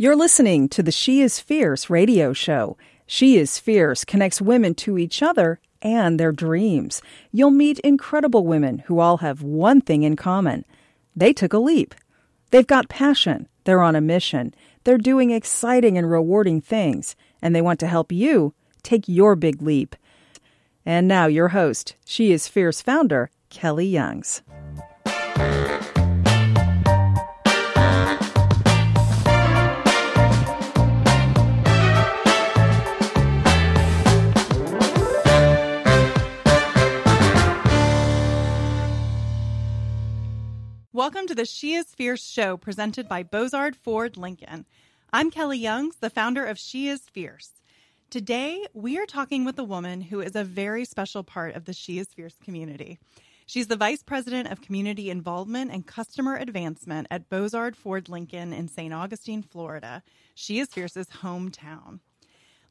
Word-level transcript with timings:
You're 0.00 0.14
listening 0.14 0.68
to 0.68 0.82
the 0.84 0.92
She 0.92 1.22
is 1.22 1.40
Fierce 1.40 1.90
radio 1.90 2.32
show. 2.32 2.76
She 3.08 3.36
is 3.36 3.58
Fierce 3.58 4.04
connects 4.04 4.40
women 4.40 4.76
to 4.76 4.96
each 4.96 5.24
other 5.24 5.58
and 5.82 6.20
their 6.20 6.30
dreams. 6.30 7.02
You'll 7.32 7.50
meet 7.50 7.80
incredible 7.80 8.46
women 8.46 8.78
who 8.86 9.00
all 9.00 9.16
have 9.16 9.42
one 9.42 9.80
thing 9.80 10.04
in 10.04 10.14
common 10.14 10.64
they 11.16 11.32
took 11.32 11.52
a 11.52 11.58
leap. 11.58 11.96
They've 12.52 12.64
got 12.64 12.88
passion, 12.88 13.48
they're 13.64 13.82
on 13.82 13.96
a 13.96 14.00
mission, 14.00 14.54
they're 14.84 14.98
doing 14.98 15.32
exciting 15.32 15.98
and 15.98 16.08
rewarding 16.08 16.60
things, 16.60 17.16
and 17.42 17.52
they 17.52 17.60
want 17.60 17.80
to 17.80 17.88
help 17.88 18.12
you 18.12 18.54
take 18.84 19.08
your 19.08 19.34
big 19.34 19.60
leap. 19.60 19.96
And 20.86 21.08
now, 21.08 21.26
your 21.26 21.48
host, 21.48 21.96
She 22.04 22.30
is 22.30 22.46
Fierce 22.46 22.80
founder, 22.80 23.32
Kelly 23.50 23.86
Youngs. 23.86 24.42
Welcome 41.08 41.28
to 41.28 41.34
the 41.34 41.46
She 41.46 41.72
is 41.72 41.86
Fierce 41.86 42.22
show 42.22 42.58
presented 42.58 43.08
by 43.08 43.22
Bozard 43.22 43.74
Ford 43.74 44.18
Lincoln. 44.18 44.66
I'm 45.10 45.30
Kelly 45.30 45.56
Youngs, 45.56 45.96
the 45.96 46.10
founder 46.10 46.44
of 46.44 46.58
She 46.58 46.86
is 46.86 47.00
Fierce. 47.00 47.62
Today, 48.10 48.66
we 48.74 48.98
are 48.98 49.06
talking 49.06 49.46
with 49.46 49.58
a 49.58 49.64
woman 49.64 50.02
who 50.02 50.20
is 50.20 50.36
a 50.36 50.44
very 50.44 50.84
special 50.84 51.22
part 51.22 51.54
of 51.54 51.64
the 51.64 51.72
She 51.72 51.98
is 51.98 52.08
Fierce 52.08 52.36
community. 52.44 52.98
She's 53.46 53.68
the 53.68 53.74
Vice 53.74 54.02
President 54.02 54.52
of 54.52 54.60
Community 54.60 55.08
Involvement 55.08 55.70
and 55.70 55.86
Customer 55.86 56.36
Advancement 56.36 57.06
at 57.10 57.30
Bozard 57.30 57.74
Ford 57.74 58.10
Lincoln 58.10 58.52
in 58.52 58.68
St. 58.68 58.92
Augustine, 58.92 59.42
Florida. 59.42 60.02
She 60.34 60.58
is 60.58 60.68
Fierce's 60.68 61.08
hometown. 61.22 62.00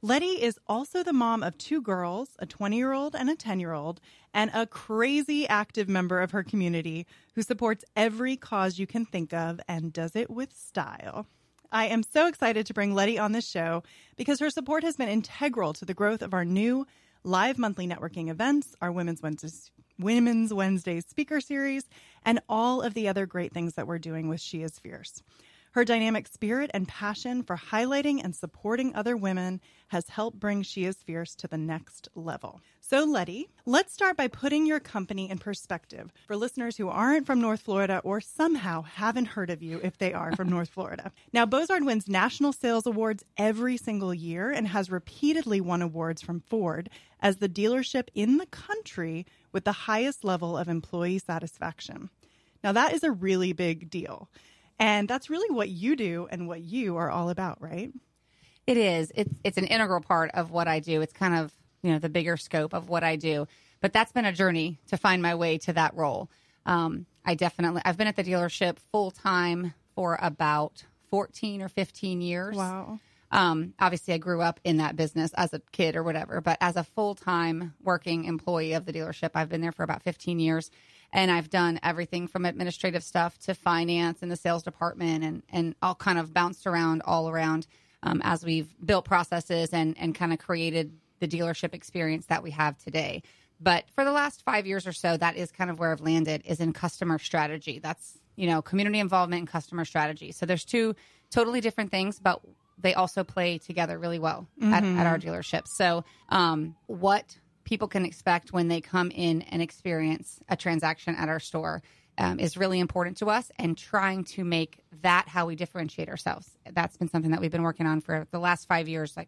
Letty 0.08 0.42
is 0.42 0.58
also 0.68 1.04
the 1.04 1.12
mom 1.12 1.44
of 1.44 1.58
two 1.58 1.82
girls, 1.82 2.30
a 2.40 2.46
20 2.46 2.78
year 2.78 2.94
old 2.94 3.14
and 3.14 3.30
a 3.30 3.36
10 3.36 3.60
year 3.60 3.74
old, 3.74 4.00
and 4.34 4.50
a 4.54 4.66
crazy 4.66 5.46
active 5.50 5.90
member 5.90 6.22
of 6.22 6.32
her 6.32 6.44
community 6.44 7.06
who 7.36 7.42
supports 7.42 7.84
every 7.94 8.38
cause 8.38 8.80
you 8.80 8.88
can 8.88 9.04
think 9.04 9.34
of 9.34 9.60
and 9.68 9.92
does 9.92 10.16
it 10.16 10.30
with 10.30 10.56
style. 10.56 11.28
I 11.74 11.88
am 11.88 12.04
so 12.04 12.28
excited 12.28 12.66
to 12.68 12.74
bring 12.74 12.96
Letty 12.96 13.20
on 13.20 13.34
this 13.34 13.46
show 13.46 13.84
because 14.16 14.40
her 14.40 14.50
support 14.50 14.82
has 14.86 14.96
been 14.96 15.10
integral 15.10 15.74
to 15.74 15.84
the 15.84 15.94
growth 15.94 16.22
of 16.22 16.34
our 16.34 16.46
new 16.46 16.88
live 17.26 17.58
monthly 17.58 17.86
networking 17.86 18.30
events, 18.30 18.78
our 18.82 18.94
Women's 18.94 19.22
Wednesdays, 19.22 19.72
Women's 20.00 20.54
Wednesdays 20.54 21.06
speaker 21.06 21.42
series, 21.42 21.84
and 22.24 22.40
all 22.48 22.82
of 22.82 22.94
the 22.94 23.10
other 23.10 23.26
great 23.26 23.52
things 23.52 23.74
that 23.74 23.88
we're 23.88 24.00
doing 24.00 24.30
with 24.30 24.40
She 24.40 24.62
is 24.64 24.80
Fierce. 24.80 25.22
Her 25.72 25.86
dynamic 25.86 26.28
spirit 26.28 26.72
and 26.74 26.88
passion 26.88 27.44
for 27.44 27.56
highlighting 27.56 28.24
and 28.24 28.36
supporting 28.36 28.96
other 28.96 29.16
women 29.16 29.62
has 29.90 30.10
helped 30.10 30.40
bring 30.40 30.62
She 30.64 30.86
is 30.86 30.98
Fierce 30.98 31.36
to 31.36 31.48
the 31.48 31.58
next 31.58 32.10
level. 32.16 32.62
So, 32.80 33.04
Letty, 33.04 33.50
let's 33.66 33.94
start 33.94 34.16
by 34.16 34.28
putting 34.28 34.66
your 34.66 34.80
company 34.80 35.30
in 35.30 35.38
perspective 35.40 36.12
for 36.26 36.38
listeners 36.38 36.78
who 36.78 36.88
aren't 36.88 37.26
from 37.26 37.42
North 37.42 37.62
Florida 37.62 38.00
or 38.04 38.22
somehow 38.22 38.84
haven't 38.84 39.26
heard 39.26 39.50
of 39.50 39.62
you 39.62 39.80
if 39.84 39.98
they 39.98 40.14
are 40.14 40.36
from 40.36 40.50
North 40.58 40.70
Florida. 40.70 41.12
Now, 41.34 41.46
Bozard 41.46 41.86
wins 41.86 42.08
national 42.08 42.54
sales 42.54 42.86
awards 42.86 43.26
every 43.38 43.76
single 43.76 44.14
year 44.14 44.52
and 44.52 44.70
has 44.70 44.90
repeatedly 44.90 45.60
won 45.60 45.82
awards 45.82 46.22
from 46.22 46.40
Ford 46.40 46.90
as 47.20 47.38
the 47.38 47.50
dealership 47.50 48.08
in 48.16 48.38
the 48.38 48.46
country 48.46 49.26
with 49.52 49.66
the 49.66 49.72
highest 49.72 50.24
level 50.24 50.58
of 50.58 50.70
employee 50.70 51.20
satisfaction. 51.20 52.10
Now, 52.64 52.72
that 52.72 52.94
is 52.94 53.04
a 53.04 53.12
really 53.12 53.54
big 53.54 53.90
deal. 53.90 54.30
And 54.80 55.08
that's 55.08 55.30
really 55.30 55.54
what 55.54 55.70
you 55.70 55.96
do 55.96 56.28
and 56.30 56.48
what 56.48 56.62
you 56.62 56.98
are 56.98 57.10
all 57.10 57.30
about, 57.30 57.62
right? 57.62 57.92
It 58.68 58.78
is. 58.78 59.12
It's 59.16 59.34
it's 59.44 59.58
an 59.58 59.66
integral 59.66 60.02
part 60.02 60.32
of 60.34 60.52
what 60.52 60.68
I 60.68 60.80
do. 60.80 61.02
It's 61.02 61.14
kind 61.14 61.36
of, 61.36 61.54
you 61.82 61.92
know, 61.92 62.00
the 62.00 62.10
bigger 62.10 62.38
scope 62.38 62.74
of 62.74 62.90
what 62.90 63.04
I 63.04 63.16
do. 63.16 63.48
But 63.82 63.94
that's 63.94 64.12
been 64.12 64.26
a 64.26 64.32
journey 64.32 64.80
to 64.88 64.98
find 64.98 65.22
my 65.22 65.36
way 65.36 65.58
to 65.60 65.74
that 65.74 65.96
role. 65.96 66.30
Um, 66.66 67.06
I 67.26 67.36
definitely 67.36 67.82
I've 67.86 67.98
been 67.98 68.08
at 68.08 68.16
the 68.16 68.24
dealership 68.24 68.78
full 68.92 69.12
time 69.12 69.74
for 69.96 70.20
about 70.22 70.84
14 71.10 71.62
or 71.62 71.70
15 71.70 72.22
years. 72.22 72.56
Wow. 72.56 73.00
Um, 73.32 73.74
obviously, 73.80 74.14
I 74.14 74.18
grew 74.18 74.42
up 74.42 74.60
in 74.64 74.78
that 74.78 74.96
business 74.96 75.34
as 75.34 75.54
a 75.54 75.62
kid 75.72 75.96
or 75.96 76.04
whatever, 76.04 76.40
but 76.40 76.58
as 76.62 76.76
a 76.76 76.84
full 76.84 77.16
time 77.16 77.74
working 77.84 78.26
employee 78.26 78.74
of 78.74 78.86
the 78.86 78.94
dealership, 78.94 79.32
I've 79.36 79.50
been 79.50 79.62
there 79.62 79.72
for 79.72 79.84
about 79.84 80.04
15 80.04 80.40
years 80.40 80.72
and 81.14 81.32
I've 81.32 81.50
done 81.50 81.80
everything 81.84 82.28
from 82.28 82.46
administrative 82.46 83.04
stuff 83.04 83.38
to 83.40 83.54
finance 83.54 84.20
and 84.22 84.32
the 84.32 84.36
sales 84.36 84.64
department 84.64 85.24
and 85.24 85.44
and 85.50 85.76
all 85.82 85.96
kind 85.96 86.20
of 86.20 86.34
bounced 86.34 86.68
around 86.68 87.02
all 87.06 87.30
around 87.30 87.68
um, 88.04 88.22
as 88.24 88.44
we've 88.44 88.74
built 88.84 89.06
processes 89.06 89.74
and 89.74 89.96
and 89.98 90.16
kind 90.16 90.34
of 90.34 90.40
created 90.40 90.94
the 91.20 91.28
dealership 91.28 91.74
experience 91.74 92.28
that 92.28 92.44
we 92.44 92.52
have 92.52 92.78
today. 92.78 93.24
But 93.60 93.86
for 93.96 94.04
the 94.04 94.12
last 94.12 94.44
five 94.44 94.68
years 94.68 94.86
or 94.86 94.94
so, 94.94 95.18
that 95.18 95.36
is 95.36 95.52
kind 95.52 95.72
of 95.72 95.80
where 95.80 95.92
I've 95.92 96.02
landed 96.02 96.44
is 96.46 96.60
in 96.60 96.74
customer 96.74 97.18
strategy. 97.18 97.80
That's 97.80 98.18
you 98.36 98.48
know 98.48 98.62
community 98.62 99.00
involvement 99.00 99.42
and 99.42 99.48
customer 99.48 99.86
strategy. 99.86 100.32
So 100.32 100.46
there's 100.46 100.66
two 100.66 100.96
totally 101.32 101.62
different 101.62 101.92
things, 101.92 102.20
but 102.20 102.42
they 102.78 102.94
also 102.94 103.24
play 103.24 103.58
together 103.58 103.98
really 103.98 104.20
well 104.20 104.48
mm-hmm. 104.62 104.74
at, 104.74 104.84
at, 104.84 105.08
our 105.08 105.18
dealership. 105.18 105.68
So 105.68 106.06
um, 106.30 106.76
what 106.86 107.38
people 107.68 107.90
can 107.90 108.06
expect 108.06 108.54
when 108.54 108.70
they 108.70 108.80
come 108.80 109.12
in 109.12 109.42
and 109.42 109.62
experience 109.62 110.40
a 110.48 110.56
transaction 110.56 111.14
at 111.16 111.28
our 111.28 111.40
store 111.40 111.84
um, 112.18 112.40
is 112.40 112.56
really 112.56 112.80
important 112.80 113.18
to 113.18 113.30
us 113.30 113.52
and 113.60 113.78
trying 113.78 114.24
to 114.24 114.46
make 114.46 114.80
that 115.02 115.28
how 115.28 115.46
we 115.46 115.56
differentiate 115.58 116.08
ourselves. 116.08 116.50
That's 116.72 116.96
been 116.96 117.10
something 117.10 117.32
that 117.32 117.42
we've 117.42 117.52
been 117.52 117.64
working 117.64 117.86
on 117.86 118.00
for 118.00 118.26
the 118.32 118.40
last 118.40 118.70
five 118.70 118.88
years, 118.88 119.18
like 119.18 119.28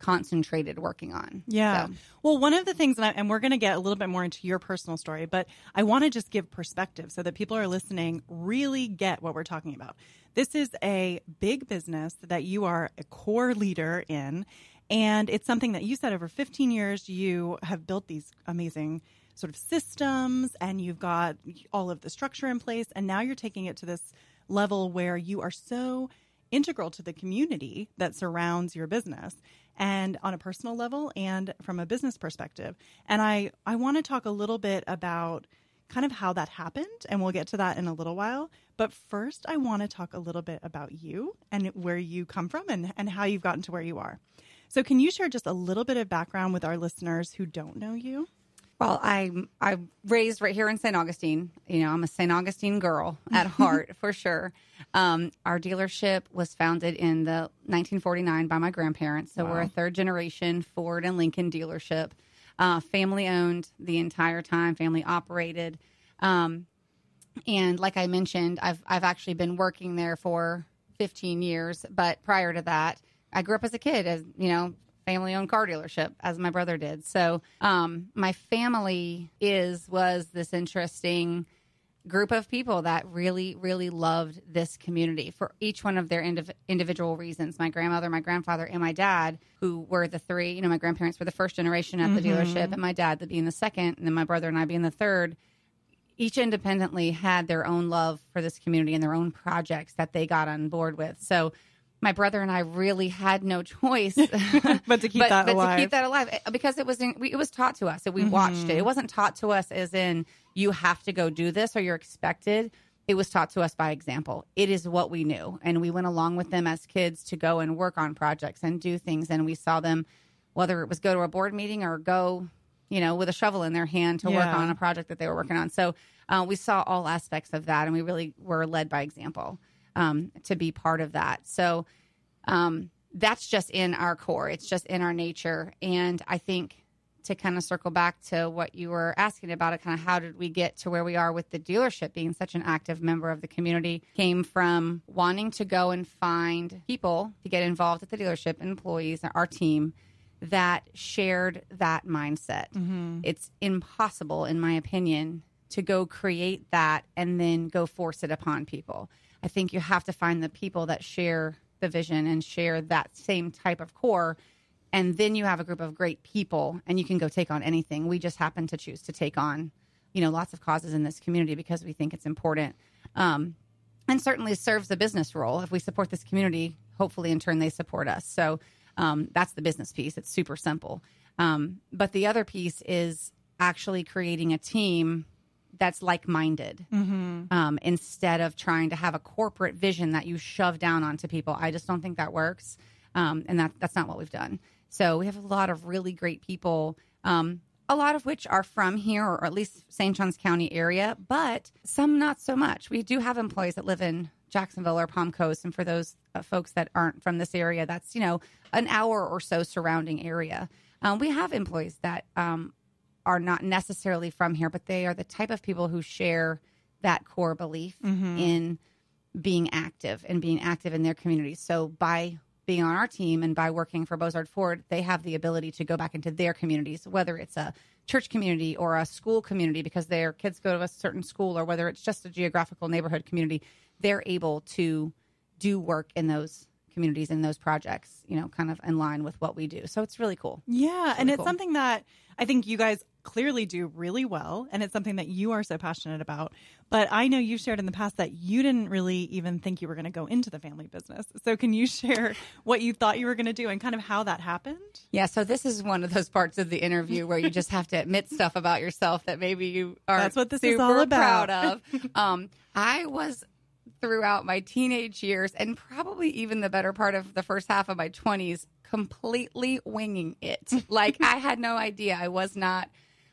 concentrated 0.00 0.80
working 0.80 1.14
on. 1.14 1.44
Yeah. 1.46 1.86
So. 1.86 1.92
Well, 2.24 2.38
one 2.38 2.54
of 2.54 2.66
the 2.66 2.74
things, 2.74 2.96
and, 2.96 3.04
I, 3.04 3.10
and 3.10 3.30
we're 3.30 3.38
going 3.38 3.52
to 3.52 3.56
get 3.56 3.76
a 3.76 3.78
little 3.78 3.96
bit 3.96 4.08
more 4.08 4.24
into 4.24 4.46
your 4.48 4.58
personal 4.58 4.96
story, 4.96 5.26
but 5.26 5.46
I 5.72 5.84
want 5.84 6.02
to 6.02 6.10
just 6.10 6.30
give 6.30 6.50
perspective 6.50 7.12
so 7.12 7.22
that 7.22 7.34
people 7.34 7.56
are 7.56 7.68
listening 7.68 8.20
really 8.28 8.88
get 8.88 9.22
what 9.22 9.36
we're 9.36 9.44
talking 9.44 9.76
about. 9.76 9.96
This 10.34 10.56
is 10.56 10.70
a 10.82 11.20
big 11.40 11.68
business 11.68 12.14
that 12.26 12.42
you 12.42 12.64
are 12.64 12.90
a 12.98 13.04
core 13.04 13.54
leader 13.54 14.04
in 14.08 14.44
and 14.90 15.28
it's 15.28 15.46
something 15.46 15.72
that 15.72 15.82
you 15.82 15.96
said 15.96 16.12
over 16.12 16.28
15 16.28 16.70
years, 16.70 17.08
you 17.08 17.58
have 17.62 17.86
built 17.86 18.06
these 18.06 18.30
amazing 18.46 19.02
sort 19.34 19.50
of 19.50 19.56
systems 19.56 20.56
and 20.60 20.80
you've 20.80 20.98
got 20.98 21.36
all 21.72 21.90
of 21.90 22.00
the 22.00 22.10
structure 22.10 22.46
in 22.46 22.58
place. 22.58 22.86
And 22.94 23.06
now 23.06 23.20
you're 23.20 23.34
taking 23.34 23.66
it 23.66 23.76
to 23.78 23.86
this 23.86 24.12
level 24.48 24.90
where 24.90 25.16
you 25.16 25.40
are 25.40 25.50
so 25.50 26.08
integral 26.50 26.90
to 26.90 27.02
the 27.02 27.12
community 27.12 27.88
that 27.98 28.14
surrounds 28.14 28.76
your 28.76 28.86
business 28.86 29.36
and 29.76 30.16
on 30.22 30.32
a 30.32 30.38
personal 30.38 30.76
level 30.76 31.12
and 31.16 31.52
from 31.60 31.80
a 31.80 31.86
business 31.86 32.16
perspective. 32.16 32.76
And 33.06 33.20
I, 33.20 33.50
I 33.66 33.76
want 33.76 33.96
to 33.96 34.02
talk 34.02 34.24
a 34.24 34.30
little 34.30 34.58
bit 34.58 34.84
about 34.86 35.46
kind 35.88 36.04
of 36.04 36.12
how 36.12 36.32
that 36.32 36.48
happened, 36.48 36.86
and 37.08 37.22
we'll 37.22 37.32
get 37.32 37.46
to 37.48 37.56
that 37.56 37.78
in 37.78 37.86
a 37.86 37.92
little 37.94 38.16
while. 38.16 38.50
But 38.76 38.92
first, 38.92 39.44
I 39.48 39.56
want 39.56 39.82
to 39.82 39.88
talk 39.88 40.14
a 40.14 40.18
little 40.18 40.42
bit 40.42 40.58
about 40.62 40.92
you 40.92 41.36
and 41.52 41.66
where 41.68 41.96
you 41.96 42.26
come 42.26 42.48
from 42.48 42.64
and, 42.68 42.92
and 42.96 43.10
how 43.10 43.24
you've 43.24 43.42
gotten 43.42 43.62
to 43.62 43.72
where 43.72 43.82
you 43.82 43.98
are. 43.98 44.18
So, 44.68 44.82
can 44.82 45.00
you 45.00 45.10
share 45.10 45.28
just 45.28 45.46
a 45.46 45.52
little 45.52 45.84
bit 45.84 45.96
of 45.96 46.08
background 46.08 46.52
with 46.52 46.64
our 46.64 46.76
listeners 46.76 47.34
who 47.34 47.46
don't 47.46 47.76
know 47.76 47.94
you? 47.94 48.28
Well, 48.78 49.00
I'm 49.02 49.48
I'm 49.60 49.88
raised 50.06 50.42
right 50.42 50.54
here 50.54 50.68
in 50.68 50.76
St. 50.76 50.94
Augustine. 50.94 51.50
You 51.66 51.80
know, 51.80 51.90
I'm 51.90 52.04
a 52.04 52.06
St. 52.06 52.30
Augustine 52.30 52.78
girl 52.78 53.16
at 53.32 53.46
heart 53.46 53.96
for 53.98 54.12
sure. 54.12 54.52
Um, 54.92 55.32
our 55.46 55.58
dealership 55.58 56.22
was 56.30 56.54
founded 56.54 56.94
in 56.94 57.24
the 57.24 57.50
1949 57.64 58.46
by 58.48 58.58
my 58.58 58.70
grandparents, 58.70 59.32
so 59.32 59.44
wow. 59.44 59.52
we're 59.52 59.60
a 59.62 59.68
third 59.68 59.94
generation 59.94 60.60
Ford 60.62 61.06
and 61.06 61.16
Lincoln 61.16 61.50
dealership, 61.50 62.10
uh, 62.58 62.80
family 62.80 63.26
owned 63.28 63.68
the 63.78 63.98
entire 63.98 64.42
time, 64.42 64.74
family 64.74 65.02
operated. 65.04 65.78
Um, 66.20 66.66
and 67.46 67.80
like 67.80 67.96
I 67.96 68.06
mentioned, 68.06 68.58
I've 68.60 68.82
I've 68.86 69.04
actually 69.04 69.34
been 69.34 69.56
working 69.56 69.96
there 69.96 70.16
for 70.16 70.66
15 70.98 71.40
years, 71.40 71.86
but 71.90 72.22
prior 72.22 72.52
to 72.52 72.62
that, 72.62 73.00
I 73.32 73.42
grew 73.42 73.56
up 73.56 73.64
as 73.64 73.74
a 73.74 73.78
kid 73.78 74.06
as, 74.06 74.24
you 74.36 74.48
know, 74.48 74.74
family 75.04 75.34
owned 75.34 75.48
car 75.48 75.66
dealership 75.66 76.12
as 76.20 76.38
my 76.38 76.50
brother 76.50 76.76
did. 76.76 77.04
So, 77.04 77.42
um, 77.60 78.08
my 78.14 78.32
family 78.32 79.30
is, 79.40 79.88
was 79.88 80.26
this 80.26 80.52
interesting 80.52 81.46
group 82.06 82.30
of 82.30 82.48
people 82.48 82.82
that 82.82 83.06
really, 83.06 83.54
really 83.56 83.90
loved 83.90 84.40
this 84.46 84.76
community 84.76 85.30
for 85.30 85.52
each 85.60 85.82
one 85.82 85.98
of 85.98 86.08
their 86.08 86.22
indiv- 86.22 86.52
individual 86.68 87.16
reasons. 87.16 87.58
My 87.58 87.68
grandmother, 87.68 88.08
my 88.08 88.20
grandfather, 88.20 88.64
and 88.64 88.80
my 88.80 88.92
dad, 88.92 89.38
who 89.60 89.80
were 89.80 90.06
the 90.06 90.18
three, 90.18 90.52
you 90.52 90.62
know, 90.62 90.68
my 90.68 90.78
grandparents 90.78 91.18
were 91.18 91.24
the 91.24 91.32
first 91.32 91.56
generation 91.56 92.00
at 92.00 92.14
the 92.14 92.20
mm-hmm. 92.20 92.40
dealership, 92.40 92.72
and 92.72 92.80
my 92.80 92.92
dad 92.92 93.18
the 93.18 93.26
being 93.26 93.44
the 93.44 93.52
second, 93.52 93.96
and 93.98 94.06
then 94.06 94.14
my 94.14 94.24
brother 94.24 94.48
and 94.48 94.58
I 94.58 94.64
being 94.64 94.82
the 94.82 94.90
third. 94.90 95.36
Each 96.16 96.38
independently 96.38 97.10
had 97.10 97.46
their 97.46 97.66
own 97.66 97.90
love 97.90 98.20
for 98.32 98.40
this 98.40 98.58
community 98.58 98.94
and 98.94 99.02
their 99.02 99.12
own 99.12 99.32
projects 99.32 99.94
that 99.94 100.12
they 100.12 100.26
got 100.26 100.48
on 100.48 100.68
board 100.68 100.96
with. 100.96 101.20
So 101.20 101.52
my 102.00 102.12
brother 102.12 102.42
and 102.42 102.50
I 102.50 102.60
really 102.60 103.08
had 103.08 103.42
no 103.42 103.62
choice 103.62 104.14
but 104.86 105.00
to 105.00 105.08
keep 105.08 105.20
but, 105.22 105.28
that 105.30 105.46
but 105.46 105.54
alive. 105.54 105.76
to 105.76 105.82
keep 105.82 105.90
that 105.90 106.04
alive 106.04 106.28
eh, 106.30 106.50
because 106.50 106.78
it 106.78 106.86
was 106.86 107.00
in, 107.00 107.14
it 107.24 107.36
was 107.36 107.50
taught 107.50 107.76
to 107.76 107.86
us. 107.86 108.06
and 108.06 108.14
we 108.14 108.22
mm-hmm. 108.22 108.30
watched 108.30 108.64
it. 108.64 108.76
It 108.76 108.84
wasn't 108.84 109.08
taught 109.10 109.36
to 109.36 109.50
us 109.50 109.70
as 109.70 109.94
in 109.94 110.26
you 110.54 110.72
have 110.72 111.02
to 111.04 111.12
go 111.12 111.30
do 111.30 111.50
this 111.50 111.76
or 111.76 111.80
you're 111.80 111.94
expected. 111.96 112.70
it 113.08 113.14
was 113.14 113.30
taught 113.30 113.50
to 113.50 113.62
us 113.62 113.74
by 113.74 113.90
example. 113.90 114.44
It 114.56 114.68
is 114.68 114.88
what 114.88 115.10
we 115.10 115.24
knew. 115.24 115.58
And 115.62 115.80
we 115.80 115.90
went 115.90 116.06
along 116.06 116.36
with 116.36 116.50
them 116.50 116.66
as 116.66 116.86
kids 116.86 117.22
to 117.24 117.36
go 117.36 117.60
and 117.60 117.76
work 117.76 117.96
on 117.96 118.14
projects 118.14 118.62
and 118.62 118.80
do 118.80 118.98
things. 118.98 119.30
And 119.30 119.44
we 119.44 119.54
saw 119.54 119.80
them, 119.80 120.06
whether 120.54 120.82
it 120.82 120.88
was 120.88 121.00
go 121.00 121.14
to 121.14 121.20
a 121.20 121.28
board 121.28 121.54
meeting 121.54 121.82
or 121.82 121.98
go, 121.98 122.48
you 122.88 123.00
know, 123.00 123.14
with 123.14 123.28
a 123.28 123.32
shovel 123.32 123.62
in 123.62 123.72
their 123.72 123.86
hand 123.86 124.20
to 124.20 124.30
work 124.30 124.46
on 124.46 124.70
a 124.70 124.74
project 124.74 125.08
that 125.08 125.18
they 125.18 125.28
were 125.28 125.34
working 125.34 125.56
on. 125.56 125.70
So 125.70 125.94
uh, 126.28 126.44
we 126.46 126.56
saw 126.56 126.82
all 126.86 127.08
aspects 127.08 127.50
of 127.52 127.66
that. 127.66 127.86
And 127.86 127.92
we 127.92 128.02
really 128.02 128.34
were 128.38 128.66
led 128.66 128.88
by 128.88 129.02
example 129.02 129.58
um, 129.96 130.30
to 130.44 130.54
be 130.54 130.70
part 130.70 131.00
of 131.00 131.12
that. 131.12 131.40
So 131.44 131.86
um, 132.46 132.90
that's 133.12 133.48
just 133.48 133.70
in 133.70 133.94
our 133.94 134.14
core, 134.14 134.48
it's 134.48 134.68
just 134.68 134.86
in 134.86 135.02
our 135.02 135.12
nature. 135.12 135.72
And 135.82 136.22
I 136.28 136.38
think 136.38 136.84
to 137.24 137.34
kind 137.34 137.56
of 137.56 137.64
circle 137.64 137.90
back 137.90 138.20
to 138.22 138.48
what 138.48 138.76
you 138.76 138.90
were 138.90 139.12
asking 139.16 139.50
about 139.50 139.72
it 139.72 139.82
kind 139.82 139.98
of 139.98 140.06
how 140.06 140.20
did 140.20 140.38
we 140.38 140.48
get 140.48 140.76
to 140.76 140.90
where 140.90 141.02
we 141.02 141.16
are 141.16 141.32
with 141.32 141.50
the 141.50 141.58
dealership 141.58 142.12
being 142.12 142.32
such 142.32 142.54
an 142.54 142.62
active 142.62 143.02
member 143.02 143.30
of 143.30 143.40
the 143.40 143.48
community? 143.48 144.02
Came 144.16 144.44
from 144.44 145.02
wanting 145.08 145.50
to 145.52 145.64
go 145.64 145.90
and 145.90 146.06
find 146.06 146.82
people 146.86 147.32
to 147.42 147.48
get 147.48 147.64
involved 147.64 148.04
at 148.04 148.10
the 148.10 148.16
dealership 148.16 148.62
employees 148.62 149.22
our 149.34 149.46
team 149.46 149.92
that 150.40 150.88
shared 150.94 151.62
that 151.70 152.06
mindset. 152.06 152.66
It's 153.24 153.50
impossible 153.60 154.44
in 154.44 154.60
my 154.60 154.74
opinion 154.74 155.42
to 155.70 155.82
go 155.82 156.06
create 156.06 156.70
that 156.70 157.04
and 157.16 157.40
then 157.40 157.68
go 157.68 157.86
force 157.86 158.22
it 158.22 158.30
upon 158.30 158.66
people 158.66 159.10
i 159.46 159.48
think 159.48 159.72
you 159.72 159.80
have 159.80 160.04
to 160.04 160.12
find 160.12 160.42
the 160.42 160.50
people 160.50 160.84
that 160.86 161.02
share 161.02 161.56
the 161.80 161.88
vision 161.88 162.26
and 162.26 162.44
share 162.44 162.82
that 162.82 163.16
same 163.16 163.50
type 163.50 163.80
of 163.80 163.94
core 163.94 164.36
and 164.92 165.16
then 165.18 165.34
you 165.34 165.44
have 165.44 165.60
a 165.60 165.64
group 165.64 165.80
of 165.80 165.94
great 165.94 166.22
people 166.22 166.80
and 166.86 166.98
you 166.98 167.04
can 167.04 167.18
go 167.18 167.28
take 167.28 167.50
on 167.50 167.62
anything. 167.62 168.06
We 168.06 168.18
just 168.18 168.38
happen 168.38 168.66
to 168.68 168.78
choose 168.78 169.02
to 169.02 169.12
take 169.12 169.36
on 169.36 169.70
you 170.14 170.22
know 170.22 170.30
lots 170.30 170.54
of 170.54 170.60
causes 170.62 170.94
in 170.94 171.02
this 171.02 171.20
community 171.20 171.54
because 171.54 171.84
we 171.84 171.92
think 171.92 172.14
it's 172.14 172.24
important 172.24 172.74
um, 173.14 173.54
and 174.08 174.22
certainly 174.22 174.54
serves 174.54 174.88
the 174.88 174.96
business 174.96 175.34
role. 175.34 175.60
If 175.60 175.70
we 175.70 175.78
support 175.78 176.10
this 176.10 176.24
community 176.24 176.76
hopefully 176.96 177.30
in 177.30 177.38
turn 177.38 177.58
they 177.58 177.68
support 177.68 178.08
us. 178.08 178.24
So 178.24 178.58
um, 178.96 179.28
that's 179.32 179.52
the 179.52 179.60
business 179.60 179.92
piece. 179.92 180.16
It's 180.16 180.30
super 180.30 180.56
simple. 180.56 181.02
Um, 181.38 181.80
but 181.92 182.12
the 182.12 182.26
other 182.26 182.44
piece 182.44 182.82
is 182.86 183.32
actually 183.60 184.02
creating 184.02 184.54
a 184.54 184.58
team 184.58 185.26
that's 185.78 186.02
like-minded 186.02 186.86
um, 187.50 187.78
instead 187.82 188.40
of 188.40 188.56
trying 188.56 188.90
to 188.90 188.96
have 188.96 189.14
a 189.14 189.18
corporate 189.18 189.74
vision 189.74 190.10
that 190.12 190.26
you 190.26 190.38
shove 190.38 190.78
down 190.78 191.04
onto 191.04 191.28
people. 191.28 191.56
I 191.58 191.70
just 191.70 191.86
don't 191.86 192.00
think 192.00 192.16
that 192.16 192.32
works 192.32 192.76
um, 193.14 193.44
and 193.48 193.58
that 193.60 193.72
that's 193.78 193.94
not 193.96 194.08
what 194.08 194.18
we've 194.18 194.30
done. 194.30 194.60
So 194.88 195.18
we 195.18 195.26
have 195.26 195.36
a 195.36 195.46
lot 195.46 195.70
of 195.70 195.86
really 195.86 196.12
great 196.12 196.46
people 196.46 196.96
um, 197.24 197.60
a 197.88 197.96
lot 197.96 198.16
of 198.16 198.26
which 198.26 198.46
are 198.48 198.62
from 198.62 198.96
here 198.96 199.24
or 199.24 199.44
at 199.44 199.52
least 199.52 199.84
st 199.88 200.16
johns 200.16 200.36
county 200.36 200.72
area 200.72 201.16
but 201.28 201.70
some 201.84 202.18
not 202.18 202.40
so 202.40 202.56
much. 202.56 202.90
We 202.90 203.02
do 203.02 203.20
have 203.20 203.38
employees 203.38 203.74
that 203.76 203.84
live 203.84 204.02
in 204.02 204.30
jacksonville 204.48 204.98
or 204.98 205.06
palm 205.06 205.32
coast 205.32 205.64
and 205.64 205.74
for 205.74 205.84
those 205.84 206.16
uh, 206.34 206.42
folks 206.42 206.72
that 206.72 206.88
aren't 206.94 207.22
from 207.22 207.38
this 207.38 207.54
area 207.54 207.84
that's 207.84 208.14
you 208.14 208.20
know 208.20 208.40
an 208.72 208.86
hour 208.88 209.26
or 209.26 209.40
so 209.40 209.62
surrounding 209.62 210.26
area. 210.26 210.68
Um, 211.02 211.18
we 211.18 211.30
have 211.30 211.52
employees 211.52 211.98
that 212.02 212.24
um, 212.36 212.72
are 213.26 213.40
not 213.40 213.62
necessarily 213.62 214.30
from 214.30 214.54
here, 214.54 214.70
but 214.70 214.86
they 214.86 215.04
are 215.04 215.12
the 215.12 215.24
type 215.24 215.50
of 215.50 215.60
people 215.60 215.88
who 215.88 216.00
share 216.00 216.60
that 217.02 217.24
core 217.26 217.54
belief 217.54 217.98
mm-hmm. 218.02 218.38
in 218.38 218.78
being 219.40 219.68
active 219.72 220.24
and 220.28 220.40
being 220.40 220.60
active 220.62 220.94
in 220.94 221.02
their 221.02 221.12
communities. 221.12 221.60
So 221.60 221.88
by 221.88 222.38
being 222.64 222.82
on 222.82 222.96
our 222.96 223.06
team 223.06 223.42
and 223.42 223.54
by 223.54 223.70
working 223.70 224.06
for 224.06 224.16
Bozard 224.16 224.48
Ford, 224.48 224.82
they 224.88 225.02
have 225.02 225.22
the 225.22 225.34
ability 225.34 225.72
to 225.72 225.84
go 225.84 225.96
back 225.96 226.14
into 226.14 226.30
their 226.30 226.54
communities, 226.54 227.06
whether 227.06 227.36
it's 227.36 227.56
a 227.56 227.74
church 228.06 228.30
community 228.30 228.76
or 228.76 228.96
a 228.96 229.04
school 229.04 229.42
community 229.42 229.82
because 229.82 230.06
their 230.06 230.32
kids 230.32 230.58
go 230.58 230.76
to 230.76 230.82
a 230.82 230.88
certain 230.88 231.22
school 231.22 231.58
or 231.58 231.64
whether 231.64 231.88
it's 231.88 232.02
just 232.02 232.24
a 232.24 232.28
geographical 232.28 232.88
neighborhood 232.88 233.26
community, 233.26 233.62
they're 234.00 234.22
able 234.26 234.60
to 234.62 235.12
do 235.58 235.78
work 235.78 236.10
in 236.16 236.28
those 236.28 236.66
communities 236.96 237.30
in 237.30 237.42
those 237.42 237.58
projects, 237.58 238.22
you 238.26 238.40
know, 238.40 238.48
kind 238.48 238.70
of 238.70 238.80
in 238.82 238.98
line 238.98 239.22
with 239.22 239.38
what 239.38 239.54
we 239.54 239.66
do. 239.66 239.82
So 239.86 240.00
it's 240.00 240.18
really 240.18 240.34
cool. 240.34 240.62
Yeah, 240.66 241.14
and 241.18 241.28
really 241.28 241.32
it's 241.32 241.36
cool. 241.36 241.44
something 241.46 241.72
that 241.74 242.04
I 242.38 242.46
think 242.46 242.66
you 242.66 242.78
guys 242.78 243.04
clearly 243.22 243.66
do 243.66 243.88
really 243.88 244.24
well, 244.24 244.66
and 244.72 244.82
it's 244.82 244.94
something 244.94 245.16
that 245.16 245.26
you 245.26 245.52
are 245.52 245.62
so 245.62 245.76
passionate 245.76 246.22
about. 246.22 246.54
But 246.88 247.08
I 247.10 247.28
know 247.28 247.38
you've 247.38 247.60
shared 247.60 247.80
in 247.80 247.84
the 247.84 247.92
past 247.92 248.16
that 248.16 248.32
you 248.32 248.62
didn't 248.62 248.88
really 248.88 249.16
even 249.24 249.58
think 249.58 249.82
you 249.82 249.88
were 249.88 249.94
going 249.94 250.04
to 250.06 250.10
go 250.10 250.24
into 250.24 250.48
the 250.48 250.58
family 250.58 250.86
business. 250.86 251.26
So 251.44 251.54
can 251.54 251.74
you 251.74 251.86
share 252.00 252.34
what 252.64 252.80
you 252.80 252.94
thought 252.94 253.18
you 253.18 253.26
were 253.26 253.34
going 253.34 253.46
to 253.46 253.52
do 253.52 253.68
and 253.68 253.78
kind 253.78 253.94
of 253.94 254.00
how 254.00 254.22
that 254.22 254.40
happened? 254.40 254.78
Yeah, 255.10 255.26
so 255.26 255.44
this 255.44 255.66
is 255.66 255.82
one 255.82 256.02
of 256.02 256.14
those 256.14 256.30
parts 256.30 256.56
of 256.56 256.70
the 256.70 256.78
interview 256.78 257.26
where 257.26 257.38
you 257.38 257.50
just 257.50 257.70
have 257.72 257.86
to 257.88 257.96
admit 257.96 258.30
stuff 258.30 258.56
about 258.56 258.80
yourself 258.80 259.26
that 259.26 259.38
maybe 259.38 259.66
you 259.66 259.98
are 260.08 260.18
That's 260.18 260.36
what 260.36 260.48
this 260.48 260.64
is 260.64 260.80
all 260.80 261.00
about. 261.00 261.48
proud 261.48 261.50
of. 261.50 261.82
Um, 262.14 262.48
I 262.74 263.04
was 263.06 263.44
throughout 264.00 264.44
my 264.44 264.60
teenage 264.60 265.22
years 265.22 265.52
and 265.54 265.76
probably 265.76 266.30
even 266.30 266.60
the 266.60 266.70
better 266.70 266.92
part 266.92 267.14
of 267.14 267.34
the 267.34 267.42
first 267.42 267.68
half 267.68 267.88
of 267.88 267.96
my 267.96 268.08
20s 268.08 268.66
completely 268.82 269.80
winging 269.84 270.36
it. 270.40 270.72
Like 270.88 271.16
I 271.20 271.36
had 271.36 271.58
no 271.58 271.76
idea. 271.76 272.18
I 272.20 272.28
was 272.28 272.56
not 272.56 272.88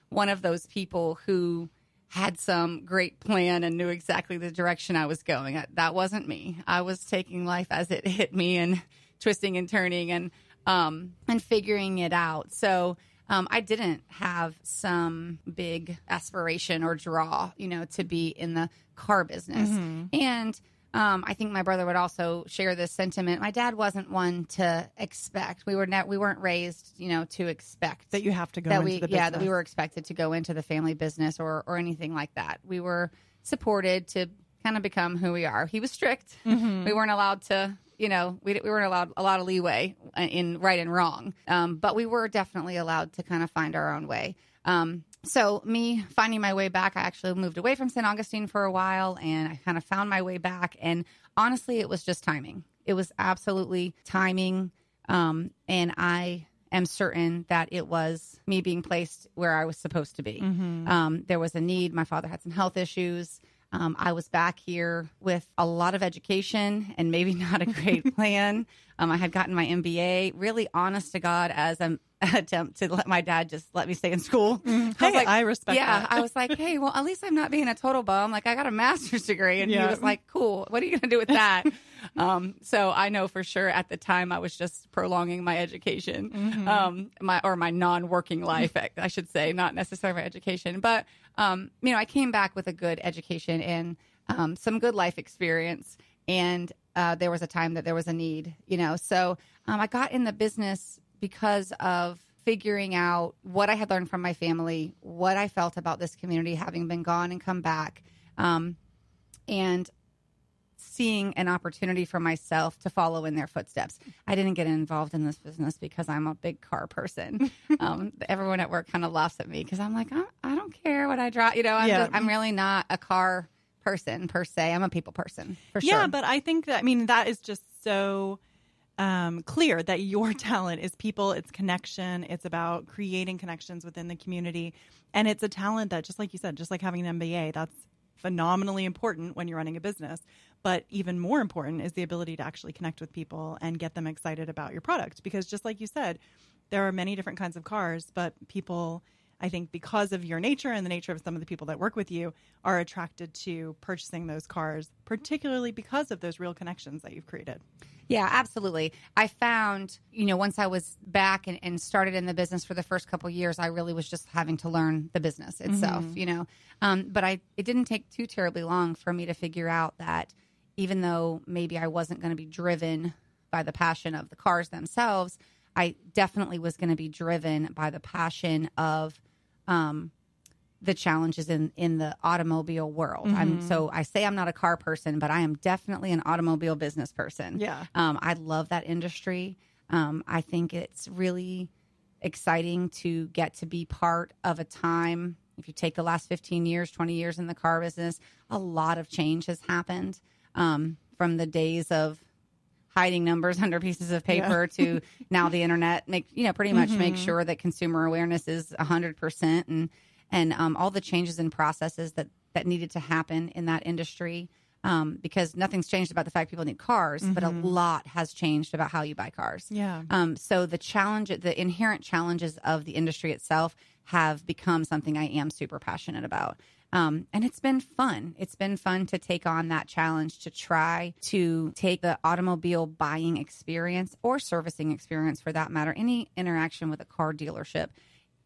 one 0.09 0.29
of 0.29 0.41
those 0.41 0.65
people 0.65 1.19
who 1.25 1.69
had 2.07 2.39
some 2.39 2.85
great 2.85 3.19
plan 3.19 3.63
and 3.63 3.77
knew 3.77 3.89
exactly 3.89 4.37
the 4.37 4.51
direction 4.51 4.95
I 4.95 5.07
was 5.07 5.23
going. 5.23 5.61
That 5.73 5.95
wasn't 5.95 6.27
me. 6.27 6.57
I 6.67 6.81
was 6.81 7.03
taking 7.05 7.45
life 7.45 7.67
as 7.71 7.89
it 7.89 8.07
hit 8.19 8.33
me 8.33 8.57
and 8.57 8.81
twisting 9.19 9.57
and 9.57 9.67
turning 9.67 10.11
and 10.11 10.31
um, 10.65 11.13
and 11.27 11.41
figuring 11.41 11.97
it 11.99 12.13
out. 12.13 12.53
So 12.53 12.97
um, 13.29 13.47
I 13.49 13.61
didn't 13.61 14.03
have 14.07 14.55
some 14.63 15.39
big 15.51 15.97
aspiration 16.07 16.83
or 16.83 16.95
draw, 16.95 17.51
you 17.57 17.67
know, 17.67 17.85
to 17.93 18.03
be 18.03 18.27
in 18.27 18.53
the 18.53 18.69
car 18.95 19.23
business. 19.23 19.69
And 20.13 20.59
um, 20.93 21.23
I 21.25 21.33
think 21.33 21.51
my 21.51 21.63
brother 21.63 21.85
would 21.85 21.95
also 21.95 22.43
share 22.47 22.75
this 22.75 22.91
sentiment. 22.91 23.41
My 23.41 23.49
dad 23.49 23.73
wasn't 23.73 24.11
one 24.11 24.45
to 24.45 24.87
expect. 24.97 25.65
We 25.65 25.75
were 25.75 25.87
not. 25.87 26.07
We 26.07 26.17
weren't 26.19 26.39
raised, 26.39 26.91
you 26.97 27.09
know, 27.09 27.25
to 27.31 27.47
expect 27.47 28.11
That 28.11 28.21
you 28.21 28.31
have 28.31 28.51
to 28.53 28.61
go 28.61 28.69
that 28.69 28.81
into 28.81 28.91
we 28.91 28.99
the 28.99 29.09
yeah 29.09 29.31
that 29.31 29.41
we 29.41 29.49
were 29.49 29.59
expected 29.59 30.05
to 30.05 30.13
go 30.13 30.33
into 30.33 30.53
the 30.53 30.61
family 30.61 30.93
business 30.93 31.39
or 31.39 31.63
or 31.65 31.77
anything 31.77 32.13
like 32.13 32.33
that. 32.35 32.59
We 32.63 32.79
were 32.79 33.11
supported 33.41 34.07
to 34.09 34.27
kind 34.63 34.77
of 34.77 34.83
become 34.83 35.17
who 35.17 35.33
we 35.33 35.45
are. 35.45 35.65
He 35.65 35.79
was 35.79 35.91
strict. 35.91 36.37
Mm-hmm. 36.45 36.85
We 36.85 36.93
weren't 36.93 37.11
allowed 37.11 37.41
to. 37.43 37.77
You 38.03 38.09
know, 38.09 38.37
we, 38.43 38.59
we 38.61 38.69
weren't 38.69 38.85
allowed 38.85 39.13
a 39.15 39.23
lot 39.23 39.39
of 39.39 39.45
leeway 39.45 39.95
in 40.17 40.59
right 40.59 40.77
and 40.77 40.91
wrong, 40.91 41.33
um, 41.47 41.77
but 41.77 41.95
we 41.95 42.05
were 42.05 42.27
definitely 42.27 42.75
allowed 42.75 43.13
to 43.13 43.23
kind 43.23 43.43
of 43.43 43.49
find 43.49 43.77
our 43.77 43.95
own 43.95 44.07
way. 44.07 44.35
Um, 44.65 45.05
so, 45.23 45.61
me 45.63 46.03
finding 46.09 46.41
my 46.41 46.53
way 46.53 46.67
back, 46.67 46.97
I 46.97 47.01
actually 47.01 47.33
moved 47.35 47.57
away 47.57 47.75
from 47.75 47.87
St. 47.87 48.05
Augustine 48.05 48.47
for 48.47 48.65
a 48.65 48.71
while 48.71 49.17
and 49.21 49.47
I 49.47 49.55
kind 49.63 49.77
of 49.77 49.85
found 49.85 50.09
my 50.09 50.21
way 50.21 50.37
back. 50.37 50.75
And 50.81 51.05
honestly, 51.37 51.79
it 51.79 51.87
was 51.87 52.03
just 52.03 52.25
timing. 52.25 52.65
It 52.85 52.93
was 52.93 53.13
absolutely 53.17 53.95
timing. 54.03 54.71
Um, 55.07 55.51
and 55.69 55.93
I 55.95 56.47
am 56.73 56.85
certain 56.85 57.45
that 57.47 57.69
it 57.71 57.87
was 57.87 58.37
me 58.45 58.59
being 58.59 58.81
placed 58.81 59.27
where 59.35 59.55
I 59.55 59.63
was 59.63 59.77
supposed 59.77 60.17
to 60.17 60.23
be. 60.23 60.41
Um, 60.89 61.23
there 61.27 61.39
was 61.39 61.55
a 61.55 61.61
need. 61.61 61.93
My 61.93 62.03
father 62.03 62.27
had 62.27 62.41
some 62.41 62.51
health 62.51 62.75
issues. 62.75 63.39
Um, 63.73 63.95
I 63.99 64.11
was 64.13 64.29
back 64.29 64.59
here 64.59 65.09
with 65.19 65.45
a 65.57 65.65
lot 65.65 65.95
of 65.95 66.03
education 66.03 66.93
and 66.97 67.11
maybe 67.11 67.33
not 67.47 67.61
a 67.61 67.65
great 67.65 68.15
plan. 68.15 68.65
Um, 68.99 69.11
I 69.11 69.17
had 69.17 69.31
gotten 69.31 69.55
my 69.55 69.65
MBA, 69.65 70.33
really 70.35 70.67
honest 70.73 71.11
to 71.13 71.19
God, 71.19 71.51
as 71.53 71.81
an 71.81 71.99
attempt 72.21 72.77
to 72.77 72.93
let 72.93 73.07
my 73.07 73.19
dad 73.21 73.49
just 73.49 73.65
let 73.73 73.87
me 73.87 73.95
stay 73.95 74.11
in 74.11 74.19
school. 74.19 74.61
I 74.65 74.93
Hey, 74.99 75.25
I 75.25 75.39
respect 75.41 75.75
Yeah, 75.75 76.01
that. 76.01 76.11
I 76.11 76.21
was 76.21 76.35
like, 76.35 76.53
hey, 76.55 76.77
well, 76.77 76.91
at 76.95 77.03
least 77.03 77.23
I'm 77.25 77.33
not 77.35 77.49
being 77.51 77.67
a 77.67 77.73
total 77.75 78.03
bum. 78.03 78.31
Like, 78.31 78.45
I 78.47 78.53
got 78.55 78.67
a 78.67 78.71
master's 78.71 79.23
degree. 79.25 79.61
And 79.61 79.69
Yeah. 79.71 79.81
he 79.81 79.87
was 79.89 80.01
like, 80.01 80.25
cool. 80.27 80.65
What 80.69 80.81
are 80.83 80.85
you 80.85 80.91
going 80.91 81.01
to 81.01 81.07
do 81.09 81.17
with 81.17 81.29
that? 81.29 81.63
um, 82.15 82.55
so 82.61 82.91
I 82.95 83.09
know 83.09 83.27
for 83.27 83.43
sure 83.43 83.67
at 83.67 83.89
the 83.89 83.97
time 83.97 84.31
I 84.31 84.39
was 84.39 84.55
just 84.55 84.91
prolonging 84.91 85.43
my 85.43 85.57
education, 85.57 86.29
Mm-hmm. 86.29 86.67
um, 86.67 87.09
my 87.19 87.41
or 87.43 87.55
my 87.55 87.71
non-working 87.71 88.41
life, 88.43 88.71
I 88.97 89.07
should 89.07 89.29
say, 89.29 89.51
not 89.51 89.73
necessarily 89.73 90.21
my 90.21 90.25
education. 90.25 90.79
But 90.79 91.05
um, 91.37 91.71
you 91.81 91.91
know, 91.91 91.97
I 91.97 92.05
came 92.05 92.31
back 92.31 92.55
with 92.55 92.67
a 92.67 92.73
good 92.73 92.99
education 93.03 93.61
and 93.61 93.97
um, 94.29 94.55
some 94.55 94.79
good 94.79 94.95
life 94.95 95.17
experience, 95.17 95.97
and 96.27 96.71
uh, 96.95 97.15
there 97.15 97.31
was 97.31 97.41
a 97.41 97.47
time 97.47 97.73
that 97.73 97.85
there 97.85 97.95
was 97.95 98.07
a 98.07 98.13
need. 98.13 98.53
You 98.67 98.77
know, 98.77 98.95
so 98.95 99.37
um, 99.67 99.79
I 99.79 99.87
got 99.87 100.11
in 100.11 100.23
the 100.23 100.33
business 100.33 100.99
because 101.19 101.71
of 101.79 102.23
figuring 102.45 102.93
out 102.93 103.35
what 103.43 103.69
I 103.69 103.75
had 103.75 103.89
learned 103.89 104.09
from 104.09 104.21
my 104.21 104.33
family, 104.33 104.93
what 104.99 105.37
I 105.37 105.47
felt 105.47 105.77
about 105.77 105.99
this 105.99 106.15
community 106.15 106.55
having 106.55 106.87
been 106.87 107.03
gone 107.03 107.31
and 107.31 107.39
come 107.39 107.61
back, 107.61 108.03
um, 108.37 108.75
and 109.47 109.89
seeing 110.93 111.33
an 111.35 111.47
opportunity 111.47 112.05
for 112.05 112.19
myself 112.19 112.77
to 112.79 112.89
follow 112.89 113.25
in 113.25 113.35
their 113.35 113.47
footsteps. 113.47 113.97
I 114.27 114.35
didn't 114.35 114.53
get 114.53 114.67
involved 114.67 115.13
in 115.13 115.25
this 115.25 115.37
business 115.37 115.77
because 115.77 116.07
I'm 116.07 116.27
a 116.27 116.35
big 116.35 116.61
car 116.61 116.87
person. 116.87 117.49
um, 117.79 118.13
everyone 118.29 118.59
at 118.59 118.69
work 118.69 118.87
kind 118.91 119.03
of 119.03 119.11
laughs 119.11 119.39
at 119.39 119.47
me 119.49 119.63
because 119.63 119.79
I'm 119.79 119.93
like, 119.93 120.07
I, 120.11 120.23
I 120.43 120.55
don't 120.55 120.73
care 120.83 121.07
what 121.07 121.19
I 121.19 121.29
drive. 121.29 121.55
You 121.55 121.63
know, 121.63 121.73
I'm, 121.75 121.87
Yeah. 121.87 121.97
just, 122.05 122.11
I'm 122.15 122.27
really 122.27 122.51
not 122.51 122.85
a 122.89 122.97
car 122.97 123.47
person 123.83 124.27
per 124.27 124.45
se. 124.45 124.73
I'm 124.73 124.83
a 124.83 124.89
people 124.89 125.11
person 125.13 125.57
for 125.71 125.81
sure. 125.81 125.89
Yeah, 125.89 126.07
but 126.07 126.23
I 126.23 126.39
think 126.39 126.67
that 126.67 126.79
I 126.79 126.83
mean 126.83 127.07
that 127.07 127.27
is 127.27 127.39
just 127.39 127.61
so 127.83 128.39
um, 128.97 129.41
clear 129.43 129.81
that 129.83 129.99
your 130.01 130.33
talent 130.51 130.81
is 130.81 130.95
people, 130.95 131.31
it's 131.31 131.51
connection, 131.51 132.23
it's 132.29 132.45
about 132.45 132.85
creating 132.87 133.39
connections 133.39 133.83
within 133.83 134.07
the 134.07 134.15
community, 134.15 134.73
and 135.13 135.27
it's 135.27 135.43
a 135.43 135.49
talent 135.49 135.89
that, 135.91 136.03
just 136.03 136.19
like 136.19 136.31
you 136.33 136.39
said, 136.39 136.55
just 136.55 136.71
like 136.71 136.81
having 136.81 137.05
an 137.05 137.19
MBA, 137.19 137.53
that's 137.53 137.75
phenomenally 138.15 138.85
important 138.85 139.35
when 139.35 139.47
you're 139.47 139.57
running 139.57 139.75
a 139.75 139.81
business. 139.81 140.21
But 140.63 140.85
even 140.89 141.19
more 141.19 141.41
important 141.41 141.81
is 141.81 141.91
the 141.91 142.03
ability 142.03 142.37
to 142.37 142.43
actually 142.43 142.71
connect 142.71 143.01
with 143.01 143.11
people 143.11 143.57
and 143.61 143.77
get 143.77 143.95
them 143.95 144.07
excited 144.07 144.49
about 144.49 144.71
your 144.71 144.81
product. 144.81 145.21
Because 145.21 145.45
just 145.45 145.65
like 145.65 145.81
you 145.81 145.87
said, 145.87 146.19
there 146.69 146.87
are 146.87 146.91
many 146.91 147.15
different 147.15 147.37
kinds 147.37 147.57
of 147.57 147.65
cars, 147.65 148.07
but 148.13 148.33
people, 148.47 149.03
I 149.41 149.49
think, 149.49 149.71
because 149.71 150.13
of 150.13 150.23
your 150.23 150.39
nature 150.39 150.71
and 150.71 150.85
the 150.85 150.89
nature 150.89 151.11
of 151.11 151.21
some 151.21 151.35
of 151.35 151.41
the 151.41 151.45
people 151.45 151.67
that 151.67 151.79
work 151.79 151.95
with 151.95 152.09
you, 152.09 152.33
are 152.63 152.79
attracted 152.79 153.33
to 153.33 153.75
purchasing 153.81 154.27
those 154.27 154.47
cars, 154.47 154.89
particularly 155.03 155.71
because 155.71 156.11
of 156.11 156.21
those 156.21 156.39
real 156.39 156.53
connections 156.53 157.01
that 157.01 157.11
you've 157.11 157.27
created. 157.27 157.59
Yeah, 158.07 158.27
absolutely. 158.31 158.93
I 159.15 159.27
found, 159.27 159.99
you 160.11 160.25
know, 160.25 160.37
once 160.37 160.59
I 160.59 160.67
was 160.67 160.97
back 161.05 161.47
and, 161.47 161.59
and 161.63 161.79
started 161.79 162.15
in 162.15 162.25
the 162.25 162.33
business 162.33 162.65
for 162.65 162.73
the 162.73 162.83
first 162.83 163.07
couple 163.07 163.29
years, 163.29 163.59
I 163.59 163.67
really 163.67 163.93
was 163.93 164.09
just 164.09 164.27
having 164.27 164.57
to 164.57 164.69
learn 164.69 165.09
the 165.13 165.19
business 165.19 165.61
itself, 165.61 166.03
mm-hmm. 166.03 166.17
you 166.17 166.25
know. 166.25 166.47
Um, 166.81 167.09
but 167.09 167.23
I, 167.23 167.39
it 167.55 167.63
didn't 167.63 167.85
take 167.85 168.09
too 168.09 168.27
terribly 168.27 168.63
long 168.63 168.95
for 168.95 169.13
me 169.13 169.25
to 169.25 169.33
figure 169.33 169.69
out 169.69 169.97
that 169.99 170.33
even 170.77 171.01
though 171.01 171.41
maybe 171.45 171.77
I 171.77 171.87
wasn't 171.87 172.21
going 172.21 172.31
to 172.31 172.35
be 172.35 172.45
driven 172.45 173.13
by 173.51 173.63
the 173.63 173.73
passion 173.73 174.15
of 174.15 174.29
the 174.29 174.35
cars 174.35 174.69
themselves, 174.69 175.37
I 175.75 175.95
definitely 176.13 176.59
was 176.59 176.77
going 176.77 176.89
to 176.89 176.95
be 176.95 177.09
driven 177.09 177.69
by 177.73 177.89
the 177.89 177.99
passion 177.99 178.69
of 178.77 179.19
um, 179.67 180.11
the 180.81 180.93
challenges 180.93 181.49
in 181.49 181.71
in 181.75 181.97
the 181.97 182.15
automobile 182.23 182.91
world. 182.91 183.27
Mm-hmm. 183.27 183.37
I'm 183.37 183.61
so 183.61 183.89
I 183.91 184.03
say 184.03 184.25
I'm 184.25 184.35
not 184.35 184.47
a 184.47 184.53
car 184.53 184.77
person, 184.77 185.19
but 185.19 185.31
I 185.31 185.41
am 185.41 185.55
definitely 185.55 186.11
an 186.11 186.21
automobile 186.25 186.75
business 186.75 187.11
person. 187.11 187.59
Yeah, 187.59 187.85
um, 187.95 188.19
I 188.21 188.33
love 188.33 188.69
that 188.69 188.85
industry. 188.85 189.57
Um, 189.89 190.23
I 190.27 190.41
think 190.41 190.73
it's 190.73 191.07
really 191.07 191.69
exciting 192.21 192.89
to 192.89 193.27
get 193.27 193.53
to 193.55 193.65
be 193.65 193.85
part 193.85 194.33
of 194.43 194.59
a 194.59 194.63
time. 194.63 195.37
If 195.57 195.67
you 195.67 195.73
take 195.73 195.95
the 195.95 196.03
last 196.03 196.27
15 196.29 196.65
years, 196.65 196.89
20 196.89 197.13
years 197.13 197.37
in 197.37 197.47
the 197.47 197.53
car 197.53 197.79
business, 197.79 198.19
a 198.49 198.57
lot 198.57 198.97
of 198.97 199.07
change 199.07 199.45
has 199.45 199.59
happened 199.67 200.19
um, 200.55 200.97
from 201.17 201.37
the 201.37 201.45
days 201.45 201.91
of 201.91 202.23
hiding 202.87 203.23
numbers 203.23 203.59
under 203.61 203.79
pieces 203.79 204.11
of 204.11 204.23
paper 204.23 204.67
yeah. 204.77 204.85
to 204.85 205.01
now 205.29 205.49
the 205.49 205.61
internet 205.61 206.07
make 206.07 206.27
you 206.33 206.43
know 206.43 206.53
pretty 206.53 206.73
much 206.73 206.89
mm-hmm. 206.89 206.99
make 206.99 207.17
sure 207.17 207.43
that 207.43 207.59
consumer 207.59 208.05
awareness 208.05 208.47
is 208.47 208.73
100% 208.79 209.67
and 209.67 209.89
and 210.31 210.53
um, 210.53 210.75
all 210.77 210.89
the 210.89 211.01
changes 211.01 211.39
and 211.39 211.51
processes 211.51 212.13
that 212.13 212.27
that 212.53 212.67
needed 212.67 212.91
to 212.91 212.99
happen 212.99 213.49
in 213.49 213.65
that 213.65 213.85
industry 213.85 214.49
um, 214.83 215.17
because 215.21 215.55
nothing's 215.55 215.87
changed 215.87 216.11
about 216.11 216.25
the 216.25 216.31
fact 216.31 216.49
people 216.49 216.65
need 216.65 216.77
cars, 216.77 217.23
mm-hmm. 217.23 217.33
but 217.33 217.43
a 217.43 217.47
mm-hmm. 217.47 217.65
lot 217.65 218.05
has 218.07 218.33
changed 218.33 218.73
about 218.73 218.91
how 218.91 219.01
you 219.01 219.15
buy 219.15 219.29
cars. 219.29 219.67
Yeah. 219.69 220.03
Um, 220.09 220.35
so 220.35 220.65
the 220.65 220.77
challenge, 220.77 221.29
the 221.29 221.59
inherent 221.59 222.01
challenges 222.01 222.57
of 222.65 222.83
the 222.83 222.91
industry 222.91 223.31
itself 223.31 223.75
have 224.05 224.45
become 224.45 224.83
something 224.83 225.17
I 225.17 225.27
am 225.27 225.49
super 225.49 225.79
passionate 225.79 226.25
about. 226.25 226.59
Um, 226.93 227.25
and 227.33 227.43
it's 227.43 227.59
been 227.59 227.79
fun. 227.81 228.35
It's 228.37 228.53
been 228.53 228.77
fun 228.77 229.07
to 229.07 229.17
take 229.17 229.47
on 229.47 229.69
that 229.69 229.87
challenge 229.87 230.37
to 230.39 230.51
try 230.51 231.15
to 231.21 231.73
take 231.75 232.01
the 232.01 232.19
automobile 232.23 232.85
buying 232.85 233.37
experience 233.37 234.15
or 234.21 234.37
servicing 234.37 234.91
experience 234.91 235.41
for 235.41 235.51
that 235.51 235.71
matter, 235.71 235.95
any 235.97 236.29
interaction 236.37 236.91
with 236.91 237.01
a 237.01 237.05
car 237.05 237.33
dealership 237.33 237.87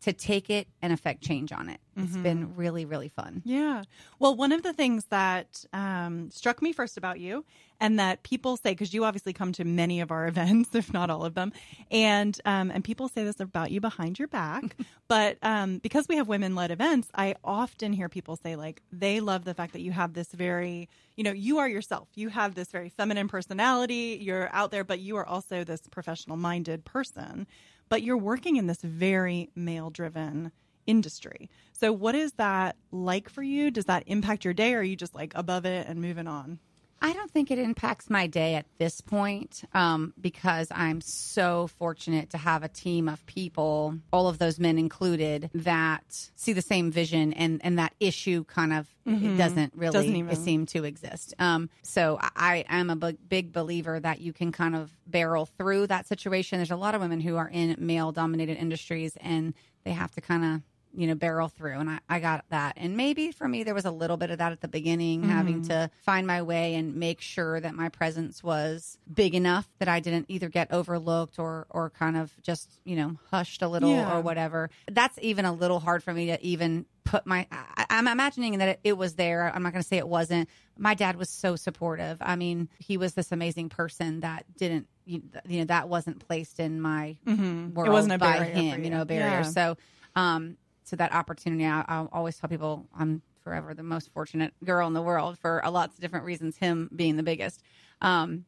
to 0.01 0.13
take 0.13 0.49
it 0.49 0.67
and 0.81 0.93
affect 0.93 1.23
change 1.23 1.51
on 1.51 1.69
it. 1.69 1.79
It's 1.95 2.11
mm-hmm. 2.11 2.23
been 2.23 2.55
really, 2.55 2.85
really 2.85 3.09
fun. 3.09 3.41
Yeah. 3.43 3.83
Well, 4.19 4.35
one 4.35 4.51
of 4.51 4.61
the 4.61 4.73
things 4.73 5.05
that 5.05 5.65
um, 5.73 6.29
struck 6.29 6.61
me 6.61 6.71
first 6.71 6.97
about 6.97 7.19
you, 7.19 7.43
and 7.79 7.97
that 7.99 8.21
people 8.21 8.57
say, 8.57 8.71
because 8.71 8.93
you 8.93 9.05
obviously 9.05 9.33
come 9.33 9.51
to 9.53 9.63
many 9.63 10.01
of 10.01 10.11
our 10.11 10.27
events, 10.27 10.75
if 10.75 10.93
not 10.93 11.09
all 11.09 11.25
of 11.25 11.33
them, 11.33 11.51
and 11.89 12.39
um, 12.45 12.69
and 12.69 12.83
people 12.83 13.07
say 13.07 13.23
this 13.23 13.39
about 13.39 13.71
you 13.71 13.81
behind 13.81 14.19
your 14.19 14.27
back, 14.27 14.75
but 15.07 15.37
um, 15.41 15.79
because 15.79 16.07
we 16.07 16.17
have 16.17 16.27
women-led 16.27 16.69
events, 16.69 17.09
I 17.15 17.35
often 17.43 17.91
hear 17.91 18.09
people 18.09 18.35
say 18.35 18.55
like 18.55 18.83
they 18.91 19.19
love 19.19 19.45
the 19.45 19.55
fact 19.55 19.73
that 19.73 19.81
you 19.81 19.91
have 19.91 20.13
this 20.13 20.27
very, 20.27 20.89
you 21.15 21.23
know, 21.23 21.31
you 21.31 21.57
are 21.57 21.67
yourself. 21.67 22.07
You 22.13 22.29
have 22.29 22.53
this 22.53 22.67
very 22.69 22.89
feminine 22.89 23.27
personality. 23.27 24.19
You're 24.21 24.49
out 24.53 24.69
there, 24.69 24.83
but 24.83 24.99
you 24.99 25.17
are 25.17 25.25
also 25.25 25.63
this 25.63 25.81
professional-minded 25.89 26.85
person 26.85 27.47
but 27.89 28.03
you're 28.03 28.17
working 28.17 28.57
in 28.57 28.67
this 28.67 28.81
very 28.81 29.49
male 29.55 29.89
driven 29.89 30.51
industry. 30.85 31.49
So, 31.73 31.91
what 31.91 32.15
is 32.15 32.33
that 32.33 32.75
like 32.91 33.29
for 33.29 33.43
you? 33.43 33.71
Does 33.71 33.85
that 33.85 34.03
impact 34.07 34.45
your 34.45 34.53
day, 34.53 34.73
or 34.73 34.79
are 34.79 34.83
you 34.83 34.95
just 34.95 35.15
like 35.15 35.33
above 35.35 35.65
it 35.65 35.87
and 35.87 36.01
moving 36.01 36.27
on? 36.27 36.59
I 37.01 37.13
don't 37.13 37.29
think 37.31 37.51
it 37.51 37.59
impacts 37.59 38.09
my 38.09 38.27
day 38.27 38.55
at 38.55 38.65
this 38.77 39.01
point 39.01 39.63
um, 39.73 40.13
because 40.19 40.67
I'm 40.71 41.01
so 41.01 41.67
fortunate 41.77 42.31
to 42.31 42.37
have 42.37 42.63
a 42.63 42.67
team 42.67 43.07
of 43.07 43.25
people, 43.25 43.97
all 44.11 44.27
of 44.27 44.39
those 44.39 44.59
men 44.59 44.77
included, 44.77 45.49
that 45.53 46.29
see 46.35 46.53
the 46.53 46.61
same 46.61 46.91
vision 46.91 47.33
and, 47.33 47.61
and 47.63 47.77
that 47.77 47.93
issue 47.99 48.43
kind 48.45 48.73
of 48.73 48.87
mm-hmm. 49.07 49.37
doesn't 49.37 49.73
really 49.75 49.93
doesn't 49.93 50.15
even... 50.15 50.35
seem 50.35 50.65
to 50.67 50.83
exist. 50.83 51.33
Um, 51.39 51.69
so 51.83 52.17
I, 52.21 52.65
I 52.67 52.79
am 52.79 52.89
a 52.89 53.13
big 53.13 53.53
believer 53.53 53.99
that 53.99 54.19
you 54.19 54.33
can 54.33 54.51
kind 54.51 54.75
of 54.75 54.91
barrel 55.05 55.45
through 55.45 55.87
that 55.87 56.07
situation. 56.07 56.57
There's 56.57 56.71
a 56.71 56.75
lot 56.75 56.95
of 56.95 57.01
women 57.01 57.21
who 57.21 57.37
are 57.37 57.49
in 57.49 57.75
male 57.79 58.11
dominated 58.11 58.57
industries 58.57 59.15
and 59.21 59.53
they 59.83 59.91
have 59.91 60.11
to 60.15 60.21
kind 60.21 60.43
of 60.43 60.61
you 60.97 61.05
know, 61.05 61.13
barrel 61.13 61.47
through. 61.47 61.79
And 61.79 61.89
I, 61.89 61.99
I 62.09 62.19
got 62.19 62.43
that. 62.49 62.73
And 62.75 62.97
maybe 62.97 63.31
for 63.31 63.47
me, 63.47 63.61
there 63.63 63.75
was 63.75 63.85
a 63.85 63.91
little 63.91 64.17
bit 64.17 64.31
of 64.31 64.39
that 64.39 64.51
at 64.51 64.61
the 64.61 64.67
beginning, 64.67 65.21
mm-hmm. 65.21 65.29
having 65.29 65.61
to 65.67 65.91
find 66.01 66.25
my 66.25 66.41
way 66.41 66.73
and 66.73 66.95
make 66.95 67.21
sure 67.21 67.59
that 67.59 67.75
my 67.75 67.89
presence 67.89 68.43
was 68.43 68.97
big 69.13 69.35
enough 69.35 69.69
that 69.77 69.87
I 69.87 69.99
didn't 69.99 70.25
either 70.27 70.49
get 70.49 70.73
overlooked 70.73 71.37
or, 71.37 71.67
or 71.69 71.91
kind 71.91 72.17
of 72.17 72.33
just, 72.41 72.71
you 72.83 72.95
know, 72.95 73.15
hushed 73.29 73.61
a 73.61 73.67
little 73.67 73.91
yeah. 73.91 74.11
or 74.11 74.21
whatever. 74.21 74.71
That's 74.91 75.19
even 75.21 75.45
a 75.45 75.53
little 75.53 75.79
hard 75.79 76.03
for 76.03 76.11
me 76.11 76.25
to 76.27 76.43
even 76.43 76.87
put 77.03 77.27
my, 77.27 77.45
I, 77.51 77.85
am 77.91 78.07
I'm 78.07 78.13
imagining 78.13 78.57
that 78.57 78.67
it, 78.67 78.79
it 78.83 78.97
was 78.97 79.13
there. 79.13 79.51
I'm 79.53 79.61
not 79.61 79.73
going 79.73 79.83
to 79.83 79.87
say 79.87 79.97
it 79.97 80.07
wasn't. 80.07 80.49
My 80.79 80.95
dad 80.95 81.15
was 81.15 81.29
so 81.29 81.55
supportive. 81.55 82.17
I 82.21 82.35
mean, 82.35 82.69
he 82.79 82.97
was 82.97 83.13
this 83.13 83.31
amazing 83.31 83.69
person 83.69 84.21
that 84.21 84.45
didn't, 84.57 84.87
you, 85.05 85.21
know, 85.47 85.65
that 85.65 85.89
wasn't 85.89 86.27
placed 86.27 86.59
in 86.59 86.81
my 86.81 87.17
mm-hmm. 87.25 87.75
world 87.75 87.87
it 87.87 87.91
wasn't 87.91 88.13
a 88.13 88.17
by 88.17 88.39
him, 88.45 88.79
you. 88.79 88.85
you 88.85 88.89
know, 88.89 89.05
barrier. 89.05 89.27
Yeah. 89.27 89.41
So, 89.43 89.77
um, 90.15 90.57
to 90.89 90.95
that 90.97 91.13
opportunity. 91.13 91.65
I, 91.65 91.83
I'll 91.87 92.09
always 92.11 92.37
tell 92.37 92.49
people 92.49 92.87
I'm 92.97 93.21
forever 93.43 93.73
the 93.73 93.83
most 93.83 94.11
fortunate 94.11 94.53
girl 94.63 94.87
in 94.87 94.93
the 94.93 95.01
world 95.01 95.37
for 95.37 95.61
a 95.63 95.71
lots 95.71 95.95
of 95.95 96.01
different 96.01 96.25
reasons. 96.25 96.57
Him 96.57 96.89
being 96.95 97.15
the 97.15 97.23
biggest, 97.23 97.63
um, 98.01 98.45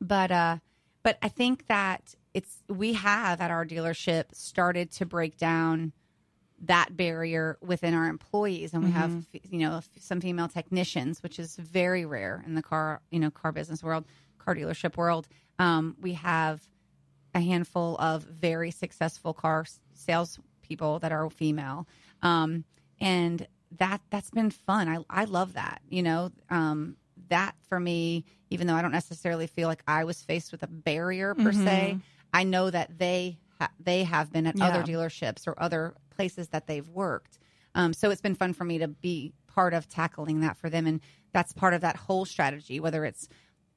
but 0.00 0.30
uh, 0.30 0.58
but 1.02 1.18
I 1.22 1.28
think 1.28 1.66
that 1.68 2.14
it's 2.34 2.62
we 2.68 2.94
have 2.94 3.40
at 3.40 3.50
our 3.50 3.64
dealership 3.64 4.34
started 4.34 4.90
to 4.92 5.06
break 5.06 5.38
down 5.38 5.92
that 6.62 6.96
barrier 6.96 7.58
within 7.60 7.94
our 7.94 8.06
employees 8.06 8.72
and 8.72 8.82
we 8.82 8.90
mm-hmm. 8.90 8.98
have 8.98 9.26
you 9.50 9.58
know 9.58 9.80
some 9.98 10.20
female 10.20 10.48
technicians 10.48 11.22
which 11.22 11.38
is 11.38 11.56
very 11.56 12.06
rare 12.06 12.42
in 12.46 12.54
the 12.54 12.62
car 12.62 13.00
you 13.10 13.18
know 13.18 13.30
car 13.30 13.52
business 13.52 13.82
world 13.82 14.04
car 14.38 14.54
dealership 14.54 14.96
world 14.96 15.28
um, 15.58 15.96
we 16.00 16.14
have 16.14 16.62
a 17.34 17.40
handful 17.40 17.96
of 17.98 18.22
very 18.22 18.70
successful 18.70 19.34
car 19.34 19.66
sales 19.94 20.38
people 20.66 20.98
that 21.00 21.12
are 21.12 21.28
female. 21.30 21.86
Um, 22.22 22.64
and 23.00 23.46
that 23.78 24.00
that's 24.10 24.30
been 24.30 24.50
fun. 24.50 24.88
I 24.88 24.98
I 25.10 25.24
love 25.24 25.54
that. 25.54 25.80
You 25.88 26.02
know, 26.02 26.30
um, 26.50 26.96
that 27.28 27.54
for 27.68 27.80
me, 27.80 28.24
even 28.50 28.66
though 28.66 28.74
I 28.74 28.82
don't 28.82 28.92
necessarily 28.92 29.46
feel 29.46 29.68
like 29.68 29.82
I 29.86 30.04
was 30.04 30.22
faced 30.22 30.52
with 30.52 30.62
a 30.62 30.66
barrier 30.68 31.34
per 31.34 31.52
mm-hmm. 31.52 31.64
se, 31.64 31.98
I 32.32 32.44
know 32.44 32.70
that 32.70 32.98
they 32.98 33.38
ha- 33.58 33.70
they 33.80 34.04
have 34.04 34.32
been 34.32 34.46
at 34.46 34.56
yeah. 34.56 34.66
other 34.66 34.82
dealerships 34.82 35.46
or 35.46 35.60
other 35.60 35.94
places 36.14 36.48
that 36.48 36.66
they've 36.66 36.88
worked. 36.88 37.38
Um, 37.74 37.92
so 37.92 38.10
it's 38.10 38.22
been 38.22 38.34
fun 38.34 38.52
for 38.52 38.64
me 38.64 38.78
to 38.78 38.88
be 38.88 39.32
part 39.46 39.74
of 39.74 39.88
tackling 39.88 40.40
that 40.40 40.56
for 40.56 40.70
them, 40.70 40.86
and 40.86 41.00
that's 41.32 41.52
part 41.52 41.74
of 41.74 41.80
that 41.82 41.96
whole 41.96 42.24
strategy. 42.24 42.80
Whether 42.80 43.04
it's 43.04 43.28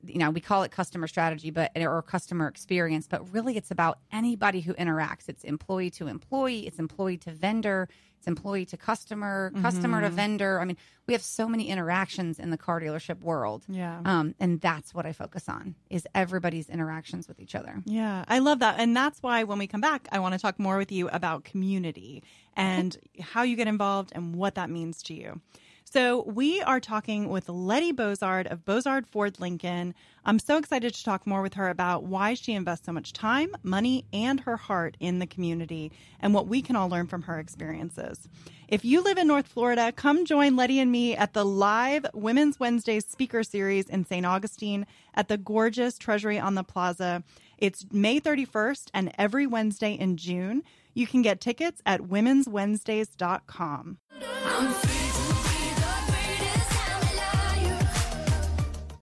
you 0.06 0.18
know 0.18 0.30
we 0.30 0.40
call 0.40 0.64
it 0.64 0.72
customer 0.72 1.08
strategy 1.08 1.52
but 1.52 1.72
or 1.76 2.02
customer 2.02 2.48
experience 2.48 3.08
but 3.08 3.34
really 3.34 3.58
it's 3.58 3.72
about 3.72 4.00
anybody 4.12 4.62
who 4.62 4.74
interacts. 4.76 5.28
It's 5.28 5.44
employee 5.44 5.90
to 5.92 6.08
employee 6.08 6.68
it's 6.68 6.80
employee 6.80 7.18
to 7.18 7.32
vendor 7.32 7.90
it's 8.18 8.28
employee 8.28 8.66
to 8.66 8.78
customer 8.78 9.52
mm-hmm. 9.52 9.62
customer 9.62 10.02
to 10.02 10.10
vendor. 10.10 10.60
I 10.60 10.66
mean 10.66 10.78
we 11.08 11.14
have 11.14 11.22
so 11.22 11.48
many 11.48 11.70
interactions 11.70 12.40
in 12.40 12.50
the 12.50 12.58
car 12.58 12.80
dealership 12.80 13.22
world. 13.22 13.64
Yeah. 13.68 14.02
Um, 14.06 14.36
and 14.40 14.62
that's 14.62 14.94
what 14.94 15.06
i 15.06 15.14
focus 15.14 15.50
on 15.50 15.76
is 15.90 16.08
everybody's 16.14 16.70
interactions 16.70 17.28
with 17.28 17.40
each 17.40 17.56
other. 17.56 17.82
Yeah 17.86 18.24
i 18.28 18.40
love 18.40 18.60
that. 18.60 18.80
And 18.80 18.96
that's 18.96 19.22
why 19.22 19.44
when 19.44 19.60
we 19.60 19.68
come 19.68 19.82
back 19.82 20.08
i 20.12 20.20
want 20.20 20.34
to 20.34 20.40
talk 20.40 20.60
more 20.60 20.78
with 20.78 20.92
you 20.92 21.10
about 21.10 21.44
community 21.44 22.24
and 22.56 22.98
how 23.20 23.44
you 23.44 23.56
get 23.56 23.68
involved 23.68 24.12
and 24.16 24.36
what 24.36 24.56
that 24.56 24.70
means 24.70 25.04
to 25.04 25.14
you 25.14 25.42
so 25.92 26.24
we 26.24 26.62
are 26.62 26.80
talking 26.80 27.30
with 27.30 27.50
Letty 27.50 27.92
Bozard 27.92 28.46
of 28.48 28.64
Bozard 28.64 29.08
Ford 29.08 29.40
Lincoln. 29.40 29.96
I'm 30.24 30.38
so 30.38 30.58
excited 30.58 30.94
to 30.94 31.04
talk 31.04 31.26
more 31.26 31.42
with 31.42 31.56
her 31.56 31.70
about 31.70 32.04
why 32.04 32.36
she 32.36 32.54
invests 32.54 32.86
so 32.86 32.92
much 32.92 33.12
time, 33.12 33.56
money, 33.64 34.06
and 34.14 34.40
her 34.42 34.58
heart 34.58 34.98
in 35.00 35.18
the 35.18 35.26
community 35.26 35.92
and 36.20 36.34
what 36.34 36.48
we 36.48 36.62
can 36.62 36.76
all 36.76 36.90
learn 36.90 37.08
from 37.08 37.24
her 37.24 37.40
experiences. 37.40 38.30
If 38.68 38.86
you 38.86 39.02
live 39.02 39.18
in 39.18 39.26
North 39.28 39.48
Florida, 39.48 39.92
come 39.92 40.26
join 40.26 40.56
Letty 40.56 40.80
and 40.80 40.92
me 40.92 41.16
at 41.16 41.34
the 41.34 41.44
live 41.44 42.06
Women's 42.14 42.60
Wednesdays 42.60 43.08
speaker 43.08 43.42
series 43.44 43.90
in 43.90 44.06
St. 44.06 44.26
Augustine 44.26 44.86
at 45.16 45.28
the 45.28 45.38
gorgeous 45.38 45.98
Treasury 45.98 46.38
on 46.38 46.54
the 46.54 46.64
Plaza. 46.64 47.24
It's 47.58 47.86
May 47.92 48.20
31st 48.20 48.92
and 48.94 49.12
every 49.18 49.48
Wednesday 49.48 49.94
in 49.94 50.18
June. 50.18 50.62
You 50.94 51.08
can 51.08 51.24
get 51.24 51.42
tickets 51.42 51.82
at 51.86 52.02
womenswednesdays.com. 52.02 53.98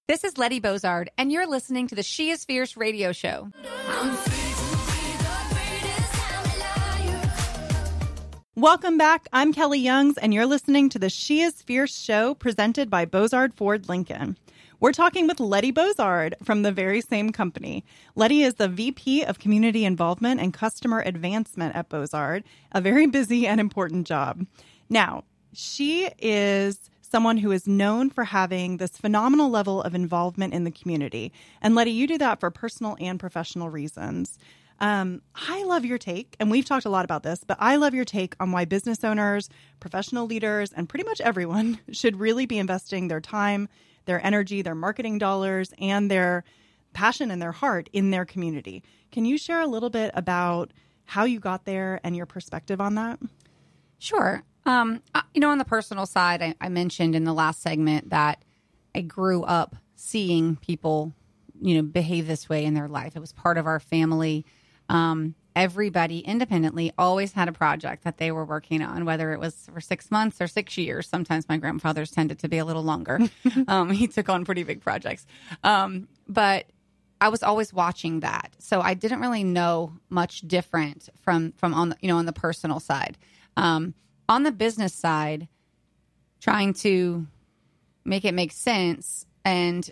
This 0.07 0.23
is 0.23 0.37
Letty 0.37 0.61
Bozard, 0.61 1.09
and 1.17 1.33
you're 1.33 1.45
listening 1.45 1.85
to 1.87 1.95
the 1.95 2.01
She 2.01 2.29
is 2.29 2.45
Fierce 2.45 2.77
radio 2.77 3.11
show. 3.11 3.51
Welcome 8.55 8.97
back. 8.97 9.27
I'm 9.33 9.51
Kelly 9.51 9.79
Youngs, 9.79 10.17
and 10.17 10.33
you're 10.33 10.45
listening 10.45 10.87
to 10.91 10.97
the 10.97 11.09
She 11.09 11.41
is 11.41 11.61
Fierce 11.61 11.93
show 11.93 12.35
presented 12.35 12.89
by 12.89 13.03
Bozard 13.03 13.53
Ford 13.55 13.89
Lincoln. 13.89 14.37
We're 14.79 14.93
talking 14.93 15.27
with 15.27 15.41
Letty 15.41 15.73
Bozard 15.73 16.35
from 16.41 16.61
the 16.61 16.71
very 16.71 17.01
same 17.01 17.31
company. 17.31 17.83
Letty 18.15 18.43
is 18.43 18.53
the 18.53 18.69
VP 18.69 19.25
of 19.25 19.39
Community 19.39 19.83
Involvement 19.83 20.39
and 20.39 20.53
Customer 20.53 21.01
Advancement 21.01 21.75
at 21.75 21.89
Bozard, 21.89 22.45
a 22.71 22.79
very 22.79 23.07
busy 23.07 23.45
and 23.45 23.59
important 23.59 24.07
job. 24.07 24.45
Now, 24.89 25.25
she 25.51 26.09
is 26.17 26.89
someone 27.09 27.37
who 27.37 27.51
is 27.51 27.67
known 27.67 28.09
for 28.09 28.25
having 28.25 28.77
this 28.77 28.97
phenomenal 28.97 29.49
level 29.49 29.81
of 29.81 29.95
involvement 29.95 30.53
in 30.53 30.63
the 30.63 30.71
community. 30.71 31.31
And 31.61 31.75
Letty, 31.75 31.91
you 31.91 32.07
do 32.07 32.17
that 32.17 32.39
for 32.39 32.51
personal 32.51 32.97
and 32.99 33.19
professional 33.19 33.69
reasons. 33.69 34.37
Um, 34.79 35.21
I 35.35 35.63
love 35.63 35.85
your 35.85 35.97
take, 35.97 36.35
and 36.39 36.51
we've 36.51 36.65
talked 36.65 36.85
a 36.85 36.89
lot 36.89 37.05
about 37.05 37.23
this, 37.23 37.43
but 37.43 37.57
I 37.59 37.77
love 37.77 37.95
your 37.95 38.05
take 38.05 38.35
on 38.39 38.51
why 38.51 38.65
business 38.65 39.03
owners, 39.03 39.49
professional 39.79 40.27
leaders, 40.27 40.71
and 40.71 40.87
pretty 40.87 41.05
much 41.05 41.19
everyone 41.21 41.79
should 41.91 42.19
really 42.19 42.45
be 42.45 42.59
investing 42.59 43.07
their 43.07 43.21
time, 43.21 43.69
their 44.05 44.23
energy, 44.25 44.61
their 44.61 44.75
marketing 44.75 45.17
dollars, 45.17 45.73
and 45.79 46.11
their 46.11 46.43
passion 46.93 47.31
and 47.31 47.41
their 47.41 47.51
heart 47.51 47.89
in 47.91 48.11
their 48.11 48.25
community. 48.25 48.83
Can 49.11 49.25
you 49.25 49.37
share 49.37 49.61
a 49.61 49.67
little 49.67 49.89
bit 49.89 50.11
about 50.13 50.71
how 51.05 51.23
you 51.23 51.39
got 51.39 51.65
there 51.65 51.99
and 52.03 52.15
your 52.15 52.25
perspective 52.25 52.79
on 52.79 52.95
that? 52.95 53.19
Sure. 53.99 54.43
Um, 54.67 55.01
you 55.33 55.41
know, 55.41 55.49
on 55.49 55.57
the 55.57 55.65
personal 55.65 56.05
side, 56.05 56.41
I, 56.41 56.53
I 56.61 56.69
mentioned 56.69 57.15
in 57.15 57.23
the 57.23 57.33
last 57.33 57.61
segment 57.61 58.11
that 58.11 58.43
I 58.93 59.01
grew 59.01 59.43
up 59.43 59.75
seeing 59.95 60.57
people, 60.57 61.13
you 61.59 61.75
know, 61.75 61.81
behave 61.81 62.27
this 62.27 62.47
way 62.47 62.65
in 62.65 62.73
their 62.75 62.87
life. 62.87 63.15
It 63.15 63.19
was 63.19 63.33
part 63.33 63.57
of 63.57 63.65
our 63.65 63.79
family 63.79 64.45
um, 64.89 65.35
everybody 65.55 66.19
independently 66.19 66.91
always 66.97 67.33
had 67.33 67.47
a 67.47 67.51
project 67.51 68.03
that 68.03 68.17
they 68.17 68.31
were 68.31 68.45
working 68.45 68.81
on, 68.81 69.05
whether 69.05 69.33
it 69.33 69.39
was 69.39 69.67
for 69.73 69.81
six 69.81 70.11
months 70.11 70.39
or 70.39 70.47
six 70.47 70.77
years. 70.77 71.07
Sometimes 71.07 71.49
my 71.49 71.57
grandfather's 71.57 72.11
tended 72.11 72.39
to 72.39 72.47
be 72.47 72.59
a 72.59 72.65
little 72.65 72.83
longer. 72.83 73.19
um, 73.67 73.89
he 73.89 74.07
took 74.07 74.29
on 74.29 74.45
pretty 74.45 74.63
big 74.63 74.81
projects. 74.81 75.25
Um, 75.63 76.07
but 76.27 76.67
I 77.19 77.29
was 77.29 77.41
always 77.41 77.73
watching 77.73 78.19
that. 78.19 78.55
So 78.59 78.81
I 78.81 78.93
didn't 78.93 79.19
really 79.19 79.43
know 79.43 79.93
much 80.09 80.41
different 80.41 81.09
from, 81.21 81.53
from 81.53 81.73
on 81.73 81.89
the, 81.89 81.97
you 82.01 82.07
know, 82.07 82.17
on 82.17 82.27
the 82.27 82.33
personal 82.33 82.79
side. 82.79 83.17
Um, 83.57 83.95
on 84.29 84.43
the 84.43 84.51
business 84.51 84.93
side, 84.93 85.47
trying 86.39 86.73
to 86.73 87.27
make 88.05 88.25
it 88.25 88.33
make 88.33 88.51
sense 88.51 89.25
and 89.43 89.89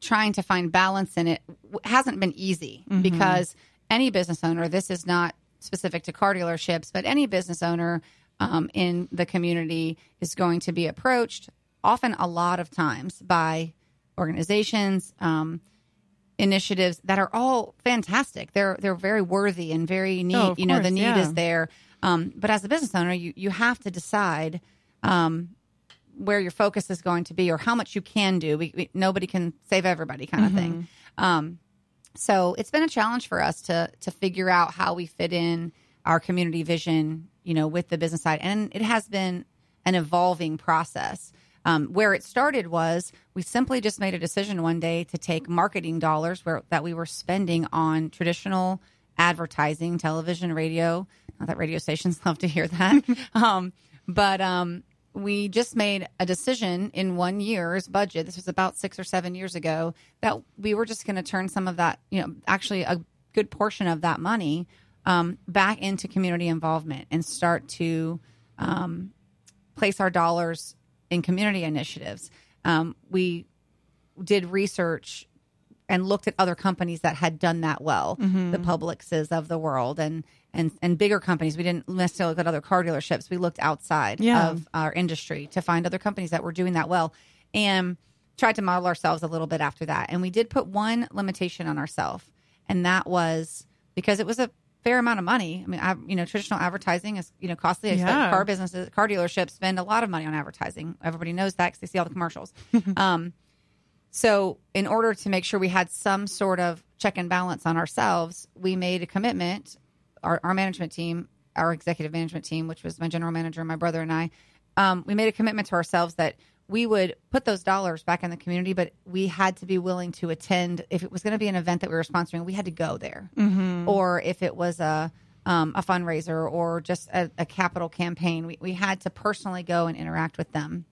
trying 0.00 0.32
to 0.32 0.42
find 0.42 0.72
balance 0.72 1.16
in 1.16 1.28
it 1.28 1.42
hasn't 1.84 2.18
been 2.20 2.32
easy 2.36 2.84
mm-hmm. 2.88 3.02
because– 3.02 3.54
any 3.92 4.10
business 4.10 4.42
owner, 4.42 4.68
this 4.68 4.90
is 4.90 5.06
not 5.06 5.34
specific 5.60 6.02
to 6.04 6.12
car 6.12 6.34
dealerships, 6.34 6.90
but 6.92 7.04
any 7.04 7.26
business 7.26 7.62
owner 7.62 8.00
um, 8.40 8.70
in 8.72 9.06
the 9.12 9.26
community 9.26 9.98
is 10.20 10.34
going 10.34 10.60
to 10.60 10.72
be 10.72 10.86
approached 10.86 11.50
often 11.84 12.14
a 12.18 12.26
lot 12.26 12.58
of 12.58 12.70
times 12.70 13.20
by 13.20 13.74
organizations, 14.18 15.12
um, 15.20 15.60
initiatives 16.38 17.00
that 17.04 17.18
are 17.18 17.28
all 17.32 17.74
fantastic. 17.84 18.52
They're 18.52 18.76
they're 18.80 18.94
very 18.94 19.22
worthy 19.22 19.72
and 19.72 19.86
very 19.86 20.22
neat. 20.22 20.36
Oh, 20.36 20.54
you 20.56 20.66
know, 20.66 20.80
the 20.80 20.90
need 20.90 21.02
yeah. 21.02 21.18
is 21.18 21.34
there. 21.34 21.68
Um, 22.02 22.32
but 22.36 22.50
as 22.50 22.64
a 22.64 22.68
business 22.68 22.94
owner, 22.94 23.12
you 23.12 23.32
you 23.36 23.50
have 23.50 23.78
to 23.80 23.90
decide 23.90 24.60
um, 25.02 25.50
where 26.16 26.40
your 26.40 26.50
focus 26.50 26.90
is 26.90 27.02
going 27.02 27.24
to 27.24 27.34
be 27.34 27.50
or 27.50 27.58
how 27.58 27.74
much 27.74 27.94
you 27.94 28.02
can 28.02 28.38
do. 28.38 28.58
We, 28.58 28.72
we, 28.76 28.90
nobody 28.94 29.26
can 29.26 29.52
save 29.68 29.86
everybody, 29.86 30.26
kind 30.26 30.44
of 30.44 30.50
mm-hmm. 30.50 30.58
thing. 30.58 30.88
Um, 31.18 31.58
so 32.14 32.54
it's 32.58 32.70
been 32.70 32.82
a 32.82 32.88
challenge 32.88 33.28
for 33.28 33.42
us 33.42 33.62
to 33.62 33.90
to 34.00 34.10
figure 34.10 34.50
out 34.50 34.74
how 34.74 34.94
we 34.94 35.06
fit 35.06 35.32
in 35.32 35.72
our 36.04 36.20
community 36.20 36.62
vision, 36.62 37.28
you 37.44 37.54
know, 37.54 37.68
with 37.68 37.88
the 37.88 37.98
business 37.98 38.22
side, 38.22 38.40
and 38.42 38.70
it 38.74 38.82
has 38.82 39.08
been 39.08 39.44
an 39.84 39.94
evolving 39.94 40.58
process. 40.58 41.32
Um, 41.64 41.92
where 41.92 42.12
it 42.12 42.24
started 42.24 42.66
was 42.66 43.12
we 43.34 43.42
simply 43.42 43.80
just 43.80 44.00
made 44.00 44.14
a 44.14 44.18
decision 44.18 44.62
one 44.62 44.80
day 44.80 45.04
to 45.04 45.16
take 45.16 45.48
marketing 45.48 46.00
dollars 46.00 46.44
where 46.44 46.62
that 46.70 46.82
we 46.82 46.92
were 46.92 47.06
spending 47.06 47.68
on 47.72 48.10
traditional 48.10 48.82
advertising, 49.18 49.98
television, 49.98 50.52
radio. 50.52 51.06
Not 51.38 51.48
that 51.48 51.58
radio 51.58 51.78
stations 51.78 52.20
love 52.26 52.38
to 52.38 52.48
hear 52.48 52.68
that, 52.68 53.04
um, 53.34 53.72
but 54.06 54.40
um, 54.40 54.82
we 55.14 55.48
just 55.48 55.76
made 55.76 56.08
a 56.18 56.26
decision 56.26 56.90
in 56.94 57.16
one 57.16 57.40
year's 57.40 57.88
budget. 57.88 58.26
This 58.26 58.36
was 58.36 58.48
about 58.48 58.76
six 58.76 58.98
or 58.98 59.04
seven 59.04 59.34
years 59.34 59.54
ago 59.54 59.94
that 60.20 60.40
we 60.56 60.74
were 60.74 60.84
just 60.84 61.04
going 61.06 61.16
to 61.16 61.22
turn 61.22 61.48
some 61.48 61.68
of 61.68 61.76
that, 61.76 61.98
you 62.10 62.20
know, 62.20 62.34
actually 62.46 62.82
a 62.82 63.00
good 63.32 63.50
portion 63.50 63.86
of 63.86 64.02
that 64.02 64.20
money 64.20 64.66
um, 65.04 65.38
back 65.48 65.80
into 65.80 66.08
community 66.08 66.48
involvement 66.48 67.06
and 67.10 67.24
start 67.24 67.68
to 67.68 68.20
um, 68.58 69.12
place 69.74 70.00
our 70.00 70.10
dollars 70.10 70.76
in 71.10 71.22
community 71.22 71.64
initiatives. 71.64 72.30
Um, 72.64 72.96
we 73.10 73.46
did 74.22 74.46
research 74.46 75.26
and 75.92 76.08
looked 76.08 76.26
at 76.26 76.34
other 76.38 76.54
companies 76.54 77.02
that 77.02 77.16
had 77.16 77.38
done 77.38 77.60
that 77.60 77.82
well, 77.82 78.16
mm-hmm. 78.16 78.50
the 78.50 78.56
Publixes 78.56 79.30
of 79.30 79.46
the 79.48 79.58
world, 79.58 80.00
and 80.00 80.24
and 80.54 80.72
and 80.80 80.96
bigger 80.96 81.20
companies. 81.20 81.54
We 81.58 81.62
didn't 81.62 81.86
necessarily 81.86 82.32
look 82.32 82.38
at 82.40 82.46
other 82.46 82.62
car 82.62 82.82
dealerships. 82.82 83.28
We 83.28 83.36
looked 83.36 83.58
outside 83.60 84.18
yeah. 84.18 84.48
of 84.48 84.66
our 84.72 84.90
industry 84.94 85.48
to 85.48 85.60
find 85.60 85.84
other 85.84 85.98
companies 85.98 86.30
that 86.30 86.42
were 86.42 86.50
doing 86.50 86.72
that 86.72 86.88
well, 86.88 87.12
and 87.52 87.98
tried 88.38 88.54
to 88.54 88.62
model 88.62 88.86
ourselves 88.86 89.22
a 89.22 89.26
little 89.26 89.46
bit 89.46 89.60
after 89.60 89.84
that. 89.84 90.06
And 90.08 90.22
we 90.22 90.30
did 90.30 90.48
put 90.48 90.66
one 90.66 91.08
limitation 91.12 91.66
on 91.66 91.78
ourselves, 91.78 92.24
and 92.70 92.86
that 92.86 93.06
was 93.06 93.66
because 93.94 94.18
it 94.18 94.24
was 94.24 94.38
a 94.38 94.50
fair 94.82 94.98
amount 94.98 95.18
of 95.18 95.26
money. 95.26 95.62
I 95.62 95.68
mean, 95.68 95.80
I, 95.80 95.94
you 96.06 96.16
know, 96.16 96.24
traditional 96.24 96.58
advertising 96.58 97.18
is 97.18 97.30
you 97.38 97.48
know 97.48 97.56
costly. 97.56 97.92
Yeah. 97.92 98.30
Car 98.30 98.46
businesses, 98.46 98.88
car 98.88 99.08
dealerships 99.08 99.50
spend 99.50 99.78
a 99.78 99.82
lot 99.82 100.04
of 100.04 100.08
money 100.08 100.24
on 100.24 100.32
advertising. 100.32 100.96
Everybody 101.04 101.34
knows 101.34 101.52
that 101.56 101.66
because 101.66 101.80
they 101.80 101.86
see 101.86 101.98
all 101.98 102.06
the 102.06 102.12
commercials. 102.12 102.54
um, 102.96 103.34
so, 104.12 104.58
in 104.74 104.86
order 104.86 105.14
to 105.14 105.28
make 105.30 105.44
sure 105.44 105.58
we 105.58 105.68
had 105.68 105.90
some 105.90 106.26
sort 106.26 106.60
of 106.60 106.84
check 106.98 107.18
and 107.18 107.28
balance 107.28 107.66
on 107.66 107.76
ourselves, 107.76 108.46
we 108.54 108.76
made 108.76 109.02
a 109.02 109.06
commitment 109.06 109.76
our, 110.22 110.38
our 110.44 110.54
management 110.54 110.92
team, 110.92 111.28
our 111.56 111.72
executive 111.72 112.12
management 112.12 112.44
team, 112.44 112.68
which 112.68 112.84
was 112.84 113.00
my 113.00 113.08
general 113.08 113.32
manager, 113.32 113.64
my 113.64 113.76
brother, 113.76 114.00
and 114.00 114.12
I, 114.12 114.30
um, 114.76 115.02
we 115.06 115.14
made 115.14 115.28
a 115.28 115.32
commitment 115.32 115.68
to 115.68 115.74
ourselves 115.74 116.14
that 116.14 116.36
we 116.68 116.86
would 116.86 117.16
put 117.30 117.44
those 117.44 117.62
dollars 117.62 118.02
back 118.02 118.22
in 118.22 118.30
the 118.30 118.36
community, 118.36 118.72
but 118.72 118.92
we 119.04 119.26
had 119.26 119.56
to 119.56 119.66
be 119.66 119.78
willing 119.78 120.12
to 120.12 120.30
attend. 120.30 120.84
If 120.90 121.02
it 121.02 121.10
was 121.10 121.22
going 121.22 121.32
to 121.32 121.38
be 121.38 121.48
an 121.48 121.56
event 121.56 121.80
that 121.80 121.90
we 121.90 121.96
were 121.96 122.04
sponsoring, 122.04 122.44
we 122.44 122.52
had 122.52 122.66
to 122.66 122.70
go 122.70 122.96
there. 122.96 123.30
Mm-hmm. 123.36 123.88
Or 123.88 124.22
if 124.22 124.42
it 124.42 124.56
was 124.56 124.78
a 124.80 125.12
um, 125.44 125.72
a 125.74 125.82
fundraiser 125.82 126.50
or 126.50 126.80
just 126.80 127.08
a, 127.12 127.28
a 127.36 127.44
capital 127.44 127.88
campaign, 127.88 128.46
we, 128.46 128.58
we 128.60 128.74
had 128.74 129.00
to 129.00 129.10
personally 129.10 129.64
go 129.64 129.88
and 129.88 129.96
interact 129.96 130.38
with 130.38 130.52
them. 130.52 130.84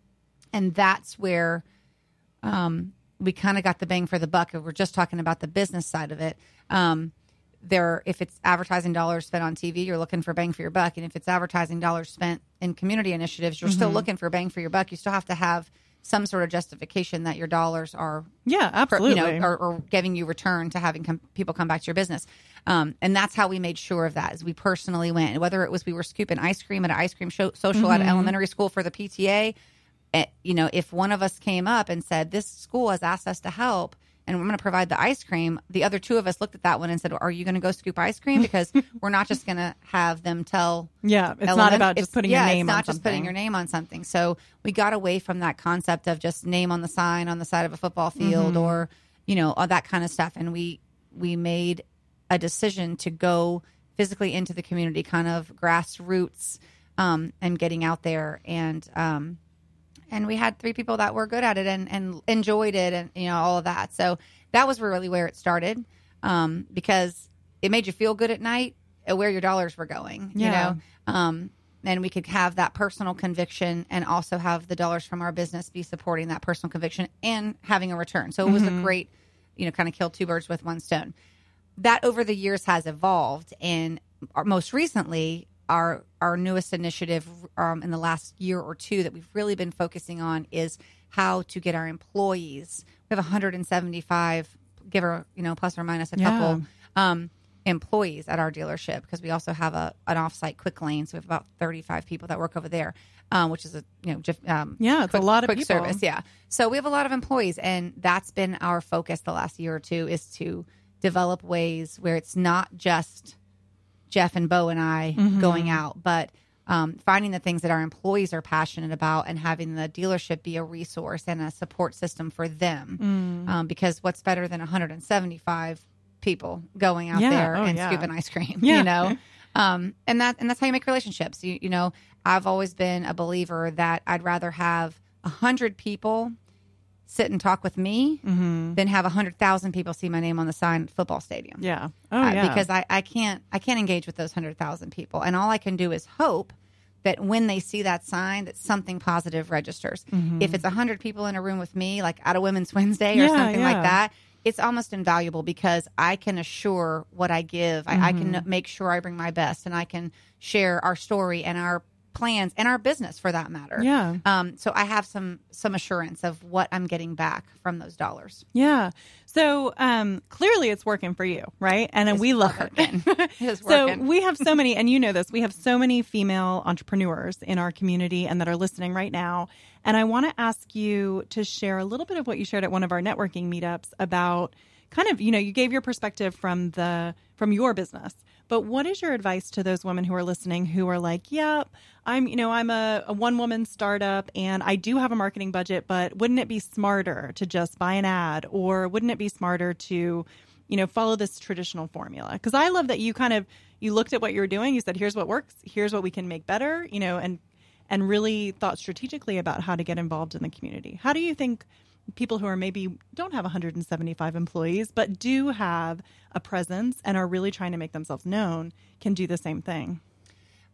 And 0.53 0.75
that's 0.75 1.17
where 1.21 1.63
um, 2.43 2.93
we 3.21 3.33
kind 3.33 3.59
of 3.59 3.65
got 3.65 3.79
the 3.79 3.87
bang 3.87 4.07
for 4.07 4.19
the 4.19 4.27
buck. 4.27 4.55
If 4.55 4.63
we're 4.63 4.73
just 4.73 4.95
talking 4.95 5.21
about 5.21 5.41
the 5.41 5.49
business 5.49 5.87
side 5.87 6.11
of 6.11 6.21
it. 6.21 6.37
Um, 6.69 7.13
there 7.63 8.03
if 8.07 8.23
it's 8.23 8.41
advertising 8.43 8.93
dollars 8.93 9.27
spent 9.27 9.45
on 9.45 9.55
TV, 9.55 9.85
you're 9.85 9.99
looking 9.99 10.23
for 10.23 10.33
bang 10.33 10.53
for 10.53 10.63
your 10.63 10.71
buck, 10.71 10.97
and 10.97 11.05
if 11.05 11.15
it's 11.15 11.29
advertising 11.29 11.79
dollars 11.79 12.11
spent 12.11 12.41
in 12.61 12.75
community 12.75 13.13
initiatives, 13.13 13.61
you're 13.61 13.69
mm-hmm. 13.69 13.77
still 13.77 13.91
looking 13.91 14.17
for 14.17 14.31
bang 14.31 14.49
for 14.49 14.61
your 14.61 14.71
buck. 14.71 14.91
You 14.91 14.97
still 14.97 15.13
have 15.13 15.27
to 15.27 15.35
have 15.35 15.71
some 16.03 16.27
sort 16.27 16.43
of 16.43 16.49
justification 16.49 17.25
that 17.25 17.37
your 17.37 17.47
dollars 17.47 17.95
are 17.95 18.25
yeah 18.47 18.71
absolutely 18.73 19.11
you 19.11 19.17
know 19.17 19.47
are, 19.47 19.59
are 19.59 19.83
giving 19.91 20.17
you 20.17 20.25
return 20.25 20.71
to 20.71 20.79
having 20.79 21.05
com- 21.05 21.21
people 21.35 21.53
come 21.53 21.69
back 21.69 21.83
to 21.83 21.87
your 21.87 21.95
business 21.95 22.27
um, 22.67 22.95
and 23.03 23.15
that's 23.15 23.35
how 23.35 23.49
we 23.49 23.59
made 23.59 23.77
sure 23.77 24.07
of 24.07 24.15
that 24.15 24.33
as 24.33 24.43
we 24.43 24.53
personally 24.53 25.13
went 25.13 25.39
whether 25.41 25.63
it 25.65 25.71
was 25.71 25.85
we 25.85 25.93
were 25.93 26.03
scooping 26.03 26.39
ice 26.39 26.63
cream 26.63 26.85
at 26.85 26.91
an 26.91 26.97
ice 26.97 27.15
cream 27.15 27.29
show, 27.29 27.51
social 27.55 27.83
mm-hmm. 27.83 27.93
at 27.93 28.01
an 28.01 28.09
elementary 28.09 28.47
school 28.47 28.69
for 28.69 28.83
the 28.83 28.91
pta 28.91 29.55
you 30.43 30.55
know 30.55 30.69
if 30.73 30.93
one 30.93 31.13
of 31.13 31.23
us 31.23 31.39
came 31.39 31.67
up 31.67 31.89
and 31.89 32.05
said 32.05 32.31
this 32.31 32.47
school 32.47 32.91
has 32.91 33.03
asked 33.03 33.29
us 33.29 33.41
to 33.41 33.51
help 33.51 33.97
and 34.31 34.37
I'm 34.37 34.47
going 34.47 34.57
to 34.57 34.63
provide 34.63 34.89
the 34.89 35.01
ice 35.01 35.25
cream. 35.25 35.61
The 35.71 35.83
other 35.83 35.99
two 35.99 36.17
of 36.17 36.29
us 36.29 36.41
looked 36.41 36.55
at 36.55 36.63
that 36.63 36.79
one 36.79 36.89
and 36.89 37.01
said, 37.01 37.13
"Are 37.13 37.31
you 37.33 37.45
going 37.45 37.57
to 37.57 37.61
go 37.61 37.73
scoop 37.73 37.99
ice 37.99 38.21
cream? 38.21 38.43
Because 38.43 38.73
we're 39.01 39.11
not 39.11 39.27
just 39.27 39.45
going 39.45 39.57
to 39.57 39.75
have 39.87 40.23
them 40.23 40.45
tell." 40.45 40.89
Yeah, 41.03 41.33
it's 41.33 41.49
element. 41.49 41.57
not 41.57 41.73
about 41.75 41.97
just 41.97 42.13
putting 42.13 42.31
yeah, 42.31 42.47
your 42.47 42.55
name. 42.55 42.69
It's 42.69 42.73
not 42.73 42.87
just 42.87 42.99
something. 42.99 43.11
putting 43.11 43.25
your 43.25 43.33
name 43.33 43.57
on 43.57 43.67
something. 43.67 44.05
So 44.05 44.37
we 44.63 44.71
got 44.71 44.93
away 44.93 45.19
from 45.19 45.41
that 45.41 45.59
concept 45.59 46.07
of 46.07 46.21
just 46.21 46.47
name 46.47 46.71
on 46.71 46.81
the 46.81 46.87
sign 46.87 47.27
on 47.27 47.41
the 47.41 47.45
side 47.45 47.67
of 47.67 47.73
a 47.73 47.77
football 47.77 48.11
field 48.11 48.55
mm-hmm. 48.55 48.63
or 48.63 48.89
you 49.27 49.35
know 49.35 49.53
all 49.53 49.67
that 49.67 49.83
kind 49.83 50.05
of 50.05 50.11
stuff. 50.11 50.35
And 50.37 50.53
we 50.53 50.79
we 51.13 51.35
made 51.35 51.83
a 52.31 52.39
decision 52.39 52.97
to 52.99 53.11
go 53.11 53.63
physically 53.97 54.33
into 54.33 54.53
the 54.53 54.63
community, 54.63 55.03
kind 55.03 55.27
of 55.27 55.53
grassroots, 55.57 56.61
um, 56.99 57.33
and 57.41 57.59
getting 57.59 57.83
out 57.83 58.03
there 58.03 58.41
and. 58.45 58.89
Um, 58.95 59.39
and 60.11 60.27
we 60.27 60.37
had 60.37 60.59
three 60.59 60.73
people 60.73 60.97
that 60.97 61.15
were 61.15 61.27
good 61.27 61.45
at 61.45 61.57
it 61.59 61.67
and, 61.67 61.91
and 61.91 62.21
enjoyed 62.27 62.75
it 62.75 62.93
and 62.93 63.11
you 63.15 63.29
know 63.29 63.37
all 63.37 63.59
of 63.59 63.65
that 63.65 63.93
so 63.95 64.19
that 64.53 64.67
was 64.67 64.81
really 64.81 65.09
where 65.09 65.27
it 65.27 65.37
started 65.37 65.85
um, 66.23 66.67
because 66.73 67.29
it 67.63 67.71
made 67.71 67.87
you 67.87 67.93
feel 67.93 68.15
good 68.15 68.31
at 68.31 68.41
night 68.41 68.75
where 69.07 69.31
your 69.31 69.41
dollars 69.41 69.77
were 69.77 69.87
going 69.87 70.33
yeah. 70.35 70.47
you 70.47 70.53
know 70.53 70.81
um, 71.13 71.51
and 71.85 72.01
we 72.03 72.09
could 72.09 72.27
have 72.27 72.57
that 72.57 72.75
personal 72.75 73.15
conviction 73.15 73.87
and 73.91 74.05
also 74.05 74.39
have 74.39 74.69
the 74.69 74.77
dollars 74.77 75.05
from 75.05 75.23
our 75.23 75.33
business 75.33 75.71
be 75.71 75.83
supporting 75.83 76.29
that 76.29 76.43
personal 76.43 76.71
conviction 76.71 77.09
and 77.23 77.55
having 77.63 77.91
a 77.93 77.97
return. 77.97 78.33
So 78.33 78.47
it 78.47 78.51
was 78.51 78.63
a 78.63 78.71
great, 78.71 79.11
you 79.57 79.65
know, 79.65 79.73
kind 79.73 79.89
of 79.89 79.95
kill 79.95 80.11
two 80.11 80.27
birds 80.27 80.49
with 80.49 80.65
one 80.65 80.81
stone. 80.81 81.15
That 81.79 82.05
over 82.05 82.25
the 82.25 82.37
years 82.37 82.65
has 82.67 82.87
evolved, 82.87 83.55
and 83.61 84.01
most 84.45 84.73
recently, 84.75 85.49
our 85.71 86.05
our 86.21 86.37
newest 86.37 86.73
initiative 86.75 87.27
um, 87.57 87.83
in 87.83 87.91
the 87.91 87.97
last 87.99 88.35
year 88.39 88.61
or 88.61 88.75
two 88.75 89.03
that 89.05 89.13
we've 89.15 89.29
really 89.33 89.55
been 89.55 89.71
focusing 89.71 90.21
on 90.21 90.47
is 90.51 90.77
how 91.09 91.43
to 91.43 91.61
get 91.61 91.75
our 91.75 91.89
employees. 91.89 92.85
We 93.09 93.17
have 93.17 93.25
175, 93.25 94.49
give 94.91 95.05
or 95.05 95.25
you 95.35 95.43
know 95.43 95.55
plus 95.55 95.79
or 95.79 95.85
minus 95.85 96.13
a 96.13 96.19
Yeah. 96.19 96.31
couple 96.31 96.63
um, 96.97 97.31
employees 97.67 98.27
at 98.27 98.39
our 98.39 98.51
dealership 98.51 99.03
because 99.03 99.23
we 99.23 99.31
also 99.31 99.53
have 99.53 99.75
a 99.75 99.95
an 100.07 100.17
offsite 100.17 100.57
quick 100.57 100.83
lane, 100.83 101.07
so 101.07 101.17
we 101.17 101.19
have 101.19 101.25
about 101.25 101.47
35 101.59 102.05
people 102.07 102.29
that 102.29 102.39
work 102.39 102.57
over 102.57 102.69
there, 102.69 102.95
um, 103.33 103.51
which 103.51 103.65
is 103.65 103.75
a 103.75 103.85
you 104.05 104.13
know 104.15 104.21
just 104.21 104.47
um, 104.49 104.77
Yeah, 104.81 105.05
it's 105.05 105.15
a 105.15 105.21
lot 105.21 105.45
of 105.45 105.49
quick 105.49 105.59
people. 105.59 105.77
service. 105.77 106.03
Yeah, 106.03 106.21
so 106.49 106.69
we 106.69 106.77
have 106.77 106.87
a 106.87 106.91
lot 106.91 107.07
of 107.07 107.13
employees, 107.13 107.59
and 107.59 107.93
that's 107.97 108.31
been 108.33 108.57
our 108.61 108.81
focus 108.81 109.21
the 109.21 109.33
last 109.33 109.59
year 109.61 109.75
or 109.75 109.81
two 109.81 110.09
is 110.09 110.27
to 110.33 110.67
develop 111.01 111.43
ways 111.43 111.97
where 112.01 112.17
it's 112.17 112.37
not 112.37 112.69
just 112.77 113.37
Jeff 114.11 114.37
and 114.37 114.49
Bo 114.49 114.69
and 114.69 114.79
I 114.81 115.15
Mm-hmm. 115.19 115.41
going 115.41 115.71
out, 115.71 116.03
but 116.03 116.31
um, 116.67 116.95
finding 117.05 117.31
the 117.33 117.39
things 117.41 117.63
that 117.63 117.71
our 117.73 117.81
employees 117.81 118.33
are 118.33 118.43
passionate 118.43 118.93
about 118.93 119.25
and 119.27 119.39
having 119.39 119.75
the 119.75 119.89
dealership 119.89 120.43
be 120.45 120.57
a 120.57 120.63
resource 120.63 121.25
and 121.27 121.41
a 121.41 121.51
support 121.51 121.95
system 121.97 122.31
for 122.31 122.47
them. 122.47 123.47
Mm. 123.49 123.51
Um, 123.53 123.67
because 123.67 124.03
what's 124.05 124.23
better 124.23 124.47
than 124.47 124.61
175 124.61 125.81
people 126.21 126.63
going 126.77 127.09
out 127.11 127.21
Yeah. 127.21 127.31
there 127.31 127.57
Oh, 127.57 127.65
and 127.65 127.77
yeah. 127.77 127.89
scooping 127.91 128.11
ice 128.11 128.29
cream? 128.29 128.59
Yeah. 128.63 128.79
You 128.79 128.85
know, 128.85 129.17
um, 129.57 129.95
and 130.07 130.21
that 130.21 130.37
and 130.39 130.49
that's 130.49 130.61
how 130.61 130.67
you 130.67 130.73
make 130.73 130.87
relationships. 130.87 131.43
You 131.43 131.59
you 131.61 131.69
know, 131.71 131.93
I've 132.25 132.47
always 132.47 132.75
been 132.75 133.05
a 133.05 133.15
believer 133.15 133.71
that 133.73 134.03
I'd 134.07 134.23
rather 134.23 134.53
have 134.53 135.01
a 135.25 135.29
hundred 135.29 135.77
people 135.77 136.33
sit 137.13 137.31
and 137.31 137.41
talk 137.41 137.65
with 137.65 137.77
me 137.77 138.21
Mm-hmm. 138.25 138.75
than 138.75 138.87
have 138.87 139.05
a 139.05 139.09
hundred 139.09 139.37
thousand 139.37 139.73
people 139.73 139.93
see 139.95 140.09
my 140.09 140.21
name 140.21 140.39
on 140.39 140.47
the 140.47 140.53
sign 140.53 140.83
at 140.85 140.91
football 140.91 141.21
stadium 141.21 141.59
Yeah. 141.61 141.89
Oh, 142.13 142.23
uh, 142.23 142.33
yeah. 142.33 142.49
because 142.49 142.71
I, 142.71 142.85
I 142.89 143.01
can't 143.01 143.43
I 143.53 143.59
can't 143.59 143.79
engage 143.81 144.07
with 144.07 144.17
those 144.17 144.33
hundred 144.33 144.57
thousand 144.57 144.91
people, 144.93 145.21
and 145.23 145.35
all 145.35 145.51
I 145.51 145.59
can 145.59 145.77
do 145.77 145.91
is 145.93 146.07
hope 146.07 146.53
that 147.03 147.19
when 147.19 147.47
they 147.47 147.59
see 147.61 147.83
that 147.83 148.05
sign, 148.05 148.45
that 148.45 148.57
something 148.59 148.99
positive 149.01 149.51
registers. 149.51 150.05
If 150.39 150.53
it's 150.55 150.65
hundred 150.65 151.01
people 151.01 151.25
in 151.27 151.35
a 151.35 151.43
room 151.43 151.59
with 151.59 151.75
me, 151.75 152.03
like 152.03 152.19
at 152.25 152.37
a 152.37 152.41
Women's 152.41 152.75
Wednesday 152.75 153.15
or 153.19 153.25
Mm-hmm. 153.25 153.35
Yeah, 153.35 153.37
something 153.45 153.61
yeah. 153.61 153.73
like 153.73 153.83
that, 153.83 154.13
it's 154.45 154.59
almost 154.59 154.93
invaluable 154.93 155.43
because 155.43 155.89
I 155.99 156.17
can 156.17 156.37
assure 156.39 157.07
what 157.11 157.31
I 157.31 157.41
give. 157.43 157.89
I, 157.89 157.93
I 158.09 158.13
Mm-hmm. 158.13 158.33
can 158.35 158.43
make 158.47 158.67
sure 158.67 158.91
I 158.91 159.01
bring 159.01 159.17
my 159.17 159.31
best, 159.31 159.65
and 159.67 159.75
I 159.75 159.85
can 159.85 160.13
share 160.39 160.83
our 160.85 160.95
story 160.97 161.43
and 161.43 161.57
our 161.59 161.83
plans 162.13 162.53
and 162.57 162.67
our 162.67 162.79
business 162.79 163.19
for 163.19 163.31
that 163.31 163.51
matter. 163.51 163.81
Yeah. 163.83 164.17
Um, 164.25 164.57
so 164.57 164.73
I 164.75 164.85
have 164.85 165.07
some 165.07 165.41
some 165.51 165.75
assurance 165.75 166.25
of 166.25 166.43
what 166.43 166.69
I'm 166.73 166.87
getting 166.87 167.15
back 167.15 167.45
from 167.63 167.79
those 167.79 167.97
dollars. 167.97 168.45
Yeah. 168.53 168.91
So 169.27 169.73
um, 169.77 170.23
clearly 170.29 170.71
it's 170.71 170.85
working 170.85 171.15
for 171.15 171.25
you, 171.25 171.45
right? 171.61 171.89
And 171.93 172.09
then 172.09 172.19
we 172.19 172.35
love 172.35 172.59
working. 172.59 173.03
it. 173.07 173.31
It's 173.41 173.63
so 173.63 173.87
working. 173.87 174.07
we 174.07 174.23
have 174.23 174.37
so 174.37 174.55
many, 174.55 174.75
and 174.77 174.91
you 174.91 174.99
know 174.99 175.13
this, 175.13 175.31
we 175.31 175.43
have 175.43 175.53
so 175.53 175.79
many 175.79 176.03
female 176.03 176.63
entrepreneurs 176.67 177.39
in 177.43 177.59
our 177.59 177.71
community 177.71 178.27
and 178.27 178.41
that 178.41 178.49
are 178.49 178.57
listening 178.57 178.93
right 178.93 179.13
now. 179.13 179.49
And 179.85 179.97
I 179.97 180.05
want 180.05 180.29
to 180.29 180.41
ask 180.41 180.75
you 180.75 181.25
to 181.31 181.45
share 181.45 181.79
a 181.79 181.85
little 181.85 182.07
bit 182.07 182.17
of 182.17 182.27
what 182.27 182.39
you 182.39 182.45
shared 182.45 182.65
at 182.65 182.73
one 182.73 182.83
of 182.83 182.93
our 182.93 183.01
networking 183.01 183.49
meetups 183.51 183.93
about 183.99 184.55
kind 184.91 185.09
of, 185.09 185.21
you 185.21 185.31
know, 185.31 185.39
you 185.39 185.53
gave 185.53 185.73
your 185.73 185.81
perspective 185.81 186.35
from 186.35 186.71
the 186.71 187.15
from 187.37 187.53
your 187.53 187.73
business. 187.73 188.15
But 188.51 188.63
what 188.63 188.85
is 188.85 189.01
your 189.01 189.13
advice 189.13 189.49
to 189.53 189.63
those 189.63 189.85
women 189.85 190.03
who 190.03 190.13
are 190.13 190.25
listening 190.25 190.67
who 190.67 190.89
are 190.89 190.99
like, 190.99 191.31
yeah, 191.31 191.63
I'm, 192.05 192.27
you 192.27 192.35
know, 192.35 192.51
I'm 192.51 192.69
a, 192.69 193.05
a 193.07 193.13
one 193.13 193.39
woman 193.39 193.65
startup 193.65 194.29
and 194.35 194.61
I 194.65 194.75
do 194.75 194.99
have 194.99 195.13
a 195.13 195.15
marketing 195.15 195.53
budget, 195.53 195.85
but 195.87 196.17
wouldn't 196.17 196.41
it 196.41 196.49
be 196.49 196.59
smarter 196.59 197.31
to 197.37 197.47
just 197.47 197.79
buy 197.79 197.93
an 197.93 198.05
ad 198.05 198.47
or 198.51 198.89
wouldn't 198.89 199.13
it 199.13 199.19
be 199.19 199.29
smarter 199.29 199.73
to, 199.73 200.27
you 200.67 200.77
know, 200.77 200.89
follow 200.89 201.15
this 201.15 201.39
traditional 201.39 201.87
formula? 201.87 202.31
Because 202.33 202.53
I 202.53 202.71
love 202.71 202.89
that 202.89 202.99
you 202.99 203.15
kind 203.15 203.33
of, 203.33 203.47
you 203.79 203.95
looked 203.95 204.13
at 204.13 204.21
what 204.21 204.35
you 204.35 204.41
were 204.41 204.49
doing, 204.49 204.75
you 204.75 204.81
said, 204.81 204.97
here's 204.97 205.15
what 205.15 205.29
works, 205.29 205.55
here's 205.63 205.93
what 205.93 206.03
we 206.03 206.11
can 206.11 206.27
make 206.27 206.45
better, 206.45 206.89
you 206.91 206.99
know, 206.99 207.19
and, 207.19 207.39
and 207.89 208.09
really 208.09 208.51
thought 208.51 208.81
strategically 208.81 209.39
about 209.39 209.61
how 209.61 209.77
to 209.77 209.85
get 209.85 209.97
involved 209.97 210.35
in 210.35 210.43
the 210.43 210.51
community. 210.51 210.99
How 211.01 211.13
do 211.13 211.21
you 211.21 211.37
think 211.37 211.65
people 212.15 212.39
who 212.39 212.47
are 212.47 212.57
maybe 212.57 212.89
don't 213.15 213.33
have 213.35 213.45
175 213.45 214.37
employees 214.37 214.91
but 214.91 215.19
do 215.19 215.49
have 215.49 216.01
a 216.33 216.41
presence 216.41 217.01
and 217.05 217.17
are 217.17 217.27
really 217.27 217.51
trying 217.51 217.73
to 217.73 217.79
make 217.79 217.93
themselves 217.93 218.25
known 218.27 218.73
can 219.01 219.15
do 219.15 219.27
the 219.27 219.37
same 219.37 219.63
thing? 219.63 220.01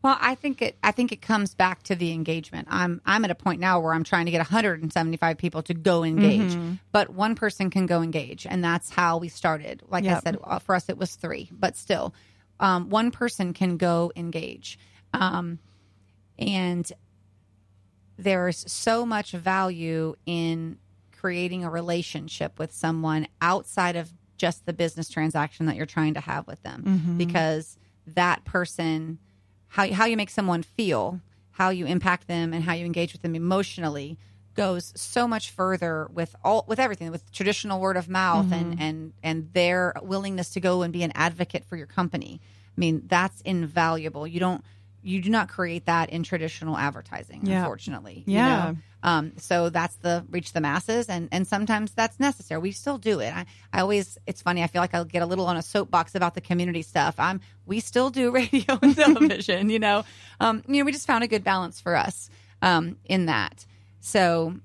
Well, 0.02 0.18
I 0.20 0.34
think 0.36 0.62
it. 0.62 0.76
I 0.84 0.92
think 0.92 1.10
it 1.10 1.20
comes 1.20 1.54
back 1.54 1.82
to 1.84 1.96
the 1.96 2.12
engagement. 2.12 2.68
I'm 2.70 3.00
I'm 3.06 3.24
at 3.24 3.30
a 3.30 3.34
point 3.34 3.60
now 3.60 3.80
where 3.80 3.92
I'm 3.92 4.04
trying 4.04 4.26
to 4.26 4.30
get 4.30 4.38
175 4.38 5.38
people 5.38 5.62
to 5.62 5.74
go 5.74 6.04
engage, 6.04 6.52
Mm-hmm. 6.52 6.74
but 6.92 7.10
one 7.10 7.34
person 7.34 7.70
can 7.70 7.86
go 7.86 8.02
engage, 8.02 8.46
and 8.46 8.62
that's 8.62 8.90
how 8.90 9.18
we 9.18 9.28
started. 9.28 9.82
Like 9.88 10.04
I 10.04 10.20
said, 10.20 10.36
uh, 10.44 10.58
for 10.60 10.76
us 10.76 10.88
it 10.88 10.96
was 10.98 11.16
three, 11.16 11.48
but 11.50 11.76
still, 11.76 12.14
um, 12.60 12.88
one 12.90 13.10
person 13.10 13.52
can 13.52 13.78
go 13.78 14.12
engage, 14.14 14.78
um, 15.12 15.58
and 16.38 16.92
there's 18.18 18.70
so 18.70 19.04
much 19.04 19.32
value 19.32 20.14
in 20.24 20.78
creating 21.18 21.64
a 21.64 21.70
relationship 21.70 22.58
with 22.58 22.72
someone 22.72 23.26
outside 23.40 23.96
of 23.96 24.12
just 24.36 24.66
the 24.66 24.72
business 24.72 25.08
transaction 25.08 25.66
that 25.66 25.76
you're 25.76 25.86
trying 25.86 26.14
to 26.14 26.20
have 26.20 26.46
with 26.46 26.62
them. 26.62 26.82
Mm-hmm. 26.86 27.18
Because 27.18 27.78
that 28.06 28.44
person 28.44 29.18
how 29.68 29.90
how 29.92 30.04
you 30.04 30.16
make 30.16 30.30
someone 30.30 30.62
feel 30.62 31.20
how 31.50 31.70
you 31.70 31.86
impact 31.86 32.28
them 32.28 32.52
and 32.52 32.62
how 32.62 32.72
you 32.74 32.84
engage 32.84 33.12
with 33.12 33.22
them 33.22 33.34
emotionally 33.34 34.18
goes 34.54 34.92
so 34.96 35.26
much 35.28 35.50
further 35.50 36.08
with 36.12 36.34
all 36.44 36.64
with 36.66 36.78
everything 36.78 37.10
with 37.10 37.30
traditional 37.30 37.80
word 37.80 37.96
of 37.96 38.08
mouth 38.08 38.50
and 38.52 38.74
mm-hmm. 38.74 38.82
and 38.82 39.12
and 39.22 39.52
their 39.52 39.94
willingness 40.02 40.50
to 40.50 40.60
go 40.60 40.82
and 40.82 40.92
be 40.92 41.02
an 41.02 41.12
advocate 41.14 41.64
for 41.64 41.76
your 41.76 41.86
company. 41.86 42.40
I 42.76 42.80
mean 42.80 43.02
that's 43.06 43.40
invaluable. 43.42 44.26
You 44.26 44.40
don't 44.40 44.64
you 45.06 45.22
do 45.22 45.30
not 45.30 45.48
create 45.48 45.86
that 45.86 46.10
in 46.10 46.22
traditional 46.24 46.76
advertising 46.76 47.40
Yeah. 47.44 47.60
unfortunately 47.60 48.24
you 48.26 48.36
Yeah. 48.38 48.44
know? 48.72 48.76
Um, 49.02 49.32
so 49.38 49.70
that's 49.70 49.94
the 49.96 50.24
reach 50.30 50.52
the 50.52 50.60
masses, 50.60 51.08
and 51.08 51.28
and 51.30 51.46
sometimes 51.46 51.92
that's 51.92 52.18
necessary. 52.18 52.60
We 52.60 52.72
still 52.72 52.98
do 52.98 53.20
it. 53.20 53.32
I, 53.32 53.46
I 53.72 53.80
always, 53.82 54.18
it's 54.26 54.42
funny. 54.42 54.64
I 54.64 54.66
feel 54.66 54.80
like 54.80 54.94
I'll 54.94 55.04
get 55.04 55.22
a 55.22 55.26
little 55.26 55.46
on 55.46 55.56
a 55.56 55.62
soapbox 55.62 56.16
about 56.16 56.34
the 56.34 56.40
community 56.40 56.82
stuff. 56.82 57.14
I'm, 57.18 57.40
we 57.66 57.78
still 57.78 58.10
do 58.10 58.30
radio 58.42 58.78
and 58.82 58.96
television. 58.96 59.70
You 59.70 59.78
know, 59.78 60.04
um, 60.40 60.64
you 60.66 60.78
know, 60.80 60.84
we 60.84 60.90
just 60.92 61.06
found 61.06 61.22
a 61.22 61.28
good 61.28 61.44
balance 61.44 61.80
for 61.80 61.94
us 61.94 62.30
um, 62.62 62.96
in 63.04 63.26
that. 63.26 63.64
So 64.00 64.56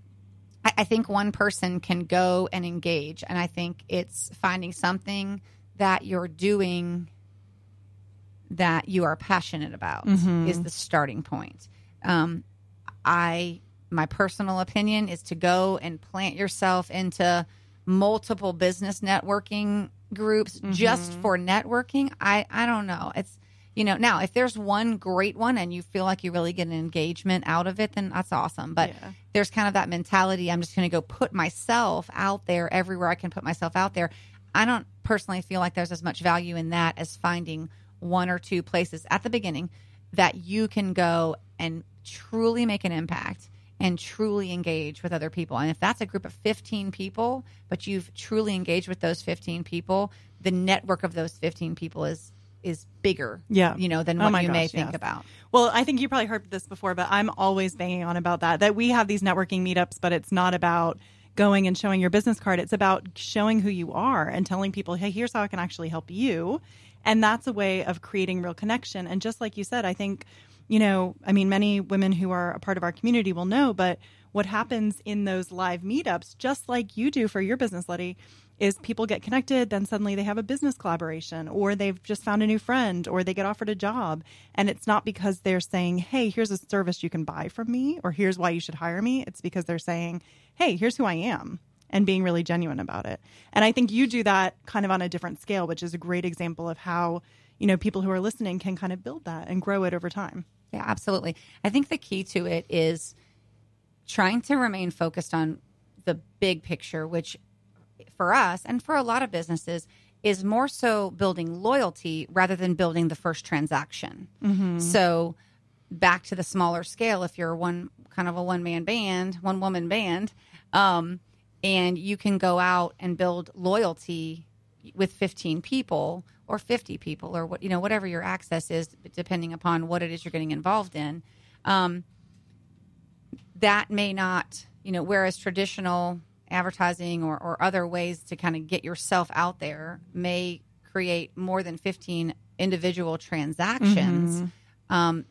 I, 0.66 0.72
I 0.80 0.84
think 0.86 1.08
one 1.08 1.32
person 1.32 1.80
can 1.80 2.06
go 2.06 2.50
and 2.52 2.66
engage, 2.66 3.24
and 3.28 3.38
I 3.38 3.46
think 3.46 3.84
it's 3.90 4.32
finding 4.42 4.72
something 4.74 5.42
that 5.76 6.04
you're 6.04 6.28
doing 6.30 7.10
that 8.58 8.90
you 8.90 9.04
are 9.04 9.16
passionate 9.16 9.74
about 9.74 10.08
is 10.48 10.62
the 10.62 10.70
starting 10.70 11.24
point. 11.24 11.68
Um, 12.04 12.44
I 13.06 13.62
my 13.90 14.06
personal 14.06 14.60
opinion 14.60 15.10
is 15.10 15.22
to 15.24 15.36
go 15.36 15.78
and 15.82 16.00
plant 16.00 16.36
yourself 16.36 16.90
into 16.90 17.46
multiple 17.86 18.54
business 18.54 19.02
networking 19.02 19.90
groups 20.14 20.60
just 20.70 21.14
for 21.16 21.38
networking. 21.38 22.12
I 22.22 22.46
I 22.50 22.66
don't 22.66 22.88
know. 22.88 23.12
It's 23.16 23.38
you 23.76 23.86
know, 23.86 23.96
now 23.96 24.20
if 24.20 24.34
there's 24.34 24.58
one 24.58 24.98
great 24.98 25.38
one 25.38 25.58
and 25.58 25.74
you 25.74 25.82
feel 25.82 26.04
like 26.04 26.24
you 26.26 26.32
really 26.34 26.52
get 26.54 26.68
an 26.68 26.74
engagement 26.74 27.46
out 27.48 27.68
of 27.68 27.80
it, 27.80 27.94
then 27.94 28.10
that's 28.10 28.32
awesome. 28.34 28.74
But 28.74 28.90
Yeah. 28.90 29.12
there's 29.34 29.50
kind 29.50 29.68
of 29.70 29.76
that 29.76 29.88
mentality 29.88 30.52
I'm 30.52 30.60
just 30.60 30.76
going 30.76 30.90
to 30.90 30.92
go 30.92 31.02
put 31.02 31.34
myself 31.34 32.10
out 32.14 32.46
there 32.46 32.72
everywhere 32.74 33.08
I 33.08 33.16
can 33.16 33.30
put 33.30 33.44
myself 33.44 33.78
out 33.78 33.94
there. 33.94 34.10
I 34.54 34.66
don't 34.66 34.86
personally 35.04 35.42
feel 35.42 35.62
like 35.62 35.74
there's 35.74 35.94
as 35.94 36.04
much 36.04 36.20
value 36.20 36.58
in 36.58 36.72
that 36.72 36.98
as 36.98 37.16
finding 37.16 37.70
one 38.02 38.30
or 38.30 38.38
two 38.38 38.62
places 38.62 39.06
at 39.10 39.24
the 39.24 39.30
beginning 39.30 39.70
that 40.14 40.36
you 40.36 40.68
can 40.68 40.92
go 40.94 41.38
and 41.58 41.84
truly 42.04 42.66
make 42.66 42.84
an 42.84 42.92
impact 42.92 43.50
and 43.80 43.98
truly 43.98 44.52
engage 44.52 45.02
with 45.02 45.14
other 45.14 45.30
people. 45.30 45.58
And 45.58 45.72
if 45.72 45.80
that's 45.80 46.02
a 46.02 46.06
group 46.06 46.26
of 46.26 46.34
15 46.34 46.92
people, 46.92 47.46
but 47.70 47.88
you've 47.88 48.14
truly 48.14 48.54
engaged 48.56 48.88
with 48.88 49.00
those 49.00 49.22
15 49.22 49.64
people, 49.64 50.12
the 50.42 50.52
network 50.52 51.04
of 51.04 51.14
those 51.14 51.32
15 51.38 51.76
people 51.76 52.06
is 52.06 52.32
is 52.64 52.86
bigger, 53.02 53.42
Yeah. 53.50 53.76
you 53.76 53.90
know, 53.90 54.04
than 54.04 54.22
Oh 54.22 54.26
what 54.26 54.34
my 54.34 54.42
you 54.42 54.50
may 54.52 54.68
think 54.68 54.90
yes. 54.90 54.96
about. 54.96 55.26
Well, 55.52 55.72
I 55.74 55.84
think 55.84 56.00
you 56.00 56.08
probably 56.08 56.28
heard 56.28 56.52
this 56.52 56.68
before, 56.68 56.94
but 56.94 57.08
I'm 57.10 57.32
always 57.36 57.76
banging 57.76 58.04
on 58.04 58.18
about 58.18 58.42
that. 58.42 58.60
That 58.60 58.76
we 58.76 58.90
have 58.90 59.08
these 59.08 59.24
networking 59.24 59.64
meetups, 59.64 59.98
but 60.00 60.14
it's 60.14 60.32
not 60.32 60.54
about 60.54 61.00
going 61.36 61.66
and 61.66 61.76
showing 61.76 62.00
your 62.00 62.12
business 62.12 62.40
card. 62.40 62.60
It's 62.60 62.72
about 62.72 63.08
showing 63.16 63.62
who 63.62 63.70
you 63.72 63.94
are 63.94 64.28
and 64.28 64.46
telling 64.46 64.72
people, 64.72 64.94
hey, 64.94 65.10
here's 65.10 65.34
how 65.34 65.42
I 65.42 65.48
can 65.48 65.58
actually 65.58 65.90
help 65.90 66.12
you. 66.12 66.62
And 67.04 67.24
that's 67.24 67.48
a 67.48 67.54
way 67.54 67.84
of 67.84 68.02
creating 68.02 68.42
real 68.42 68.54
connection. 68.54 69.08
And 69.08 69.22
just 69.22 69.42
like 69.42 69.58
you 69.58 69.64
said, 69.64 69.86
I 69.86 69.94
think, 69.94 70.26
you 70.68 70.80
know, 70.80 71.16
I 71.26 71.32
mean, 71.32 71.50
many 71.50 71.80
women 71.80 72.12
who 72.12 72.32
are 72.32 72.52
a 72.52 72.60
part 72.60 72.78
of 72.78 72.84
our 72.84 72.92
community 72.92 73.34
will 73.34 73.46
know, 73.46 73.74
but 73.74 74.00
what 74.32 74.46
happens 74.46 75.02
in 75.04 75.26
those 75.26 75.52
live 75.52 75.82
meetups, 75.82 76.38
just 76.38 76.70
like 76.70 76.96
you 76.96 77.12
do 77.12 77.28
for 77.28 77.42
your 77.42 77.58
business, 77.58 77.90
Letty, 77.90 78.16
is 78.60 78.78
people 78.78 79.08
get 79.08 79.24
connected, 79.24 79.72
then 79.72 79.86
suddenly 79.86 80.14
they 80.14 80.24
have 80.24 80.38
a 80.38 80.44
business 80.44 80.78
collaboration, 80.78 81.48
or 81.48 81.74
they've 81.74 82.02
just 82.04 82.24
found 82.24 82.44
a 82.44 82.48
new 82.48 82.60
friend, 82.60 83.08
or 83.08 83.24
they 83.24 83.34
get 83.34 83.46
offered 83.46 83.70
a 83.70 83.76
job. 83.76 84.24
And 84.54 84.70
it's 84.70 84.86
not 84.86 85.04
because 85.04 85.40
they're 85.40 85.60
saying, 85.60 85.98
hey, 85.98 86.30
here's 86.30 86.52
a 86.52 86.58
service 86.58 87.02
you 87.02 87.10
can 87.10 87.24
buy 87.24 87.50
from 87.50 87.72
me, 87.72 88.00
or 88.04 88.12
here's 88.12 88.38
why 88.38 88.52
you 88.52 88.60
should 88.60 88.76
hire 88.76 89.02
me. 89.02 89.24
It's 89.26 89.42
because 89.42 89.66
they're 89.66 89.80
saying, 89.80 90.22
hey, 90.54 90.76
here's 90.76 90.96
who 90.96 91.06
I 91.06 91.16
am, 91.16 91.60
and 91.92 92.06
being 92.06 92.24
really 92.24 92.44
genuine 92.44 92.80
about 92.80 93.06
it. 93.06 93.20
And 93.54 93.64
I 93.64 93.72
think 93.72 93.92
you 93.92 94.08
do 94.08 94.24
that 94.24 94.56
kind 94.66 94.86
of 94.86 94.92
on 94.92 95.02
a 95.02 95.10
different 95.10 95.40
scale, 95.42 95.68
which 95.68 95.84
is 95.84 95.94
a 95.94 95.98
great 95.98 96.26
example 96.26 96.68
of 96.70 96.78
how, 96.78 97.22
you 97.60 97.68
know, 97.68 97.78
people 97.78 98.02
who 98.02 98.10
are 98.10 98.20
listening 98.20 98.58
can 98.58 98.76
kind 98.76 98.92
of 98.92 99.04
build 99.04 99.26
that 99.26 99.48
and 99.48 99.62
grow 99.62 99.84
it 99.84 99.94
over 99.94 100.10
time. 100.10 100.46
Yeah, 100.72 100.84
absolutely. 100.86 101.36
I 101.64 101.70
think 101.70 101.90
the 101.90 101.98
key 101.98 102.24
to 102.26 102.46
it 102.46 102.66
is 102.70 103.14
trying 104.08 104.42
to 104.42 104.56
remain 104.56 104.90
focused 104.90 105.34
on 105.34 105.60
the 106.06 106.16
big 106.40 106.64
picture, 106.64 107.08
which 107.08 107.38
for 108.16 108.34
us 108.34 108.64
and 108.66 108.82
for 108.82 108.96
a 108.96 109.04
lot 109.04 109.22
of 109.22 109.32
businesses 109.32 109.88
is 110.24 110.44
more 110.44 110.68
so 110.68 111.12
building 111.12 111.62
loyalty 111.62 112.28
rather 112.32 112.56
than 112.56 112.74
building 112.74 113.08
the 113.08 113.16
first 113.16 113.46
transaction. 113.46 114.28
Mm-hmm. 114.44 114.80
So 114.80 115.36
back 115.90 116.24
to 116.24 116.36
the 116.36 116.44
smaller 116.44 116.84
scale, 116.84 117.24
if 117.24 117.38
you're 117.38 117.56
one 117.56 117.90
kind 118.10 118.28
of 118.28 118.38
a 118.38 118.44
one 118.44 118.64
man 118.64 118.84
band, 118.84 119.36
one 119.42 119.60
woman 119.60 119.88
band, 119.88 120.34
um, 120.74 121.20
and 121.64 121.98
you 121.98 122.18
can 122.18 122.38
go 122.38 122.60
out 122.60 122.96
and 123.00 123.18
build 123.18 123.50
loyalty 123.54 124.48
with 124.96 125.12
15 125.14 125.62
people 125.62 126.26
or 126.48 126.58
50 126.58 126.98
people 126.98 127.38
or 127.38 127.46
what 127.46 127.62
you 127.62 127.70
know 127.70 127.80
whatever 127.80 128.08
your 128.08 128.24
access 128.24 128.72
is 128.72 128.88
depending 129.14 129.54
upon 129.54 129.88
what 129.88 130.02
it 130.02 130.12
is 130.12 130.26
you're 130.26 130.32
getting 130.32 130.52
involved 130.52 130.96
in 130.96 131.24
um, 131.66 132.04
that 133.56 133.90
may 133.90 134.12
not 134.12 134.66
you 134.84 134.92
know 134.92 135.04
whereas 135.04 135.38
traditional 135.38 136.20
advertising 136.50 137.24
or, 137.24 137.42
or 137.42 137.62
other 137.64 137.88
ways 137.88 138.24
to 138.24 138.36
kind 138.36 138.56
of 138.56 138.68
get 138.68 138.84
yourself 138.84 139.30
out 139.34 139.60
there 139.60 140.02
may 140.14 140.62
create 140.92 141.32
more 141.38 141.64
than 141.64 141.78
15 141.78 142.34
individual 142.60 143.18
transactions 143.18 144.42
mm-hmm. 144.42 144.94
um, 144.94 145.26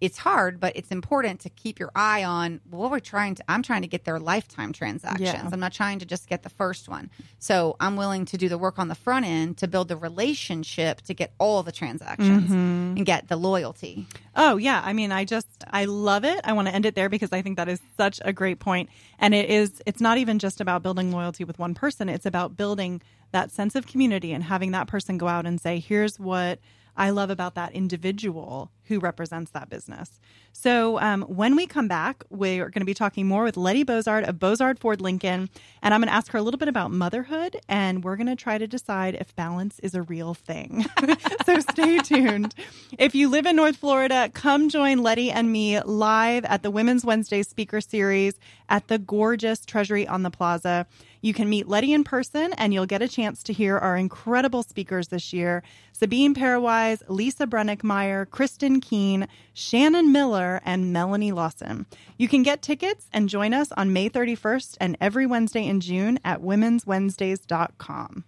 it's 0.00 0.18
hard, 0.18 0.60
but 0.60 0.76
it's 0.76 0.90
important 0.90 1.40
to 1.40 1.50
keep 1.50 1.80
your 1.80 1.90
eye 1.94 2.22
on 2.22 2.60
what 2.70 2.90
we're 2.90 3.00
trying 3.00 3.34
to. 3.34 3.44
I'm 3.48 3.62
trying 3.62 3.82
to 3.82 3.88
get 3.88 4.04
their 4.04 4.20
lifetime 4.20 4.72
transactions. 4.72 5.20
Yeah. 5.20 5.48
I'm 5.50 5.58
not 5.58 5.72
trying 5.72 5.98
to 5.98 6.06
just 6.06 6.28
get 6.28 6.44
the 6.44 6.48
first 6.48 6.88
one. 6.88 7.10
So 7.38 7.76
I'm 7.80 7.96
willing 7.96 8.24
to 8.26 8.38
do 8.38 8.48
the 8.48 8.58
work 8.58 8.78
on 8.78 8.88
the 8.88 8.94
front 8.94 9.26
end 9.26 9.58
to 9.58 9.66
build 9.66 9.88
the 9.88 9.96
relationship 9.96 11.00
to 11.02 11.14
get 11.14 11.32
all 11.38 11.62
the 11.62 11.72
transactions 11.72 12.44
mm-hmm. 12.44 12.96
and 12.96 13.06
get 13.06 13.28
the 13.28 13.36
loyalty. 13.36 14.06
Oh 14.36 14.56
yeah, 14.56 14.80
I 14.84 14.92
mean, 14.92 15.10
I 15.10 15.24
just 15.24 15.64
I 15.68 15.86
love 15.86 16.24
it. 16.24 16.40
I 16.44 16.52
want 16.52 16.68
to 16.68 16.74
end 16.74 16.86
it 16.86 16.94
there 16.94 17.08
because 17.08 17.32
I 17.32 17.42
think 17.42 17.56
that 17.56 17.68
is 17.68 17.80
such 17.96 18.20
a 18.24 18.32
great 18.32 18.60
point. 18.60 18.90
And 19.18 19.34
it 19.34 19.50
is. 19.50 19.82
It's 19.84 20.00
not 20.00 20.18
even 20.18 20.38
just 20.38 20.60
about 20.60 20.82
building 20.82 21.10
loyalty 21.10 21.42
with 21.42 21.58
one 21.58 21.74
person. 21.74 22.08
It's 22.08 22.26
about 22.26 22.56
building 22.56 23.02
that 23.32 23.50
sense 23.50 23.74
of 23.74 23.86
community 23.86 24.32
and 24.32 24.44
having 24.44 24.70
that 24.70 24.86
person 24.86 25.18
go 25.18 25.26
out 25.26 25.44
and 25.44 25.60
say, 25.60 25.80
"Here's 25.80 26.20
what." 26.20 26.60
I 26.98 27.10
love 27.10 27.30
about 27.30 27.54
that 27.54 27.72
individual 27.72 28.72
who 28.86 28.98
represents 28.98 29.52
that 29.52 29.70
business. 29.70 30.20
So 30.52 30.98
um, 30.98 31.22
when 31.22 31.54
we 31.54 31.66
come 31.66 31.86
back, 31.86 32.24
we're 32.30 32.64
going 32.64 32.80
to 32.80 32.86
be 32.86 32.94
talking 32.94 33.26
more 33.26 33.44
with 33.44 33.56
Letty 33.56 33.84
Bozard 33.84 34.28
of 34.28 34.40
Bozard 34.40 34.80
Ford 34.80 35.00
Lincoln, 35.00 35.48
and 35.82 35.94
I'm 35.94 36.00
going 36.00 36.08
to 36.08 36.14
ask 36.14 36.32
her 36.32 36.38
a 36.38 36.42
little 36.42 36.58
bit 36.58 36.68
about 36.68 36.90
motherhood, 36.90 37.60
and 37.68 38.02
we're 38.02 38.16
going 38.16 38.26
to 38.26 38.34
try 38.34 38.58
to 38.58 38.66
decide 38.66 39.14
if 39.14 39.36
balance 39.36 39.78
is 39.80 39.94
a 39.94 40.02
real 40.02 40.34
thing. 40.34 40.84
so 41.46 41.60
stay 41.60 41.98
tuned. 41.98 42.54
If 42.98 43.14
you 43.14 43.28
live 43.28 43.46
in 43.46 43.54
North 43.54 43.76
Florida, 43.76 44.30
come 44.34 44.68
join 44.68 44.98
Letty 44.98 45.30
and 45.30 45.52
me 45.52 45.80
live 45.82 46.44
at 46.46 46.64
the 46.64 46.70
Women's 46.70 47.04
Wednesday 47.04 47.44
Speaker 47.44 47.80
Series 47.80 48.34
at 48.68 48.88
the 48.88 48.98
gorgeous 48.98 49.64
Treasury 49.64 50.08
on 50.08 50.24
the 50.24 50.30
Plaza. 50.30 50.86
You 51.20 51.34
can 51.34 51.48
meet 51.48 51.68
Letty 51.68 51.92
in 51.92 52.04
person, 52.04 52.52
and 52.54 52.72
you'll 52.72 52.86
get 52.86 53.02
a 53.02 53.08
chance 53.08 53.42
to 53.44 53.52
hear 53.52 53.76
our 53.76 53.96
incredible 53.96 54.62
speakers 54.62 55.08
this 55.08 55.32
year 55.32 55.62
Sabine 55.92 56.32
Parawise, 56.32 57.02
Lisa 57.08 57.46
Brennickmeyer, 57.46 58.30
Kristen 58.30 58.80
Keen, 58.80 59.26
Shannon 59.52 60.12
Miller, 60.12 60.60
and 60.64 60.92
Melanie 60.92 61.32
Lawson. 61.32 61.86
You 62.16 62.28
can 62.28 62.44
get 62.44 62.62
tickets 62.62 63.08
and 63.12 63.28
join 63.28 63.52
us 63.52 63.72
on 63.72 63.92
May 63.92 64.08
31st 64.08 64.76
and 64.80 64.96
every 65.00 65.26
Wednesday 65.26 65.66
in 65.66 65.80
June 65.80 66.20
at 66.24 66.40
womenswednesdays.com. 66.40 68.24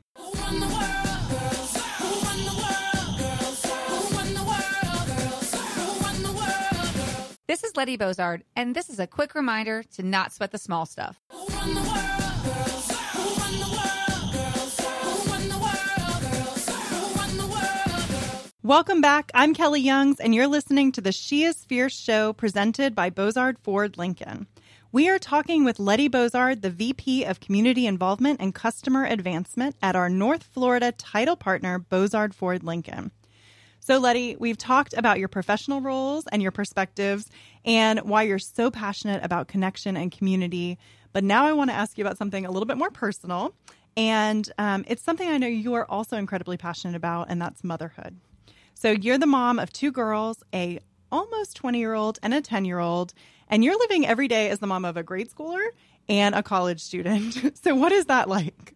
This 7.46 7.64
is 7.64 7.76
Letty 7.76 7.98
Bozard, 7.98 8.42
and 8.54 8.76
this 8.76 8.88
is 8.88 9.00
a 9.00 9.08
quick 9.08 9.34
reminder 9.34 9.82
to 9.96 10.04
not 10.04 10.32
sweat 10.32 10.52
the 10.52 10.58
small 10.58 10.86
stuff. 10.86 11.20
Welcome 18.70 19.00
back. 19.00 19.32
I'm 19.34 19.52
Kelly 19.52 19.80
Youngs, 19.80 20.20
and 20.20 20.32
you're 20.32 20.46
listening 20.46 20.92
to 20.92 21.00
the 21.00 21.10
She 21.10 21.42
is 21.42 21.64
Fierce 21.64 21.98
show 21.98 22.32
presented 22.32 22.94
by 22.94 23.10
Bozard 23.10 23.58
Ford 23.58 23.98
Lincoln. 23.98 24.46
We 24.92 25.08
are 25.08 25.18
talking 25.18 25.64
with 25.64 25.80
Letty 25.80 26.08
Bozard, 26.08 26.62
the 26.62 26.70
VP 26.70 27.24
of 27.24 27.40
Community 27.40 27.88
Involvement 27.88 28.40
and 28.40 28.54
Customer 28.54 29.04
Advancement 29.04 29.74
at 29.82 29.96
our 29.96 30.08
North 30.08 30.44
Florida 30.44 30.92
title 30.92 31.34
partner, 31.34 31.80
Bozard 31.80 32.32
Ford 32.32 32.62
Lincoln. 32.62 33.10
So, 33.80 33.98
Letty, 33.98 34.36
we've 34.36 34.56
talked 34.56 34.94
about 34.96 35.18
your 35.18 35.26
professional 35.26 35.80
roles 35.80 36.28
and 36.28 36.40
your 36.40 36.52
perspectives 36.52 37.28
and 37.64 37.98
why 38.02 38.22
you're 38.22 38.38
so 38.38 38.70
passionate 38.70 39.24
about 39.24 39.48
connection 39.48 39.96
and 39.96 40.12
community. 40.12 40.78
But 41.12 41.24
now 41.24 41.44
I 41.44 41.54
want 41.54 41.70
to 41.70 41.74
ask 41.76 41.98
you 41.98 42.04
about 42.04 42.18
something 42.18 42.46
a 42.46 42.52
little 42.52 42.66
bit 42.66 42.78
more 42.78 42.90
personal. 42.90 43.52
And 43.96 44.48
um, 44.58 44.84
it's 44.86 45.02
something 45.02 45.28
I 45.28 45.38
know 45.38 45.48
you 45.48 45.74
are 45.74 45.90
also 45.90 46.16
incredibly 46.16 46.56
passionate 46.56 46.94
about, 46.94 47.30
and 47.30 47.42
that's 47.42 47.64
motherhood. 47.64 48.20
So 48.80 48.92
you're 48.92 49.18
the 49.18 49.26
mom 49.26 49.58
of 49.58 49.70
two 49.70 49.92
girls, 49.92 50.42
a 50.54 50.78
almost 51.12 51.54
20 51.56 51.78
year 51.78 51.92
old 51.92 52.18
and 52.22 52.32
a 52.32 52.40
10 52.40 52.64
year 52.64 52.78
old, 52.78 53.12
and 53.46 53.62
you're 53.62 53.78
living 53.78 54.06
every 54.06 54.26
day 54.26 54.48
as 54.48 54.58
the 54.58 54.66
mom 54.66 54.86
of 54.86 54.96
a 54.96 55.02
grade 55.02 55.30
schooler 55.30 55.66
and 56.08 56.34
a 56.34 56.42
college 56.42 56.80
student. 56.80 57.58
so 57.62 57.74
what 57.74 57.92
is 57.92 58.06
that 58.06 58.26
like? 58.26 58.74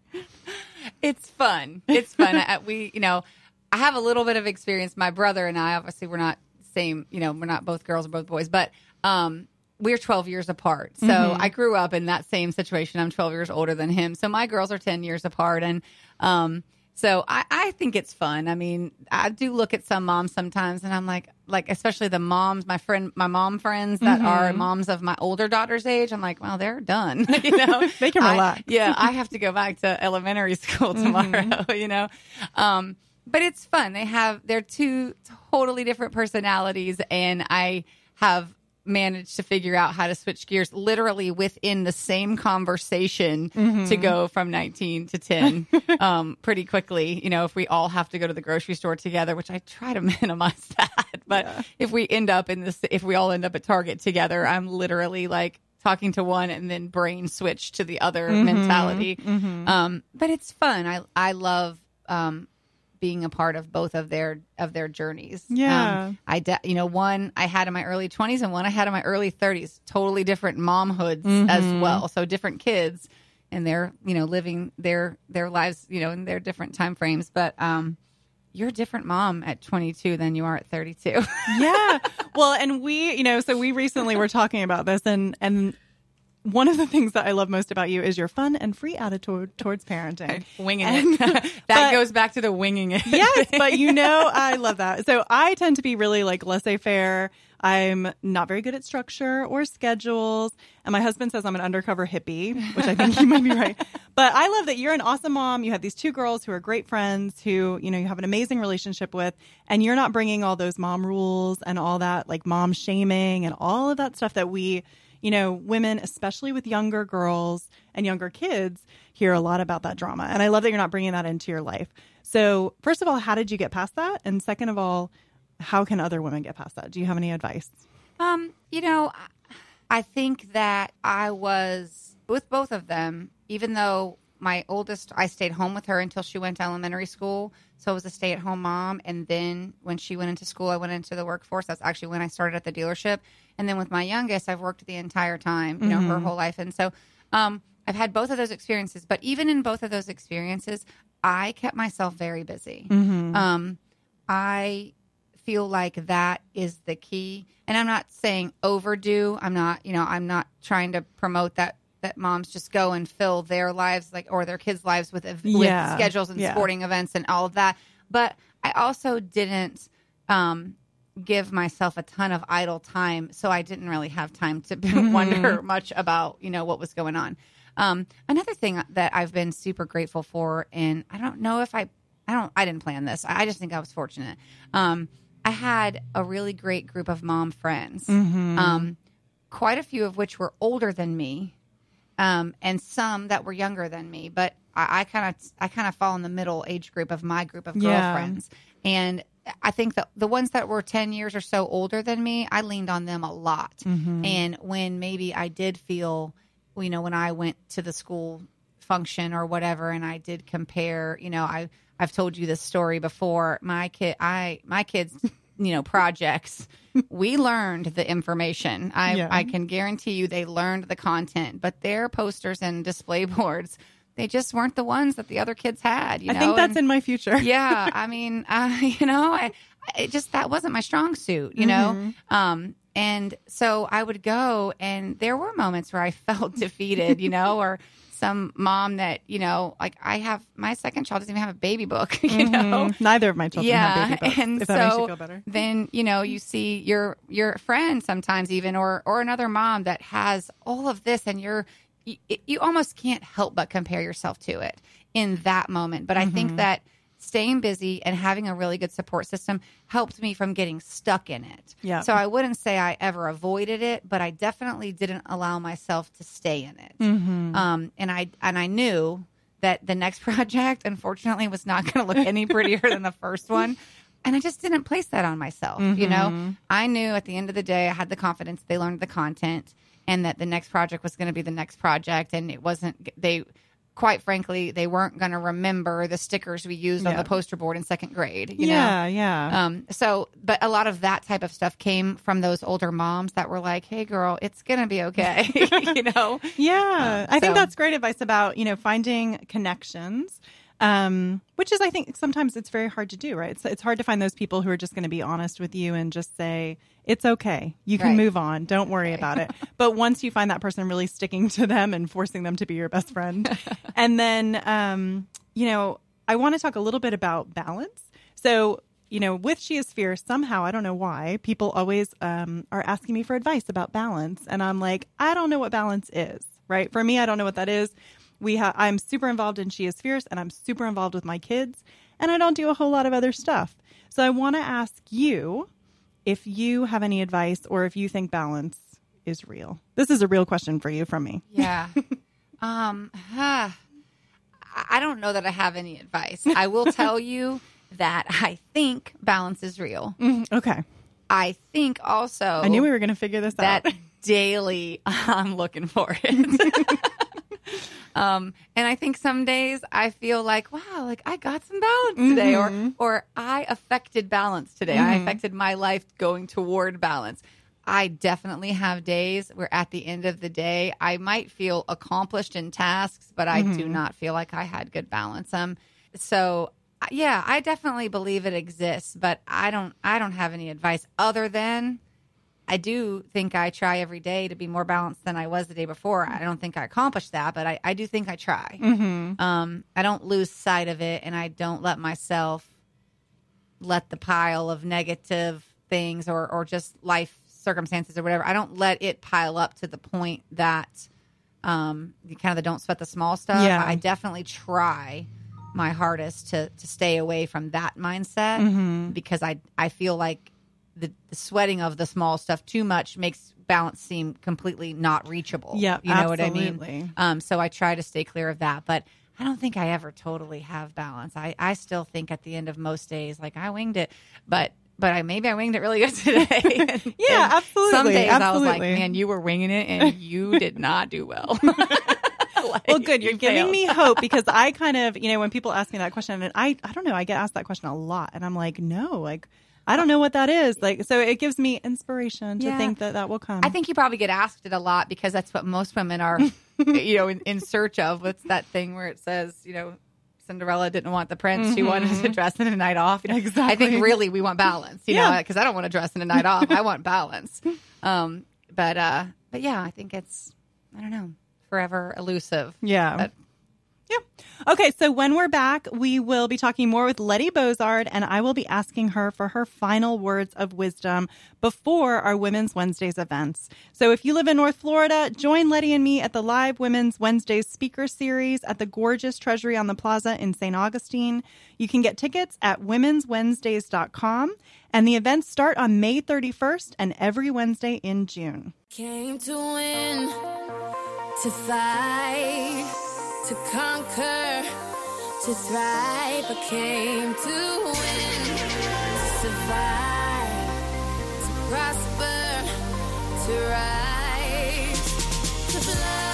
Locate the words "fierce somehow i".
319.92-320.72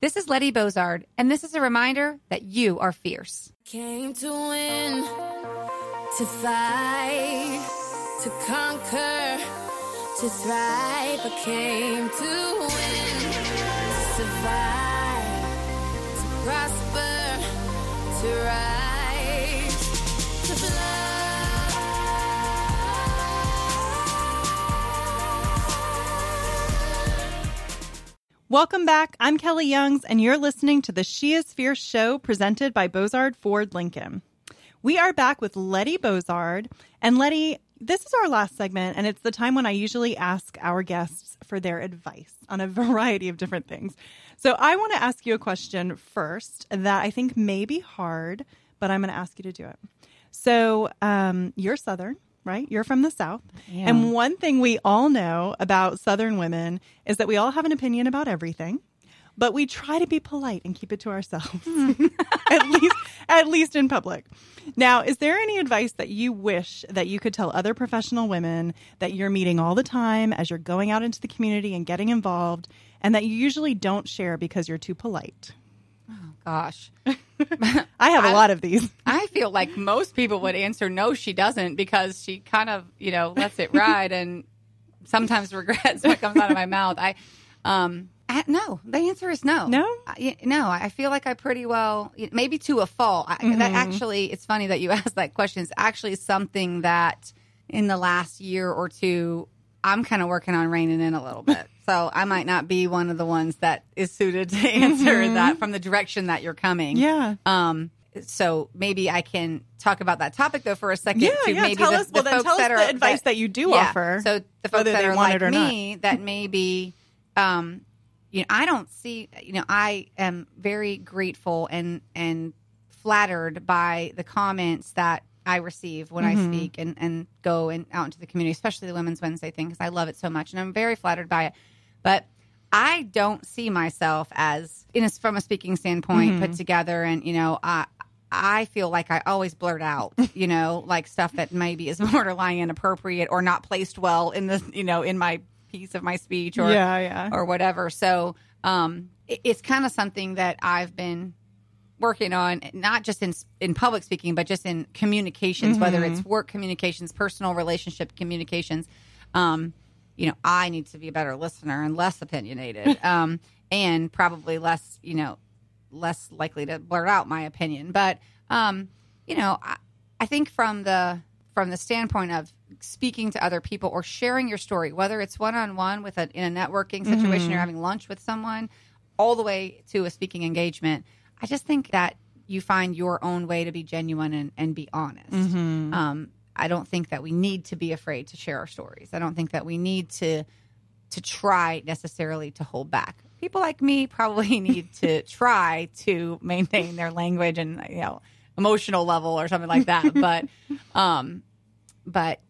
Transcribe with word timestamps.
This 0.00 0.16
is 0.16 0.26
Letty 0.26 0.52
Bozard, 0.52 1.04
and 1.18 1.30
this 1.30 1.44
is 1.44 1.52
a 1.54 1.60
reminder 1.60 2.18
that 2.30 2.40
you 2.40 2.78
are 2.78 2.92
fierce. 2.92 3.52
Came 3.66 4.14
to 4.14 4.32
win, 4.32 5.04
to 6.16 6.24
fight, 6.24 7.60
to 8.22 8.30
conquer, 8.46 9.38
to 10.22 10.30
thrive. 10.30 11.20
I 11.24 11.30
came 11.44 12.08
to 12.08 12.58
win, 12.60 13.18
to 13.18 14.06
survive, 14.14 15.42
to 16.14 16.26
prosper, 16.44 17.14
to 18.20 18.30
rise, 18.44 19.80
to 20.46 20.54
fly. 20.54 21.02
Welcome 28.48 28.86
back. 28.86 29.16
I'm 29.18 29.38
Kelly 29.38 29.66
Youngs, 29.66 30.04
and 30.04 30.20
you're 30.20 30.38
listening 30.38 30.82
to 30.82 30.92
the 30.92 31.02
She 31.02 31.32
is 31.32 31.52
Fierce 31.52 31.82
show 31.82 32.18
presented 32.18 32.72
by 32.72 32.86
Bozard 32.86 33.34
Ford 33.34 33.74
Lincoln. 33.74 34.22
We 34.84 34.98
are 34.98 35.12
back 35.12 35.40
with 35.40 35.56
Letty 35.56 35.96
Bozard. 35.96 36.68
And 37.00 37.18
Letty, 37.18 37.58
this 37.82 38.06
is 38.06 38.14
our 38.22 38.28
last 38.28 38.56
segment, 38.56 38.96
and 38.96 39.06
it's 39.06 39.22
the 39.22 39.32
time 39.32 39.54
when 39.54 39.66
I 39.66 39.72
usually 39.72 40.16
ask 40.16 40.56
our 40.60 40.82
guests 40.82 41.36
for 41.44 41.58
their 41.58 41.80
advice 41.80 42.34
on 42.48 42.60
a 42.60 42.66
variety 42.82 43.28
of 43.28 43.36
different 43.36 43.66
things. 43.66 43.96
So 44.36 44.54
I 44.58 44.76
want 44.76 44.92
to 44.92 45.02
ask 45.02 45.26
you 45.26 45.34
a 45.34 45.38
question 45.38 45.96
first 45.96 46.66
that 46.70 47.02
I 47.02 47.10
think 47.10 47.36
may 47.36 47.64
be 47.64 47.80
hard, 47.80 48.44
but 48.78 48.90
I'm 48.90 49.00
going 49.00 49.10
to 49.10 49.16
ask 49.16 49.38
you 49.38 49.42
to 49.44 49.52
do 49.52 49.66
it. 49.66 49.78
So 50.30 50.90
um, 51.02 51.52
you're 51.56 51.76
Southern, 51.76 52.16
right? 52.44 52.66
You're 52.70 52.84
from 52.84 53.02
the 53.02 53.10
South. 53.10 53.42
And 53.88 54.12
one 54.12 54.36
thing 54.36 54.60
we 54.60 54.78
all 54.84 55.08
know 55.08 55.54
about 55.60 56.00
Southern 56.00 56.38
women 56.38 56.80
is 57.04 57.16
that 57.18 57.28
we 57.28 57.36
all 57.36 57.50
have 57.50 57.64
an 57.64 57.72
opinion 57.72 58.06
about 58.06 58.28
everything, 58.28 58.80
but 59.36 59.54
we 59.54 59.66
try 59.66 59.98
to 59.98 60.06
be 60.06 60.20
polite 60.20 60.62
and 60.64 60.74
keep 60.74 60.92
it 60.92 61.00
to 61.00 61.10
ourselves, 61.10 61.48
at 62.50 62.68
least 62.68 62.96
at 63.28 63.48
least 63.48 63.76
in 63.76 63.88
public. 63.88 64.26
Now, 64.76 65.02
is 65.02 65.18
there 65.18 65.36
any 65.36 65.58
advice 65.58 65.92
that 65.92 66.08
you 66.08 66.32
wish 66.32 66.84
that 66.88 67.06
you 67.06 67.18
could 67.18 67.34
tell 67.34 67.50
other 67.54 67.74
professional 67.74 68.28
women 68.28 68.74
that 68.98 69.14
you're 69.14 69.30
meeting 69.30 69.58
all 69.58 69.74
the 69.74 69.82
time 69.82 70.32
as 70.32 70.50
you're 70.50 70.58
going 70.58 70.90
out 70.90 71.02
into 71.02 71.20
the 71.20 71.28
community 71.28 71.74
and 71.74 71.86
getting 71.86 72.08
involved, 72.10 72.68
and 73.00 73.14
that 73.14 73.24
you 73.24 73.34
usually 73.34 73.74
don't 73.74 74.08
share 74.08 74.36
because 74.36 74.68
you're 74.68 74.78
too 74.78 74.94
polite? 74.94 75.52
Gosh. 76.44 76.90
I 77.06 78.10
have 78.10 78.24
a 78.24 78.32
lot 78.32 78.50
of 78.50 78.60
these. 78.60 78.90
I 79.06 79.26
feel 79.28 79.50
like 79.50 79.76
most 79.76 80.14
people 80.14 80.40
would 80.40 80.54
answer 80.54 80.88
no, 80.88 81.14
she 81.14 81.32
doesn't, 81.32 81.76
because 81.76 82.22
she 82.22 82.40
kind 82.40 82.68
of, 82.68 82.84
you 82.98 83.12
know, 83.12 83.32
lets 83.36 83.58
it 83.58 83.72
ride 83.72 84.12
and 84.12 84.44
sometimes 85.04 85.54
regrets 85.54 86.02
what 86.02 86.20
comes 86.20 86.36
out 86.36 86.50
of 86.50 86.56
my 86.56 86.66
mouth. 86.66 86.96
I, 86.98 87.14
um, 87.64 88.10
I, 88.32 88.44
no, 88.46 88.80
the 88.84 88.98
answer 88.98 89.28
is 89.30 89.44
no. 89.44 89.66
No? 89.66 89.86
I, 90.06 90.36
no, 90.42 90.68
I 90.68 90.88
feel 90.88 91.10
like 91.10 91.26
I 91.26 91.34
pretty 91.34 91.66
well, 91.66 92.12
maybe 92.32 92.58
to 92.58 92.80
a 92.80 92.86
fault. 92.86 93.26
I, 93.28 93.36
Mm-hmm. 93.42 93.58
That 93.58 93.72
actually, 93.72 94.32
it's 94.32 94.46
funny 94.46 94.68
that 94.68 94.80
you 94.80 94.90
asked 94.92 95.16
that 95.16 95.34
question. 95.34 95.62
It's 95.62 95.72
actually 95.76 96.14
something 96.14 96.82
that 96.82 97.32
in 97.68 97.86
the 97.88 97.96
last 97.96 98.40
year 98.40 98.70
or 98.70 98.88
two, 98.88 99.48
I'm 99.84 100.04
kind 100.04 100.22
of 100.22 100.28
working 100.28 100.54
on 100.54 100.68
reining 100.68 101.00
in 101.00 101.14
a 101.14 101.22
little 101.22 101.42
bit. 101.42 101.66
So 101.84 102.08
I 102.12 102.26
might 102.26 102.46
not 102.46 102.68
be 102.68 102.86
one 102.86 103.10
of 103.10 103.18
the 103.18 103.26
ones 103.26 103.56
that 103.56 103.84
is 103.96 104.12
suited 104.12 104.50
to 104.50 104.56
answer 104.68 105.34
that 105.34 105.58
from 105.58 105.72
the 105.72 105.80
direction 105.80 106.28
that 106.28 106.40
you're 106.40 106.54
coming. 106.54 106.96
Mm-hmm. 106.96 107.02
Yeah. 107.02 107.34
Um, 107.44 107.90
so 108.24 108.70
maybe 108.72 109.10
I 109.10 109.20
can 109.22 109.64
talk 109.80 110.00
about 110.00 110.20
that 110.20 110.34
topic 110.34 110.62
though 110.62 110.76
for 110.76 110.92
a 110.92 110.96
second. 110.96 111.22
Yeah, 111.22 111.34
to 111.44 111.52
yeah. 111.52 111.62
maybe 111.62 111.74
Tell 111.74 111.90
the, 111.90 111.96
us. 111.98 112.10
Well, 112.12 112.22
then 112.22 112.42
tell 112.44 112.52
us 112.52 112.68
the 112.68 112.72
are, 112.72 112.78
advice 112.78 113.22
that 113.22 113.36
you 113.36 113.48
do 113.48 113.70
yeah. 113.70 113.88
offer, 113.88 114.20
So 114.22 114.42
the 114.62 114.68
folks 114.68 114.84
that 114.84 115.04
are 115.04 115.16
like 115.16 115.42
or 115.42 115.50
not. 115.50 115.68
me, 115.68 115.96
that 115.96 116.20
maybe, 116.20 116.94
um, 117.36 117.80
you 118.32 118.40
know, 118.40 118.46
I 118.50 118.66
don't 118.66 118.90
see. 118.90 119.28
You 119.40 119.52
know, 119.52 119.64
I 119.68 120.06
am 120.18 120.48
very 120.58 120.96
grateful 120.96 121.68
and 121.70 122.00
and 122.16 122.52
flattered 122.88 123.66
by 123.66 124.12
the 124.16 124.24
comments 124.24 124.92
that 124.92 125.22
I 125.46 125.56
receive 125.56 126.10
when 126.10 126.24
Mm-hmm. 126.24 126.44
I 126.44 126.46
speak 126.46 126.74
and 126.78 126.96
and 126.98 127.26
go 127.42 127.68
and 127.68 127.86
out 127.92 128.06
into 128.06 128.18
the 128.18 128.26
community, 128.26 128.52
especially 128.52 128.88
the 128.88 128.94
Women's 128.94 129.20
Wednesday 129.22 129.50
thing, 129.50 129.68
because 129.68 129.80
I 129.80 129.88
love 129.88 130.08
it 130.08 130.16
so 130.16 130.28
much, 130.30 130.52
and 130.52 130.60
I'm 130.60 130.72
very 130.72 130.96
flattered 130.96 131.28
by 131.28 131.44
it. 131.46 131.52
But 132.02 132.26
I 132.72 133.02
don't 133.02 133.44
see 133.46 133.68
myself 133.68 134.28
as, 134.32 134.86
in 134.94 135.04
a, 135.04 135.10
from 135.10 135.36
a 135.36 135.40
speaking 135.42 135.76
standpoint, 135.76 136.30
Mm-hmm. 136.32 136.40
put 136.40 136.52
together, 136.54 137.02
and 137.02 137.22
you 137.24 137.34
know, 137.34 137.58
I 137.62 137.86
I 138.30 138.64
feel 138.66 138.88
like 138.88 139.10
I 139.10 139.20
always 139.26 139.52
blurt 139.54 139.82
out, 139.82 140.14
you 140.34 140.46
know, 140.46 140.82
like 140.86 141.06
stuff 141.06 141.32
that 141.32 141.52
maybe 141.52 141.90
is 141.90 141.98
borderline 142.12 142.58
inappropriate 142.58 143.28
or 143.30 143.42
not 143.42 143.62
placed 143.64 143.98
well 143.98 144.30
in 144.30 144.46
the, 144.46 144.62
you 144.72 144.84
know, 144.84 145.02
in 145.02 145.18
my 145.18 145.40
piece 145.72 145.94
of 145.94 146.02
my 146.02 146.16
speech 146.16 146.58
or 146.58 146.70
Yeah, 146.70 146.98
yeah. 146.98 147.30
or 147.32 147.44
whatever. 147.44 147.90
So, 147.90 148.36
um, 148.62 149.10
it, 149.26 149.40
it's 149.44 149.60
kind 149.62 149.84
of 149.84 149.90
something 149.92 150.34
that 150.36 150.56
I've 150.62 150.94
been 150.94 151.34
working 151.98 152.32
on, 152.32 152.60
not 152.72 153.02
just 153.04 153.22
in 153.22 153.32
in 153.60 153.74
public 153.74 154.02
speaking, 154.02 154.34
but 154.34 154.46
just 154.46 154.66
in 154.66 154.86
communications, 154.94 155.78
whether 155.78 156.00
Mm-hmm. 156.00 156.14
it's 156.14 156.24
work 156.24 156.48
communications, 156.48 157.12
personal 157.12 157.54
relationship 157.54 158.14
communications. 158.16 158.86
Um, 159.34 159.72
you 160.16 160.26
know, 160.26 160.34
I 160.44 160.68
need 160.68 160.86
to 160.88 160.98
be 160.98 161.08
a 161.08 161.12
better 161.12 161.34
listener 161.36 161.82
and 161.82 161.96
less 161.96 162.20
opinionated, 162.20 162.98
um, 163.04 163.40
and 163.70 164.12
probably 164.12 164.58
less, 164.58 164.98
you 165.02 165.14
know, 165.14 165.38
less 165.90 166.28
likely 166.30 166.66
to 166.66 166.78
blurt 166.78 167.08
out 167.08 167.28
my 167.28 167.42
opinion. 167.42 167.92
But 167.92 168.18
um, 168.50 168.88
you 169.26 169.36
know, 169.36 169.58
I, 169.62 169.76
I 170.20 170.26
think 170.26 170.50
from 170.50 170.82
the 170.82 171.20
from 171.54 171.70
the 171.70 171.76
standpoint 171.76 172.32
of 172.32 172.52
speaking 172.80 173.30
to 173.30 173.44
other 173.44 173.60
people 173.60 173.90
or 173.90 174.02
sharing 174.02 174.48
your 174.48 174.58
story, 174.58 174.92
whether 174.92 175.20
it's 175.20 175.38
one 175.38 175.54
on 175.54 175.76
one 175.76 176.02
with 176.02 176.18
a 176.18 176.28
in 176.34 176.56
a 176.56 176.60
networking 176.60 177.04
situation 177.04 177.48
Mm-hmm. 177.48 177.54
or 177.54 177.58
having 177.58 177.80
lunch 177.80 178.08
with 178.08 178.20
someone, 178.20 178.70
all 179.18 179.34
the 179.34 179.42
way 179.42 179.82
to 179.90 180.04
a 180.04 180.10
speaking 180.10 180.42
engagement, 180.42 181.04
I 181.40 181.46
just 181.46 181.64
think 181.64 181.90
that 181.90 182.16
you 182.46 182.60
find 182.60 182.94
your 182.94 183.24
own 183.24 183.46
way 183.46 183.64
to 183.64 183.72
be 183.72 183.82
genuine 183.82 184.32
and, 184.32 184.52
and 184.56 184.74
be 184.74 184.88
honest. 184.92 185.30
Mm-hmm. 185.30 185.94
Um, 185.94 186.28
I 186.54 186.68
don't 186.68 186.86
think 186.86 187.08
that 187.08 187.22
we 187.22 187.32
need 187.32 187.66
to 187.66 187.76
be 187.76 187.92
afraid 187.92 188.28
to 188.28 188.36
share 188.36 188.58
our 188.58 188.66
stories. 188.66 189.10
I 189.12 189.18
don't 189.18 189.34
think 189.34 189.52
that 189.52 189.64
we 189.64 189.78
need 189.78 190.10
to 190.10 190.44
to 191.10 191.20
try 191.20 191.82
necessarily 191.86 192.50
to 192.52 192.64
hold 192.64 192.90
back. 192.90 193.22
People 193.40 193.60
like 193.60 193.82
me 193.82 194.06
probably 194.06 194.60
need 194.70 194.92
to 194.94 195.22
try 195.22 195.88
to 196.00 196.38
maintain 196.42 196.96
their 196.96 197.10
language 197.10 197.58
and 197.58 197.84
you 197.88 198.00
know 198.00 198.22
emotional 198.58 199.04
level 199.04 199.40
or 199.40 199.48
something 199.48 199.68
like 199.68 199.86
that. 199.86 200.12
But 200.14 200.46
um, 200.94 201.42
but 202.06 202.40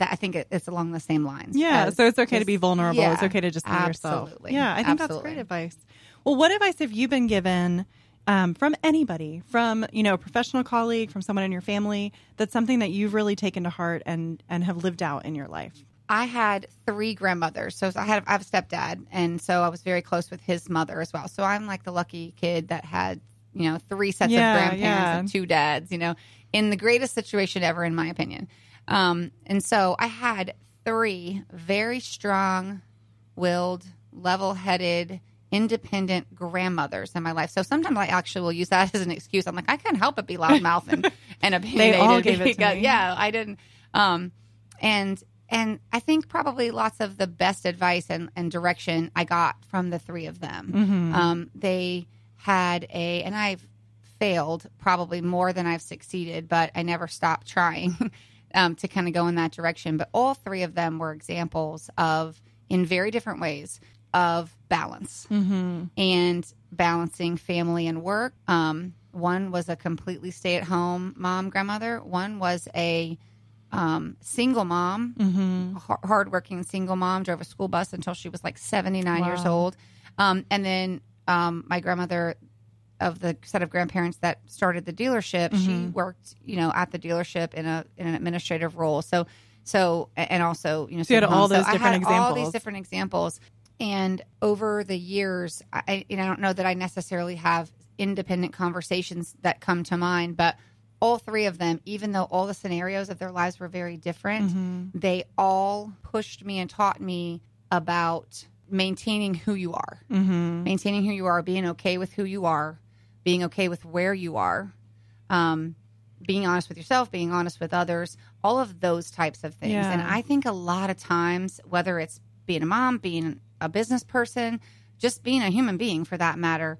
that 0.00 0.10
I 0.12 0.16
think 0.16 0.34
it, 0.34 0.48
it's 0.50 0.66
along 0.68 0.90
the 0.92 1.00
same 1.00 1.24
lines. 1.24 1.56
Yeah, 1.56 1.86
as 1.86 1.96
so 1.96 2.06
it's 2.06 2.18
okay 2.18 2.38
to 2.40 2.44
be 2.44 2.56
vulnerable. 2.56 3.00
yeah, 3.00 3.12
it's 3.12 3.22
okay 3.22 3.40
to 3.40 3.50
just 3.50 3.64
be 3.66 3.72
yourself. 3.72 4.24
absolutely. 4.24 4.52
Yeah, 4.54 4.74
I 4.74 4.82
think 4.82 4.98
that's 4.98 5.16
great 5.18 5.38
advice. 5.38 5.76
Well, 6.24 6.36
what 6.36 6.50
advice 6.50 6.78
have 6.80 6.92
you 6.92 7.08
been 7.08 7.26
given 7.28 7.86
um, 8.26 8.54
from 8.54 8.74
anybody, 8.82 9.42
from 9.48 9.86
you 9.92 10.02
know, 10.02 10.14
a 10.14 10.18
professional 10.18 10.64
colleague, 10.64 11.10
from 11.10 11.22
someone 11.22 11.44
in 11.44 11.52
your 11.52 11.62
family, 11.62 12.12
that's 12.36 12.52
something 12.52 12.80
that 12.80 12.90
you've 12.90 13.14
really 13.14 13.36
taken 13.36 13.64
to 13.64 13.70
heart 13.70 14.02
and 14.04 14.42
and 14.48 14.64
have 14.64 14.82
lived 14.84 15.02
out 15.02 15.24
in 15.24 15.34
your 15.34 15.48
life? 15.48 15.72
I 16.08 16.24
had 16.24 16.66
three 16.86 17.14
grandmothers. 17.14 17.76
So 17.76 17.90
I 17.94 18.02
had 18.04 18.24
I 18.26 18.32
have 18.32 18.42
a 18.42 18.44
stepdad, 18.44 19.04
and 19.12 19.40
so 19.40 19.62
I 19.62 19.68
was 19.68 19.82
very 19.82 20.02
close 20.02 20.30
with 20.30 20.40
his 20.40 20.68
mother 20.68 21.00
as 21.00 21.12
well. 21.12 21.28
So 21.28 21.42
I'm 21.44 21.66
like 21.66 21.84
the 21.84 21.92
lucky 21.92 22.34
kid 22.40 22.68
that 22.68 22.84
had 22.84 23.20
you 23.54 23.70
know 23.70 23.78
three 23.88 24.12
sets 24.12 24.32
Yeah, 24.32 24.52
of 24.52 24.56
grandparents 24.58 24.82
yeah. 24.82 25.18
and 25.18 25.28
two 25.28 25.46
dads. 25.46 25.90
You 25.92 25.98
know, 25.98 26.14
in 26.52 26.70
the 26.70 26.76
greatest 26.76 27.14
situation 27.14 27.62
ever, 27.62 27.84
in 27.84 27.94
my 27.94 28.08
opinion. 28.08 28.48
Um, 28.90 29.30
and 29.46 29.64
so 29.64 29.96
I 29.98 30.06
had 30.06 30.54
three 30.84 31.42
very 31.52 32.00
strong-willed, 32.00 33.84
level-headed. 34.12 35.20
Independent 35.52 36.32
grandmothers 36.32 37.12
in 37.16 37.24
my 37.24 37.32
life. 37.32 37.50
So 37.50 37.62
sometimes 37.62 37.98
I 37.98 38.06
actually 38.06 38.42
will 38.42 38.52
use 38.52 38.68
that 38.68 38.94
as 38.94 39.00
an 39.00 39.10
excuse. 39.10 39.48
I'm 39.48 39.56
like, 39.56 39.64
I 39.66 39.78
can't 39.78 39.96
help 39.96 40.14
but 40.14 40.28
be 40.28 40.36
loudmouth 40.36 40.86
and, 40.92 41.10
and 41.42 41.54
opinionated. 41.56 41.94
they 41.94 41.98
all 41.98 42.20
gave 42.20 42.40
it 42.40 42.54
to 42.58 42.74
me. 42.76 42.82
Yeah, 42.82 43.16
I 43.18 43.32
didn't. 43.32 43.58
Um, 43.92 44.30
and 44.80 45.20
and 45.50 45.80
I 45.92 45.98
think 45.98 46.28
probably 46.28 46.70
lots 46.70 47.00
of 47.00 47.16
the 47.16 47.26
best 47.26 47.66
advice 47.66 48.06
and, 48.08 48.30
and 48.36 48.50
direction 48.50 49.10
I 49.16 49.24
got 49.24 49.56
from 49.64 49.90
the 49.90 49.98
three 49.98 50.26
of 50.26 50.38
them. 50.40 50.72
Mm-hmm. 50.72 51.14
Um, 51.14 51.50
they 51.54 52.06
had 52.36 52.84
a, 52.84 53.22
and 53.22 53.34
I've 53.34 53.66
failed 54.20 54.66
probably 54.78 55.20
more 55.20 55.52
than 55.52 55.66
I've 55.66 55.82
succeeded, 55.82 56.48
but 56.48 56.70
I 56.74 56.82
never 56.82 57.08
stopped 57.08 57.48
trying 57.48 57.96
um, 58.54 58.74
to 58.76 58.88
kind 58.88 59.06
of 59.08 59.14
go 59.14 59.26
in 59.26 59.34
that 59.36 59.52
direction. 59.52 59.96
But 59.96 60.08
all 60.12 60.34
three 60.34 60.62
of 60.62 60.74
them 60.74 60.98
were 60.98 61.12
examples 61.12 61.90
of, 61.98 62.40
in 62.68 62.84
very 62.84 63.10
different 63.10 63.40
ways, 63.40 63.80
of 64.12 64.56
balance 64.68 65.26
Mm-hmm. 65.30 65.84
and 65.96 66.52
balancing 66.72 67.36
family 67.36 67.86
and 67.86 68.02
work. 68.02 68.34
Um, 68.48 68.94
one 69.12 69.50
was 69.50 69.68
a 69.68 69.76
completely 69.76 70.30
stay 70.30 70.56
at 70.56 70.64
home 70.64 71.14
mom, 71.16 71.48
grandmother. 71.50 72.00
One 72.02 72.38
was 72.38 72.68
a 72.74 73.18
um, 73.72 74.16
single 74.20 74.64
mom, 74.64 75.14
Mm-hmm. 75.18 75.76
har- 75.76 76.00
hardworking 76.04 76.62
single 76.64 76.96
mom, 76.96 77.22
drove 77.22 77.40
a 77.40 77.44
school 77.44 77.68
bus 77.68 77.92
until 77.92 78.14
she 78.14 78.28
was 78.28 78.42
like 78.42 78.58
79 78.58 79.24
years 79.24 79.46
old. 79.46 79.76
Um, 80.18 80.44
and 80.50 80.64
then 80.64 81.00
um, 81.28 81.64
my 81.68 81.78
grandmother, 81.80 82.34
of 83.00 83.20
the 83.20 83.36
set 83.44 83.62
of 83.62 83.70
grandparents 83.70 84.18
that 84.18 84.38
started 84.46 84.84
the 84.84 84.92
dealership, 84.92 85.54
she 85.54 85.72
Mm-hmm. 85.72 85.92
worked, 85.92 86.34
you 86.44 86.56
know, 86.56 86.70
at 86.74 86.90
the 86.90 86.98
dealership 86.98 87.54
in 87.54 87.66
a 87.66 87.84
in 87.96 88.06
an 88.06 88.14
administrative 88.14 88.76
role. 88.76 89.02
So, 89.02 89.26
so 89.64 90.10
and 90.16 90.42
also, 90.42 90.86
you 90.88 90.96
know, 90.96 91.02
So 91.02 91.14
you 91.14 91.20
had 91.20 91.24
all 91.24 91.48
those 91.48 91.66
I 91.66 91.72
different 91.72 92.04
had 92.04 92.12
All 92.12 92.34
these 92.34 92.50
different 92.52 92.78
examples. 92.78 93.40
And 93.78 94.20
over 94.42 94.84
the 94.84 94.98
years, 94.98 95.62
I, 95.72 96.04
and 96.10 96.20
I 96.20 96.26
don't 96.26 96.40
know 96.40 96.52
that 96.52 96.66
I 96.66 96.74
necessarily 96.74 97.36
have 97.36 97.72
independent 97.98 98.52
conversations 98.52 99.34
that 99.42 99.60
come 99.60 99.82
to 99.84 99.96
mind, 99.96 100.36
but 100.36 100.56
all 101.00 101.16
three 101.16 101.46
of 101.46 101.56
them, 101.56 101.80
even 101.86 102.12
though 102.12 102.24
all 102.24 102.46
the 102.46 102.52
scenarios 102.52 103.08
of 103.08 103.18
their 103.18 103.30
lives 103.32 103.58
were 103.58 103.68
very 103.68 103.96
different, 103.96 104.50
Mm-hmm. 104.50 104.98
they 104.98 105.24
all 105.38 105.92
pushed 106.02 106.44
me 106.44 106.58
and 106.58 106.68
taught 106.68 107.00
me 107.00 107.40
about 107.70 108.44
maintaining 108.68 109.32
who 109.34 109.54
you 109.54 109.72
are, 109.72 110.00
Mm-hmm. 110.10 110.64
maintaining 110.64 111.04
who 111.04 111.12
you 111.12 111.24
are, 111.26 111.40
being 111.42 111.66
okay 111.68 111.96
with 111.96 112.12
who 112.12 112.24
you 112.24 112.44
are, 112.44 112.78
being 113.24 113.44
okay 113.44 113.68
with 113.68 113.84
where 113.84 114.14
you 114.14 114.36
are, 114.36 114.72
um, 115.28 115.74
being 116.26 116.46
honest 116.46 116.68
with 116.68 116.78
yourself, 116.78 117.10
being 117.10 117.32
honest 117.32 117.60
with 117.60 117.72
others, 117.72 118.16
all 118.44 118.58
of 118.58 118.80
those 118.80 119.10
types 119.10 119.44
of 119.44 119.54
things. 119.54 119.72
Yeah. 119.72 119.90
And 119.92 120.02
I 120.02 120.22
think 120.22 120.46
a 120.46 120.52
lot 120.52 120.90
of 120.90 120.96
times, 120.98 121.60
whether 121.68 121.98
it's 121.98 122.20
being 122.46 122.62
a 122.62 122.66
mom, 122.66 122.98
being 122.98 123.40
a 123.60 123.68
business 123.68 124.02
person, 124.04 124.60
just 124.98 125.22
being 125.22 125.42
a 125.42 125.50
human 125.50 125.76
being 125.76 126.04
for 126.04 126.16
that 126.16 126.38
matter, 126.38 126.78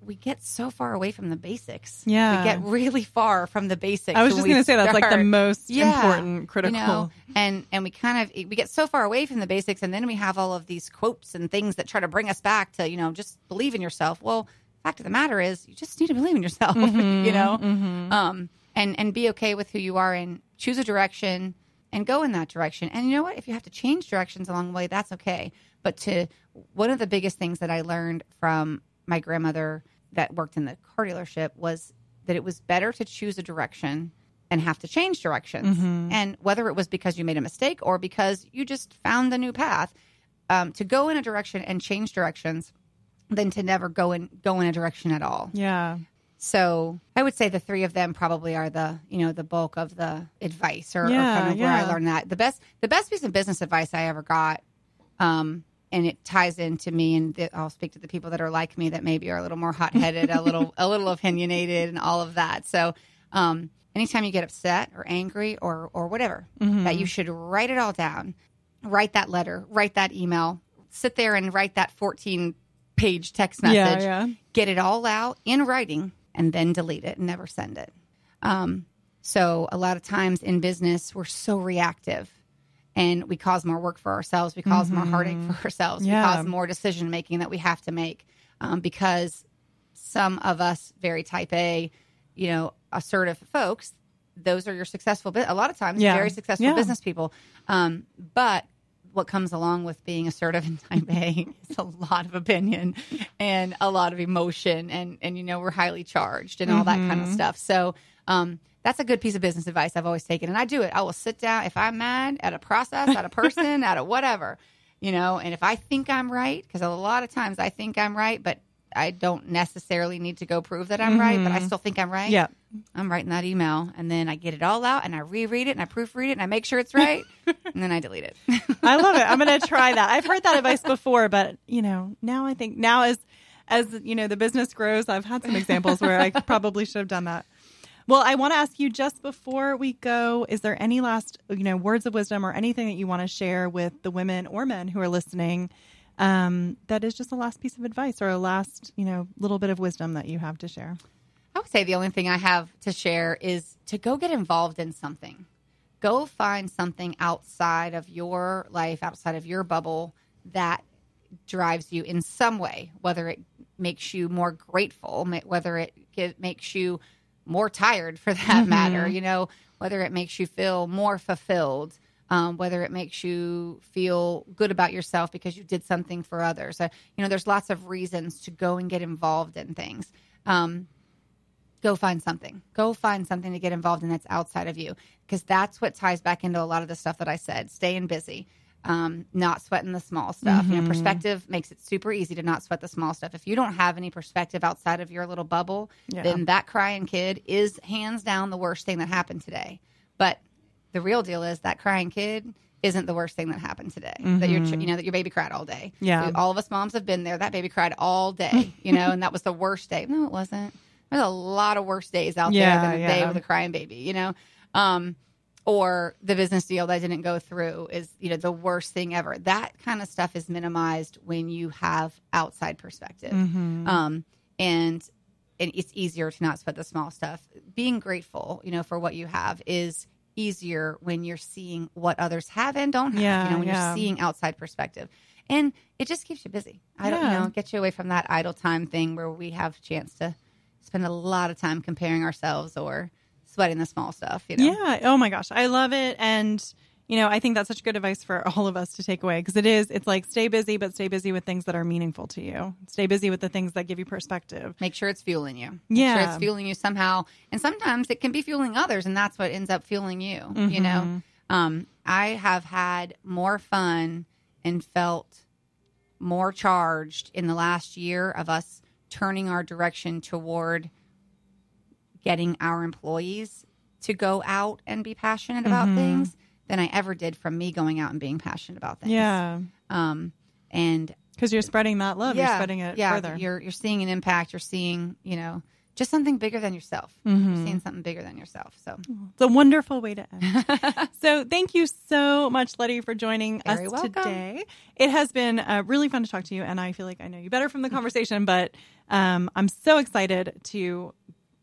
we 0.00 0.16
get 0.16 0.42
so 0.42 0.70
far 0.70 0.92
away 0.92 1.10
from 1.12 1.30
the 1.30 1.36
basics. 1.36 2.02
Yeah. 2.04 2.38
We 2.38 2.44
get 2.44 2.60
really 2.62 3.04
far 3.04 3.46
from 3.46 3.68
the 3.68 3.76
basics. 3.76 4.18
I 4.18 4.22
was 4.22 4.34
just 4.34 4.46
going 4.46 4.58
to 4.58 4.64
say 4.64 4.76
that's 4.76 4.92
like 4.92 5.08
the 5.08 5.24
most 5.24 5.70
Yeah. 5.70 5.94
important, 5.94 6.48
critical. 6.48 6.78
You 6.78 6.86
know, 6.86 7.10
and 7.34 7.66
and 7.72 7.84
we 7.84 7.90
kind 7.90 8.22
of 8.28 8.34
we 8.34 8.56
get 8.56 8.68
so 8.68 8.86
far 8.86 9.04
away 9.04 9.24
from 9.24 9.40
the 9.40 9.46
basics, 9.46 9.82
and 9.82 9.94
then 9.94 10.06
we 10.06 10.14
have 10.16 10.36
all 10.36 10.52
of 10.52 10.66
these 10.66 10.90
quotes 10.90 11.34
and 11.34 11.50
things 11.50 11.76
that 11.76 11.86
try 11.86 12.00
to 12.00 12.08
bring 12.08 12.28
us 12.28 12.40
back 12.40 12.72
to 12.72 12.88
you 12.88 12.96
know 12.96 13.12
just 13.12 13.38
believe 13.48 13.74
in 13.74 13.80
yourself. 13.80 14.20
Well, 14.22 14.46
fact 14.84 15.00
of 15.00 15.04
the 15.04 15.10
matter 15.10 15.40
is, 15.40 15.66
you 15.66 15.74
just 15.74 15.98
need 15.98 16.06
to 16.06 16.14
believe 16.14 16.36
in 16.36 16.42
yourself. 16.42 16.76
Mm-hmm, 16.84 17.24
you 17.24 17.32
know, 17.32 17.54
um, 18.14 18.50
and 18.76 18.98
and 18.98 19.14
be 19.14 19.30
okay 19.30 19.54
with 19.54 19.70
who 19.70 19.78
you 19.78 19.96
are, 19.96 20.12
and 20.14 20.40
choose 20.58 20.78
a 20.78 20.84
direction 20.84 21.54
and 21.92 22.06
go 22.06 22.22
in 22.22 22.32
that 22.32 22.48
direction. 22.48 22.88
And 22.90 23.08
you 23.08 23.16
know 23.16 23.22
what? 23.22 23.38
If 23.38 23.48
you 23.48 23.54
have 23.54 23.62
to 23.62 23.70
change 23.70 24.08
directions 24.08 24.48
along 24.48 24.68
the 24.68 24.74
way, 24.74 24.86
that's 24.86 25.12
okay. 25.12 25.52
But 25.82 25.96
to 25.98 26.26
one 26.74 26.90
of 26.90 26.98
the 26.98 27.06
biggest 27.06 27.38
things 27.38 27.60
that 27.60 27.70
I 27.70 27.80
learned 27.80 28.22
from 28.38 28.82
my 29.06 29.20
grandmother 29.20 29.84
that 30.12 30.34
worked 30.34 30.56
in 30.56 30.64
the 30.66 30.76
car 30.94 31.06
dealership 31.06 31.50
was 31.56 31.92
that 32.26 32.36
it 32.36 32.44
was 32.44 32.60
better 32.60 32.92
to 32.92 33.04
choose 33.04 33.38
a 33.38 33.42
direction 33.42 34.10
and 34.50 34.60
have 34.60 34.78
to 34.80 34.88
change 34.88 35.22
directions. 35.22 35.78
And 36.12 36.36
whether 36.40 36.68
it 36.68 36.74
was 36.74 36.88
because 36.88 37.16
you 37.18 37.24
made 37.24 37.36
a 37.36 37.40
mistake 37.40 37.78
or 37.82 37.98
because 37.98 38.44
you 38.52 38.64
just 38.64 38.94
found 39.02 39.32
the 39.32 39.38
new 39.38 39.52
path, 39.52 39.94
um, 40.50 40.72
to 40.72 40.84
go 40.84 41.08
in 41.08 41.16
a 41.16 41.22
direction 41.22 41.62
and 41.62 41.80
change 41.80 42.12
directions 42.12 42.72
than 43.30 43.50
to 43.50 43.62
never 43.62 43.88
go 43.88 44.12
in 44.12 44.28
go 44.42 44.60
in 44.60 44.66
a 44.66 44.72
direction 44.72 45.10
at 45.12 45.22
all. 45.22 45.50
yeah. 45.52 45.98
So 46.36 47.00
I 47.16 47.22
would 47.22 47.34
say 47.34 47.48
the 47.48 47.58
three 47.60 47.84
of 47.84 47.94
them 47.94 48.12
probably 48.12 48.54
are 48.54 48.68
the 48.68 49.00
you 49.08 49.18
know 49.24 49.32
the 49.32 49.44
bulk 49.44 49.76
of 49.78 49.96
the 49.96 50.26
advice 50.42 50.94
or, 50.94 51.04
or 51.06 51.08
kind 51.08 51.52
of 51.52 51.58
where 51.58 51.70
I 51.70 51.84
learned 51.90 52.06
that. 52.08 52.28
The 52.28 52.36
best 52.36 52.60
the 52.82 52.88
best 52.88 53.10
piece 53.10 53.22
of 53.22 53.32
business 53.32 53.62
advice 53.62 53.94
I 53.94 54.02
ever 54.04 54.20
got, 54.22 54.62
um, 55.18 55.64
and 55.90 56.06
it 56.06 56.22
ties 56.24 56.58
into 56.58 56.90
me, 56.90 57.14
and 57.16 57.34
th- 57.34 57.50
I'll 57.54 57.70
speak 57.70 57.92
to 57.92 57.98
the 57.98 58.08
people 58.08 58.30
that 58.30 58.40
are 58.42 58.50
like 58.50 58.76
me 58.76 58.90
that 58.90 59.02
maybe 59.04 59.30
are 59.30 59.38
a 59.38 59.42
little 59.42 59.56
more 59.56 59.72
hot 59.72 59.94
headed, 59.94 60.28
a 60.30 60.42
little 60.42 60.74
a 60.78 60.86
little 60.88 61.08
opinionated, 61.08 61.88
and 61.88 61.98
all 61.98 62.20
of 62.20 62.34
that. 62.34 62.66
So. 62.66 62.94
Um, 63.32 63.70
anytime 63.96 64.22
you 64.24 64.30
get 64.30 64.44
upset 64.44 64.90
or 64.94 65.04
angry 65.08 65.56
or 65.58 65.90
or 65.92 66.06
whatever, 66.08 66.46
Mm-hmm. 66.60 66.84
that 66.84 66.96
you 66.96 67.06
should 67.06 67.28
write 67.28 67.70
it 67.70 67.78
all 67.78 67.92
down. 67.92 68.34
Write 68.84 69.14
that 69.14 69.28
letter, 69.30 69.64
write 69.68 69.94
that 69.94 70.12
email, 70.12 70.60
sit 70.90 71.16
there 71.16 71.34
and 71.34 71.52
write 71.54 71.74
that 71.76 71.90
14 71.92 72.54
page 72.96 73.32
text 73.32 73.62
message 73.62 74.02
Yeah, 74.04 74.26
yeah. 74.26 74.32
get 74.52 74.68
it 74.68 74.78
all 74.78 75.04
out 75.06 75.38
in 75.44 75.64
writing 75.66 76.12
and 76.34 76.52
then 76.52 76.72
delete 76.72 77.04
it 77.04 77.18
and 77.18 77.26
never 77.26 77.46
send 77.46 77.78
it. 77.78 77.92
Um, 78.42 78.86
so 79.22 79.68
a 79.72 79.76
lot 79.78 79.96
of 79.96 80.02
times 80.02 80.42
in 80.42 80.60
business, 80.60 81.14
we're 81.14 81.24
so 81.24 81.58
reactive 81.58 82.30
and 82.94 83.24
we 83.24 83.36
cause 83.36 83.64
more 83.64 83.78
work 83.80 83.98
for 83.98 84.12
ourselves. 84.12 84.54
We 84.54 84.62
cause 84.62 84.90
more 84.90 85.04
heartache 85.06 85.40
for 85.42 85.64
ourselves. 85.64 86.06
Yeah. 86.06 86.20
We 86.30 86.36
cause 86.36 86.46
more 86.46 86.66
decision 86.66 87.10
making 87.10 87.38
that 87.40 87.50
we 87.50 87.58
have 87.58 87.80
to 87.82 87.92
make 87.92 88.26
um, 88.60 88.80
because 88.80 89.44
some 89.94 90.38
of 90.40 90.60
us 90.60 90.92
very 91.00 91.22
type 91.22 91.52
A, 91.52 91.90
you 92.34 92.48
know, 92.48 92.74
assertive 92.92 93.38
folks, 93.52 93.92
those 94.36 94.68
are 94.68 94.74
your 94.74 94.84
successful, 94.84 95.32
a 95.34 95.54
lot 95.54 95.70
of 95.70 95.78
times, 95.78 96.02
Yeah. 96.02 96.14
very 96.14 96.30
successful 96.30 96.66
Yeah. 96.66 96.74
business 96.74 97.00
people. 97.00 97.32
Um, 97.68 98.04
but 98.34 98.64
what 99.14 99.26
comes 99.26 99.52
along 99.52 99.84
with 99.84 100.04
being 100.04 100.26
assertive 100.26 100.66
in 100.66 100.76
type 100.76 101.10
A 101.10 101.46
is 101.68 101.78
a 101.78 101.84
lot 101.84 102.26
of 102.26 102.34
opinion 102.34 102.94
and 103.38 103.76
a 103.80 103.90
lot 103.90 104.12
of 104.12 104.20
emotion 104.20 104.90
and 104.90 105.18
and 105.22 105.38
you 105.38 105.44
know 105.44 105.60
we're 105.60 105.70
highly 105.70 106.04
charged 106.04 106.60
and 106.60 106.70
all 106.70 106.84
that 106.84 106.98
kind 107.08 107.20
of 107.20 107.28
stuff. 107.28 107.56
So 107.56 107.94
um 108.28 108.58
that's 108.82 109.00
a 109.00 109.04
good 109.04 109.20
piece 109.20 109.34
of 109.34 109.40
business 109.40 109.66
advice 109.66 109.92
I've 109.96 110.06
always 110.06 110.24
taken 110.24 110.48
and 110.48 110.58
I 110.58 110.64
do 110.66 110.82
it. 110.82 110.90
I 110.94 111.02
will 111.02 111.12
sit 111.12 111.38
down 111.38 111.64
if 111.64 111.76
I'm 111.76 111.98
mad 111.98 112.36
at 112.40 112.52
a 112.52 112.58
process, 112.58 113.08
at 113.16 113.24
a 113.24 113.28
person, 113.40 113.82
at 113.82 113.96
a 113.96 114.04
whatever, 114.04 114.58
you 115.00 115.12
know, 115.12 115.38
and 115.38 115.54
if 115.54 115.62
I 115.62 115.76
think 115.76 116.10
I'm 116.10 116.30
right 116.30 116.62
because 116.66 116.82
a 116.82 116.88
lot 116.88 117.22
of 117.22 117.30
times 117.30 117.58
I 117.58 117.70
think 117.70 117.96
I'm 117.96 118.16
right, 118.16 118.42
but 118.42 118.60
I 118.94 119.10
don't 119.10 119.50
necessarily 119.50 120.18
need 120.18 120.38
to 120.38 120.46
go 120.46 120.62
prove 120.62 120.88
that 120.88 121.00
I'm 121.00 121.18
right, 121.18 121.42
but 121.42 121.52
I 121.52 121.56
mm-hmm. 121.56 121.66
still 121.66 121.78
think 121.78 121.98
I'm 121.98 122.10
right. 122.10 122.30
Yeah. 122.30 122.46
I'm 122.94 123.10
writing 123.10 123.30
that 123.30 123.44
email 123.44 123.90
and 123.96 124.10
then 124.10 124.28
I 124.28 124.34
get 124.34 124.54
it 124.54 124.62
all 124.62 124.84
out 124.84 125.04
and 125.04 125.14
I 125.14 125.20
reread 125.20 125.68
it 125.68 125.72
and 125.72 125.80
I 125.80 125.84
proofread 125.84 126.28
it 126.28 126.32
and 126.32 126.42
I 126.42 126.46
make 126.46 126.64
sure 126.64 126.78
it's 126.78 126.94
right 126.94 127.24
and 127.46 127.82
then 127.82 127.92
I 127.92 128.00
delete 128.00 128.24
it. 128.24 128.36
I 128.82 128.96
love 128.96 129.16
it. 129.16 129.20
I'm 129.20 129.38
going 129.38 129.60
to 129.60 129.66
try 129.66 129.94
that. 129.94 130.10
I've 130.10 130.24
heard 130.24 130.42
that 130.42 130.56
advice 130.56 130.82
before, 130.82 131.28
but 131.28 131.56
you 131.66 131.82
know, 131.82 132.16
now 132.20 132.46
I 132.46 132.54
think 132.54 132.76
now 132.76 133.02
as 133.02 133.18
as 133.68 133.86
you 134.02 134.14
know 134.14 134.26
the 134.26 134.36
business 134.36 134.74
grows, 134.74 135.08
I've 135.08 135.24
had 135.24 135.42
some 135.42 135.56
examples 135.56 136.00
where 136.00 136.20
I 136.20 136.30
probably 136.46 136.84
should 136.84 136.98
have 136.98 137.08
done 137.08 137.24
that. 137.24 137.46
Well, 138.06 138.22
I 138.22 138.34
want 138.34 138.52
to 138.52 138.58
ask 138.58 138.78
you 138.78 138.90
just 138.90 139.22
before 139.22 139.76
we 139.76 139.94
go, 139.94 140.44
is 140.46 140.60
there 140.60 140.80
any 140.80 141.00
last, 141.00 141.38
you 141.48 141.64
know, 141.64 141.76
words 141.78 142.04
of 142.04 142.12
wisdom 142.12 142.44
or 142.44 142.52
anything 142.52 142.86
that 142.88 142.94
you 142.94 143.06
want 143.06 143.22
to 143.22 143.28
share 143.28 143.66
with 143.66 144.02
the 144.02 144.10
women 144.10 144.46
or 144.46 144.66
men 144.66 144.88
who 144.88 145.00
are 145.00 145.08
listening 145.08 145.70
um, 146.18 146.76
that 146.86 147.04
is 147.04 147.14
just 147.14 147.32
a 147.32 147.34
last 147.34 147.60
piece 147.60 147.76
of 147.76 147.84
advice 147.84 148.22
or 148.22 148.28
a 148.28 148.38
last, 148.38 148.92
you 148.96 149.04
know, 149.04 149.28
little 149.38 149.58
bit 149.58 149.70
of 149.70 149.78
wisdom 149.78 150.14
that 150.14 150.26
you 150.26 150.38
have 150.38 150.58
to 150.58 150.68
share? 150.68 150.96
I 151.54 151.60
would 151.60 151.68
say 151.68 151.84
the 151.84 151.94
only 151.94 152.10
thing 152.10 152.28
I 152.28 152.36
have 152.36 152.68
to 152.80 152.92
share 152.92 153.38
is 153.40 153.76
to 153.86 153.98
go 153.98 154.16
get 154.16 154.30
involved 154.30 154.78
in 154.78 154.92
something. 154.92 155.46
Go 156.00 156.26
find 156.26 156.70
something 156.70 157.16
outside 157.20 157.94
of 157.94 158.08
your 158.08 158.66
life, 158.70 159.02
outside 159.02 159.36
of 159.36 159.46
your 159.46 159.62
bubble 159.62 160.14
that 160.52 160.84
drives 161.46 161.92
you 161.92 162.02
in 162.02 162.22
some 162.22 162.58
way, 162.58 162.90
whether 163.00 163.28
it 163.28 163.40
makes 163.78 164.14
you 164.14 164.28
more 164.28 164.52
grateful, 164.52 165.26
whether 165.44 165.78
it 165.78 165.92
get, 166.14 166.38
makes 166.38 166.74
you 166.74 167.00
more 167.46 167.68
tired 167.70 168.18
for 168.18 168.34
that 168.34 168.66
matter, 168.66 169.06
you 169.08 169.20
know, 169.20 169.48
whether 169.78 170.02
it 170.02 170.12
makes 170.12 170.38
you 170.38 170.46
feel 170.46 170.86
more 170.86 171.18
fulfilled, 171.18 171.98
um, 172.30 172.56
whether 172.56 172.82
it 172.82 172.90
makes 172.90 173.22
you 173.22 173.80
feel 173.82 174.46
good 174.54 174.70
about 174.70 174.92
yourself 174.92 175.30
because 175.30 175.56
you 175.56 175.64
did 175.64 175.84
something 175.84 176.22
for 176.22 176.42
others. 176.42 176.80
Uh, 176.80 176.88
you 177.16 177.22
know, 177.22 177.28
there's 177.28 177.46
lots 177.46 177.70
of 177.70 177.88
reasons 177.88 178.40
to 178.42 178.50
go 178.50 178.78
and 178.78 178.88
get 178.88 179.02
involved 179.02 179.56
in 179.56 179.74
things. 179.74 180.12
Um, 180.46 180.88
go 181.82 181.96
find 181.96 182.22
something. 182.22 182.62
Go 182.72 182.94
find 182.94 183.26
something 183.26 183.52
to 183.52 183.58
get 183.58 183.72
involved 183.72 184.02
in 184.02 184.08
that's 184.08 184.26
outside 184.30 184.68
of 184.68 184.78
you 184.78 184.94
because 185.26 185.42
that's 185.42 185.80
what 185.80 185.94
ties 185.94 186.20
back 186.20 186.42
into 186.44 186.60
a 186.60 186.64
lot 186.64 186.82
of 186.82 186.88
the 186.88 186.94
stuff 186.94 187.18
that 187.18 187.28
I 187.28 187.36
said. 187.36 187.70
Staying 187.70 188.06
busy, 188.06 188.46
um, 188.84 189.26
not 189.34 189.60
sweating 189.60 189.92
the 189.92 190.00
small 190.00 190.32
stuff. 190.32 190.66
You 190.66 190.80
know, 190.80 190.88
perspective 190.88 191.48
makes 191.48 191.70
it 191.70 191.82
super 191.82 192.10
easy 192.10 192.34
to 192.36 192.42
not 192.42 192.62
sweat 192.62 192.80
the 192.80 192.88
small 192.88 193.12
stuff. 193.12 193.34
If 193.34 193.46
you 193.46 193.54
don't 193.54 193.74
have 193.74 193.98
any 193.98 194.10
perspective 194.10 194.64
outside 194.64 195.00
of 195.00 195.10
your 195.10 195.26
little 195.26 195.44
bubble, 195.44 195.90
Yeah. 196.08 196.22
then 196.22 196.46
that 196.46 196.66
crying 196.66 197.04
kid 197.04 197.42
is 197.44 197.78
hands 197.84 198.22
down 198.22 198.48
the 198.48 198.56
worst 198.56 198.86
thing 198.86 198.98
that 198.98 199.08
happened 199.08 199.42
today. 199.42 199.80
But 200.16 200.38
the 200.94 201.02
real 201.02 201.22
deal 201.22 201.42
is 201.42 201.58
that 201.60 201.78
crying 201.78 202.08
kid 202.08 202.54
isn't 202.82 203.06
the 203.06 203.14
worst 203.14 203.34
thing 203.34 203.48
that 203.48 203.58
happened 203.58 203.92
today. 203.92 204.14
That 204.20 204.48
your 204.48 204.62
you 204.62 204.86
know 204.86 204.96
that 204.96 205.04
your 205.04 205.12
baby 205.12 205.28
cried 205.28 205.52
all 205.52 205.64
day. 205.64 205.92
Yeah. 206.00 206.30
all 206.34 206.50
of 206.50 206.56
us 206.56 206.70
moms 206.70 206.92
have 206.94 207.04
been 207.04 207.24
there. 207.24 207.36
That 207.36 207.52
baby 207.52 207.68
cried 207.68 207.94
all 207.98 208.32
day. 208.32 208.72
You 208.82 208.92
know, 208.92 209.10
and 209.10 209.22
that 209.22 209.32
was 209.32 209.42
the 209.42 209.52
worst 209.52 209.90
day. 209.90 210.06
No, 210.08 210.24
it 210.24 210.30
wasn't. 210.32 210.74
There's 211.10 211.22
a 211.22 211.28
lot 211.28 211.76
of 211.76 211.84
worse 211.84 212.08
days 212.10 212.36
out 212.36 212.52
Yeah, 212.52 212.80
there 212.80 212.90
than 212.92 213.02
a 213.02 213.06
day 213.06 213.26
with 213.26 213.36
a 213.36 213.40
crying 213.40 213.72
baby. 213.72 213.96
You 213.96 214.12
know, 214.12 214.34
um, 214.74 215.16
or 215.64 216.14
the 216.22 216.34
business 216.34 216.66
deal 216.66 216.86
that 216.86 217.00
didn't 217.00 217.22
go 217.22 217.38
through 217.38 217.88
is 217.90 218.08
you 218.20 218.30
know 218.30 218.36
the 218.36 218.52
worst 218.52 218.92
thing 218.92 219.14
ever. 219.14 219.36
That 219.38 219.72
kind 219.84 220.00
of 220.02 220.08
stuff 220.08 220.36
is 220.36 220.48
minimized 220.48 221.18
when 221.24 221.48
you 221.48 221.70
have 221.70 222.12
outside 222.32 222.78
perspective. 222.78 223.32
Um, 223.32 224.24
and 224.58 225.02
and 225.58 225.70
it's 225.74 225.90
easier 225.94 226.30
to 226.30 226.42
not 226.42 226.58
sweat 226.58 226.76
the 226.76 226.84
small 226.84 227.10
stuff. 227.10 227.40
Being 227.74 227.98
grateful, 227.98 228.60
you 228.64 228.72
know, 228.72 228.82
for 228.82 228.98
what 228.98 229.14
you 229.14 229.26
have 229.26 229.62
is 229.66 230.06
easier 230.36 230.96
when 231.00 231.24
you're 231.24 231.36
seeing 231.36 231.90
what 231.94 232.18
others 232.18 232.48
have 232.48 232.76
and 232.76 232.92
don't 232.92 233.12
have. 233.12 233.20
Yeah, 233.20 233.44
you 233.44 233.50
know, 233.50 233.58
when 233.58 233.68
yeah. 233.68 233.88
you're 233.88 233.96
seeing 233.96 234.20
outside 234.20 234.56
perspective. 234.56 235.08
And 235.48 235.72
it 235.98 236.08
just 236.08 236.24
keeps 236.24 236.44
you 236.44 236.50
busy. 236.50 236.80
I 236.98 237.10
don't 237.10 237.22
Yeah. 237.22 237.32
you 237.32 237.38
know, 237.44 237.48
get 237.50 237.72
you 237.72 237.78
away 237.78 237.90
from 237.90 238.08
that 238.08 238.26
idle 238.28 238.54
time 238.54 238.86
thing 238.86 239.14
where 239.16 239.30
we 239.30 239.50
have 239.50 239.76
a 239.76 239.82
chance 239.82 240.14
to 240.14 240.34
spend 240.80 241.04
a 241.04 241.10
lot 241.10 241.50
of 241.50 241.58
time 241.58 241.80
comparing 241.82 242.24
ourselves 242.24 242.76
or 242.76 243.10
sweating 243.44 243.78
the 243.78 243.86
small 243.86 244.12
stuff, 244.12 244.44
you 244.48 244.56
know. 244.56 244.64
Yeah. 244.64 245.00
Oh 245.02 245.16
my 245.16 245.28
gosh. 245.28 245.48
I 245.50 245.66
love 245.66 245.92
it. 245.92 246.16
And, 246.18 246.64
you 247.06 247.16
know, 247.16 247.28
I 247.28 247.38
think 247.38 247.54
that's 247.54 247.68
such 247.68 247.84
good 247.84 247.96
advice 247.96 248.24
for 248.24 248.46
all 248.56 248.66
of 248.66 248.76
us 248.76 248.92
to 248.94 249.02
take 249.04 249.22
away 249.22 249.40
because 249.40 249.56
it 249.56 249.66
is, 249.66 249.90
it's 249.90 250.06
like 250.06 250.24
stay 250.24 250.48
busy, 250.48 250.76
but 250.78 250.94
stay 250.94 251.08
busy 251.08 251.32
with 251.32 251.44
things 251.44 251.64
that 251.66 251.74
are 251.74 251.84
meaningful 251.84 252.26
to 252.28 252.40
you. 252.40 252.74
Stay 252.88 253.06
busy 253.06 253.28
with 253.30 253.40
the 253.40 253.48
things 253.48 253.72
that 253.74 253.86
give 253.86 253.98
you 253.98 254.04
perspective. 254.04 254.74
Make 254.80 254.94
sure 254.94 255.08
it's 255.08 255.20
fueling 255.22 255.56
you. 255.56 255.72
Make 255.88 255.98
Yeah. 256.00 256.14
sure 256.14 256.22
it's 256.30 256.38
fueling 256.38 256.66
you 256.66 256.74
somehow. 256.74 257.24
And 257.52 257.60
sometimes 257.60 258.08
it 258.10 258.20
can 258.20 258.32
be 258.32 258.40
fueling 258.42 258.76
others, 258.76 259.04
and 259.06 259.16
that's 259.16 259.38
what 259.38 259.50
ends 259.50 259.68
up 259.70 259.84
fueling 259.84 260.20
you. 260.20 260.50
You 260.56 260.80
know, 260.80 261.22
um, 261.50 261.86
I 262.06 262.28
have 262.28 262.64
had 262.64 263.14
more 263.22 263.58
fun 263.58 264.24
and 264.64 264.82
felt 264.82 265.40
more 266.18 266.52
charged 266.52 267.30
in 267.34 267.46
the 267.48 267.54
last 267.54 267.98
year 267.98 268.30
of 268.30 268.48
us 268.48 268.80
turning 269.10 269.48
our 269.50 269.62
direction 269.62 270.22
toward 270.22 270.88
getting 272.22 272.56
our 272.60 272.82
employees 272.82 273.66
to 274.00 274.14
go 274.14 274.42
out 274.46 274.80
and 274.86 275.04
be 275.04 275.14
passionate 275.14 275.66
about 275.66 275.94
things 275.94 276.36
than 276.68 276.80
I 276.80 276.88
ever 276.92 277.14
did 277.14 277.36
from 277.36 277.56
me 277.58 277.72
going 277.72 278.00
out 278.00 278.10
and 278.10 278.20
being 278.20 278.38
passionate 278.38 278.78
about 278.78 279.00
things. 279.00 279.12
Yeah. 279.12 279.60
Um, 279.90 280.32
and 280.70 281.14
Because 281.34 281.52
you're 281.52 281.62
spreading 281.62 281.98
that 281.98 282.18
love. 282.18 282.36
You're 282.36 282.46
spreading 282.46 282.80
it 282.80 282.98
yeah, 282.98 283.14
further. 283.14 283.36
You're 283.36 283.60
you're 283.60 283.70
seeing 283.72 284.02
an 284.02 284.08
impact. 284.08 284.52
You're 284.52 284.60
seeing 284.60 285.16
you 285.22 285.36
know 285.36 285.62
just 285.94 286.10
something 286.10 286.38
bigger 286.38 286.58
than 286.58 286.74
yourself. 286.74 287.12
You're 287.24 287.36
seeing 287.64 287.78
something 287.78 288.02
bigger 288.02 288.20
than 288.22 288.36
yourself. 288.36 288.74
So 288.84 288.96
It's 288.98 289.40
a 289.40 289.46
wonderful 289.46 290.00
way 290.00 290.16
to 290.16 290.26
end. 290.32 291.08
so, 291.22 291.44
thank 291.44 291.72
you 291.72 291.86
so 292.08 292.50
much, 292.50 292.72
Letty, 292.80 293.00
for 293.00 293.14
joining 293.14 293.62
Very 293.64 293.86
us 293.86 293.92
welcome. 293.92 294.12
today. 294.12 294.64
It 294.96 295.10
has 295.10 295.30
been 295.30 295.60
uh, 295.60 295.84
really 295.86 296.08
fun 296.08 296.24
to 296.24 296.28
talk 296.30 296.42
to 296.44 296.54
you, 296.56 296.64
and 296.64 296.80
I 296.80 296.90
feel 296.90 297.06
like 297.06 297.20
I 297.20 297.28
know 297.28 297.38
you 297.38 297.48
better 297.48 297.68
from 297.68 297.82
the 297.82 297.90
conversation. 297.96 298.44
But 298.44 298.74
um, 299.08 299.48
I'm 299.54 299.68
so 299.68 299.98
excited 299.98 300.54
to 300.64 301.14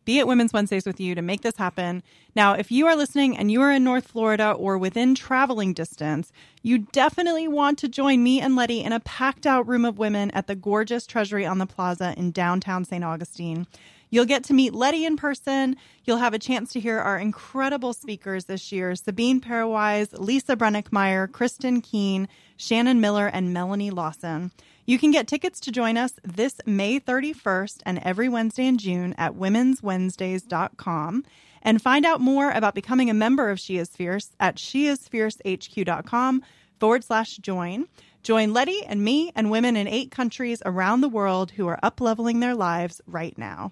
be 0.06 0.20
at 0.20 0.28
Women's 0.28 0.54
Wednesdays 0.54 0.86
with 0.86 1.00
you 1.00 1.16
to 1.16 1.22
make 1.22 1.42
this 1.42 1.58
happen. 1.58 2.04
Now, 2.36 2.54
if 2.54 2.72
you 2.72 2.88
are 2.88 2.96
listening 2.96 3.38
and 3.38 3.52
you 3.52 3.62
are 3.62 3.72
in 3.72 3.84
North 3.84 4.08
Florida 4.08 4.52
or 4.52 4.78
within 4.78 5.16
traveling 5.16 5.74
distance, 5.74 6.32
you 6.64 6.80
definitely 6.80 7.48
want 7.48 7.78
to 7.80 7.88
join 7.88 8.24
me 8.24 8.42
and 8.42 8.56
Letty 8.56 8.82
in 8.82 8.94
a 8.94 9.00
packed 9.00 9.46
out 9.46 9.68
room 9.68 9.86
of 9.86 9.98
women 9.98 10.32
at 10.32 10.48
the 10.48 10.56
gorgeous 10.56 11.06
Treasury 11.06 11.46
on 11.46 11.60
the 11.60 11.66
Plaza 11.66 12.14
in 12.18 12.32
downtown 12.32 12.84
St. 12.84 13.04
Augustine. 13.04 13.68
You'll 14.10 14.26
get 14.26 14.44
to 14.46 14.54
meet 14.54 14.74
Letty 14.74 15.06
in 15.06 15.16
person. 15.16 15.78
You'll 16.04 16.18
have 16.18 16.34
a 16.34 16.40
chance 16.40 16.74
to 16.74 16.82
hear 16.82 17.00
our 17.00 17.18
incredible 17.18 17.94
speakers 17.94 18.46
this 18.46 18.72
year 18.72 18.94
Sabine 18.96 19.40
Parawise, 19.40 20.12
Lisa 20.14 20.58
Brenninkmeyer, 20.58 21.32
Kristen 21.32 21.80
Keene, 21.80 22.28
Shannon 22.58 23.00
Miller, 23.00 23.28
and 23.28 23.54
Melanie 23.54 23.90
Lawson. 23.90 24.52
You 24.86 24.98
can 24.98 25.12
get 25.12 25.28
tickets 25.28 25.60
to 25.62 25.72
join 25.72 25.96
us 25.96 26.14
this 26.24 26.56
May 26.66 27.00
31st 27.00 27.82
and 27.86 28.00
every 28.00 28.28
Wednesday 28.28 28.66
in 28.66 28.78
June 28.80 29.14
at 29.18 29.34
womenswednesdays.com 29.34 31.24
and 31.62 31.82
find 31.82 32.06
out 32.06 32.20
more 32.20 32.50
about 32.50 32.74
becoming 32.74 33.10
a 33.10 33.14
member 33.14 33.50
of 33.52 33.60
She 33.60 33.78
Is 33.78 33.90
Fierce 33.90 34.32
at 34.40 34.56
sheisfiercehq.com 34.56 36.42
forward 36.80 37.04
slash 37.04 37.38
join. 37.38 37.86
Join 38.24 38.54
Letty 38.54 38.84
and 38.86 39.04
me 39.04 39.32
and 39.36 39.52
women 39.52 39.78
in 39.78 39.88
eight 39.88 40.10
countries 40.10 40.64
around 40.66 41.02
the 41.02 41.10
world 41.10 41.52
who 41.52 41.68
are 41.68 41.80
up 41.84 42.02
leveling 42.02 42.40
their 42.40 42.56
lives 42.56 43.02
right 43.06 43.38
now. 43.38 43.70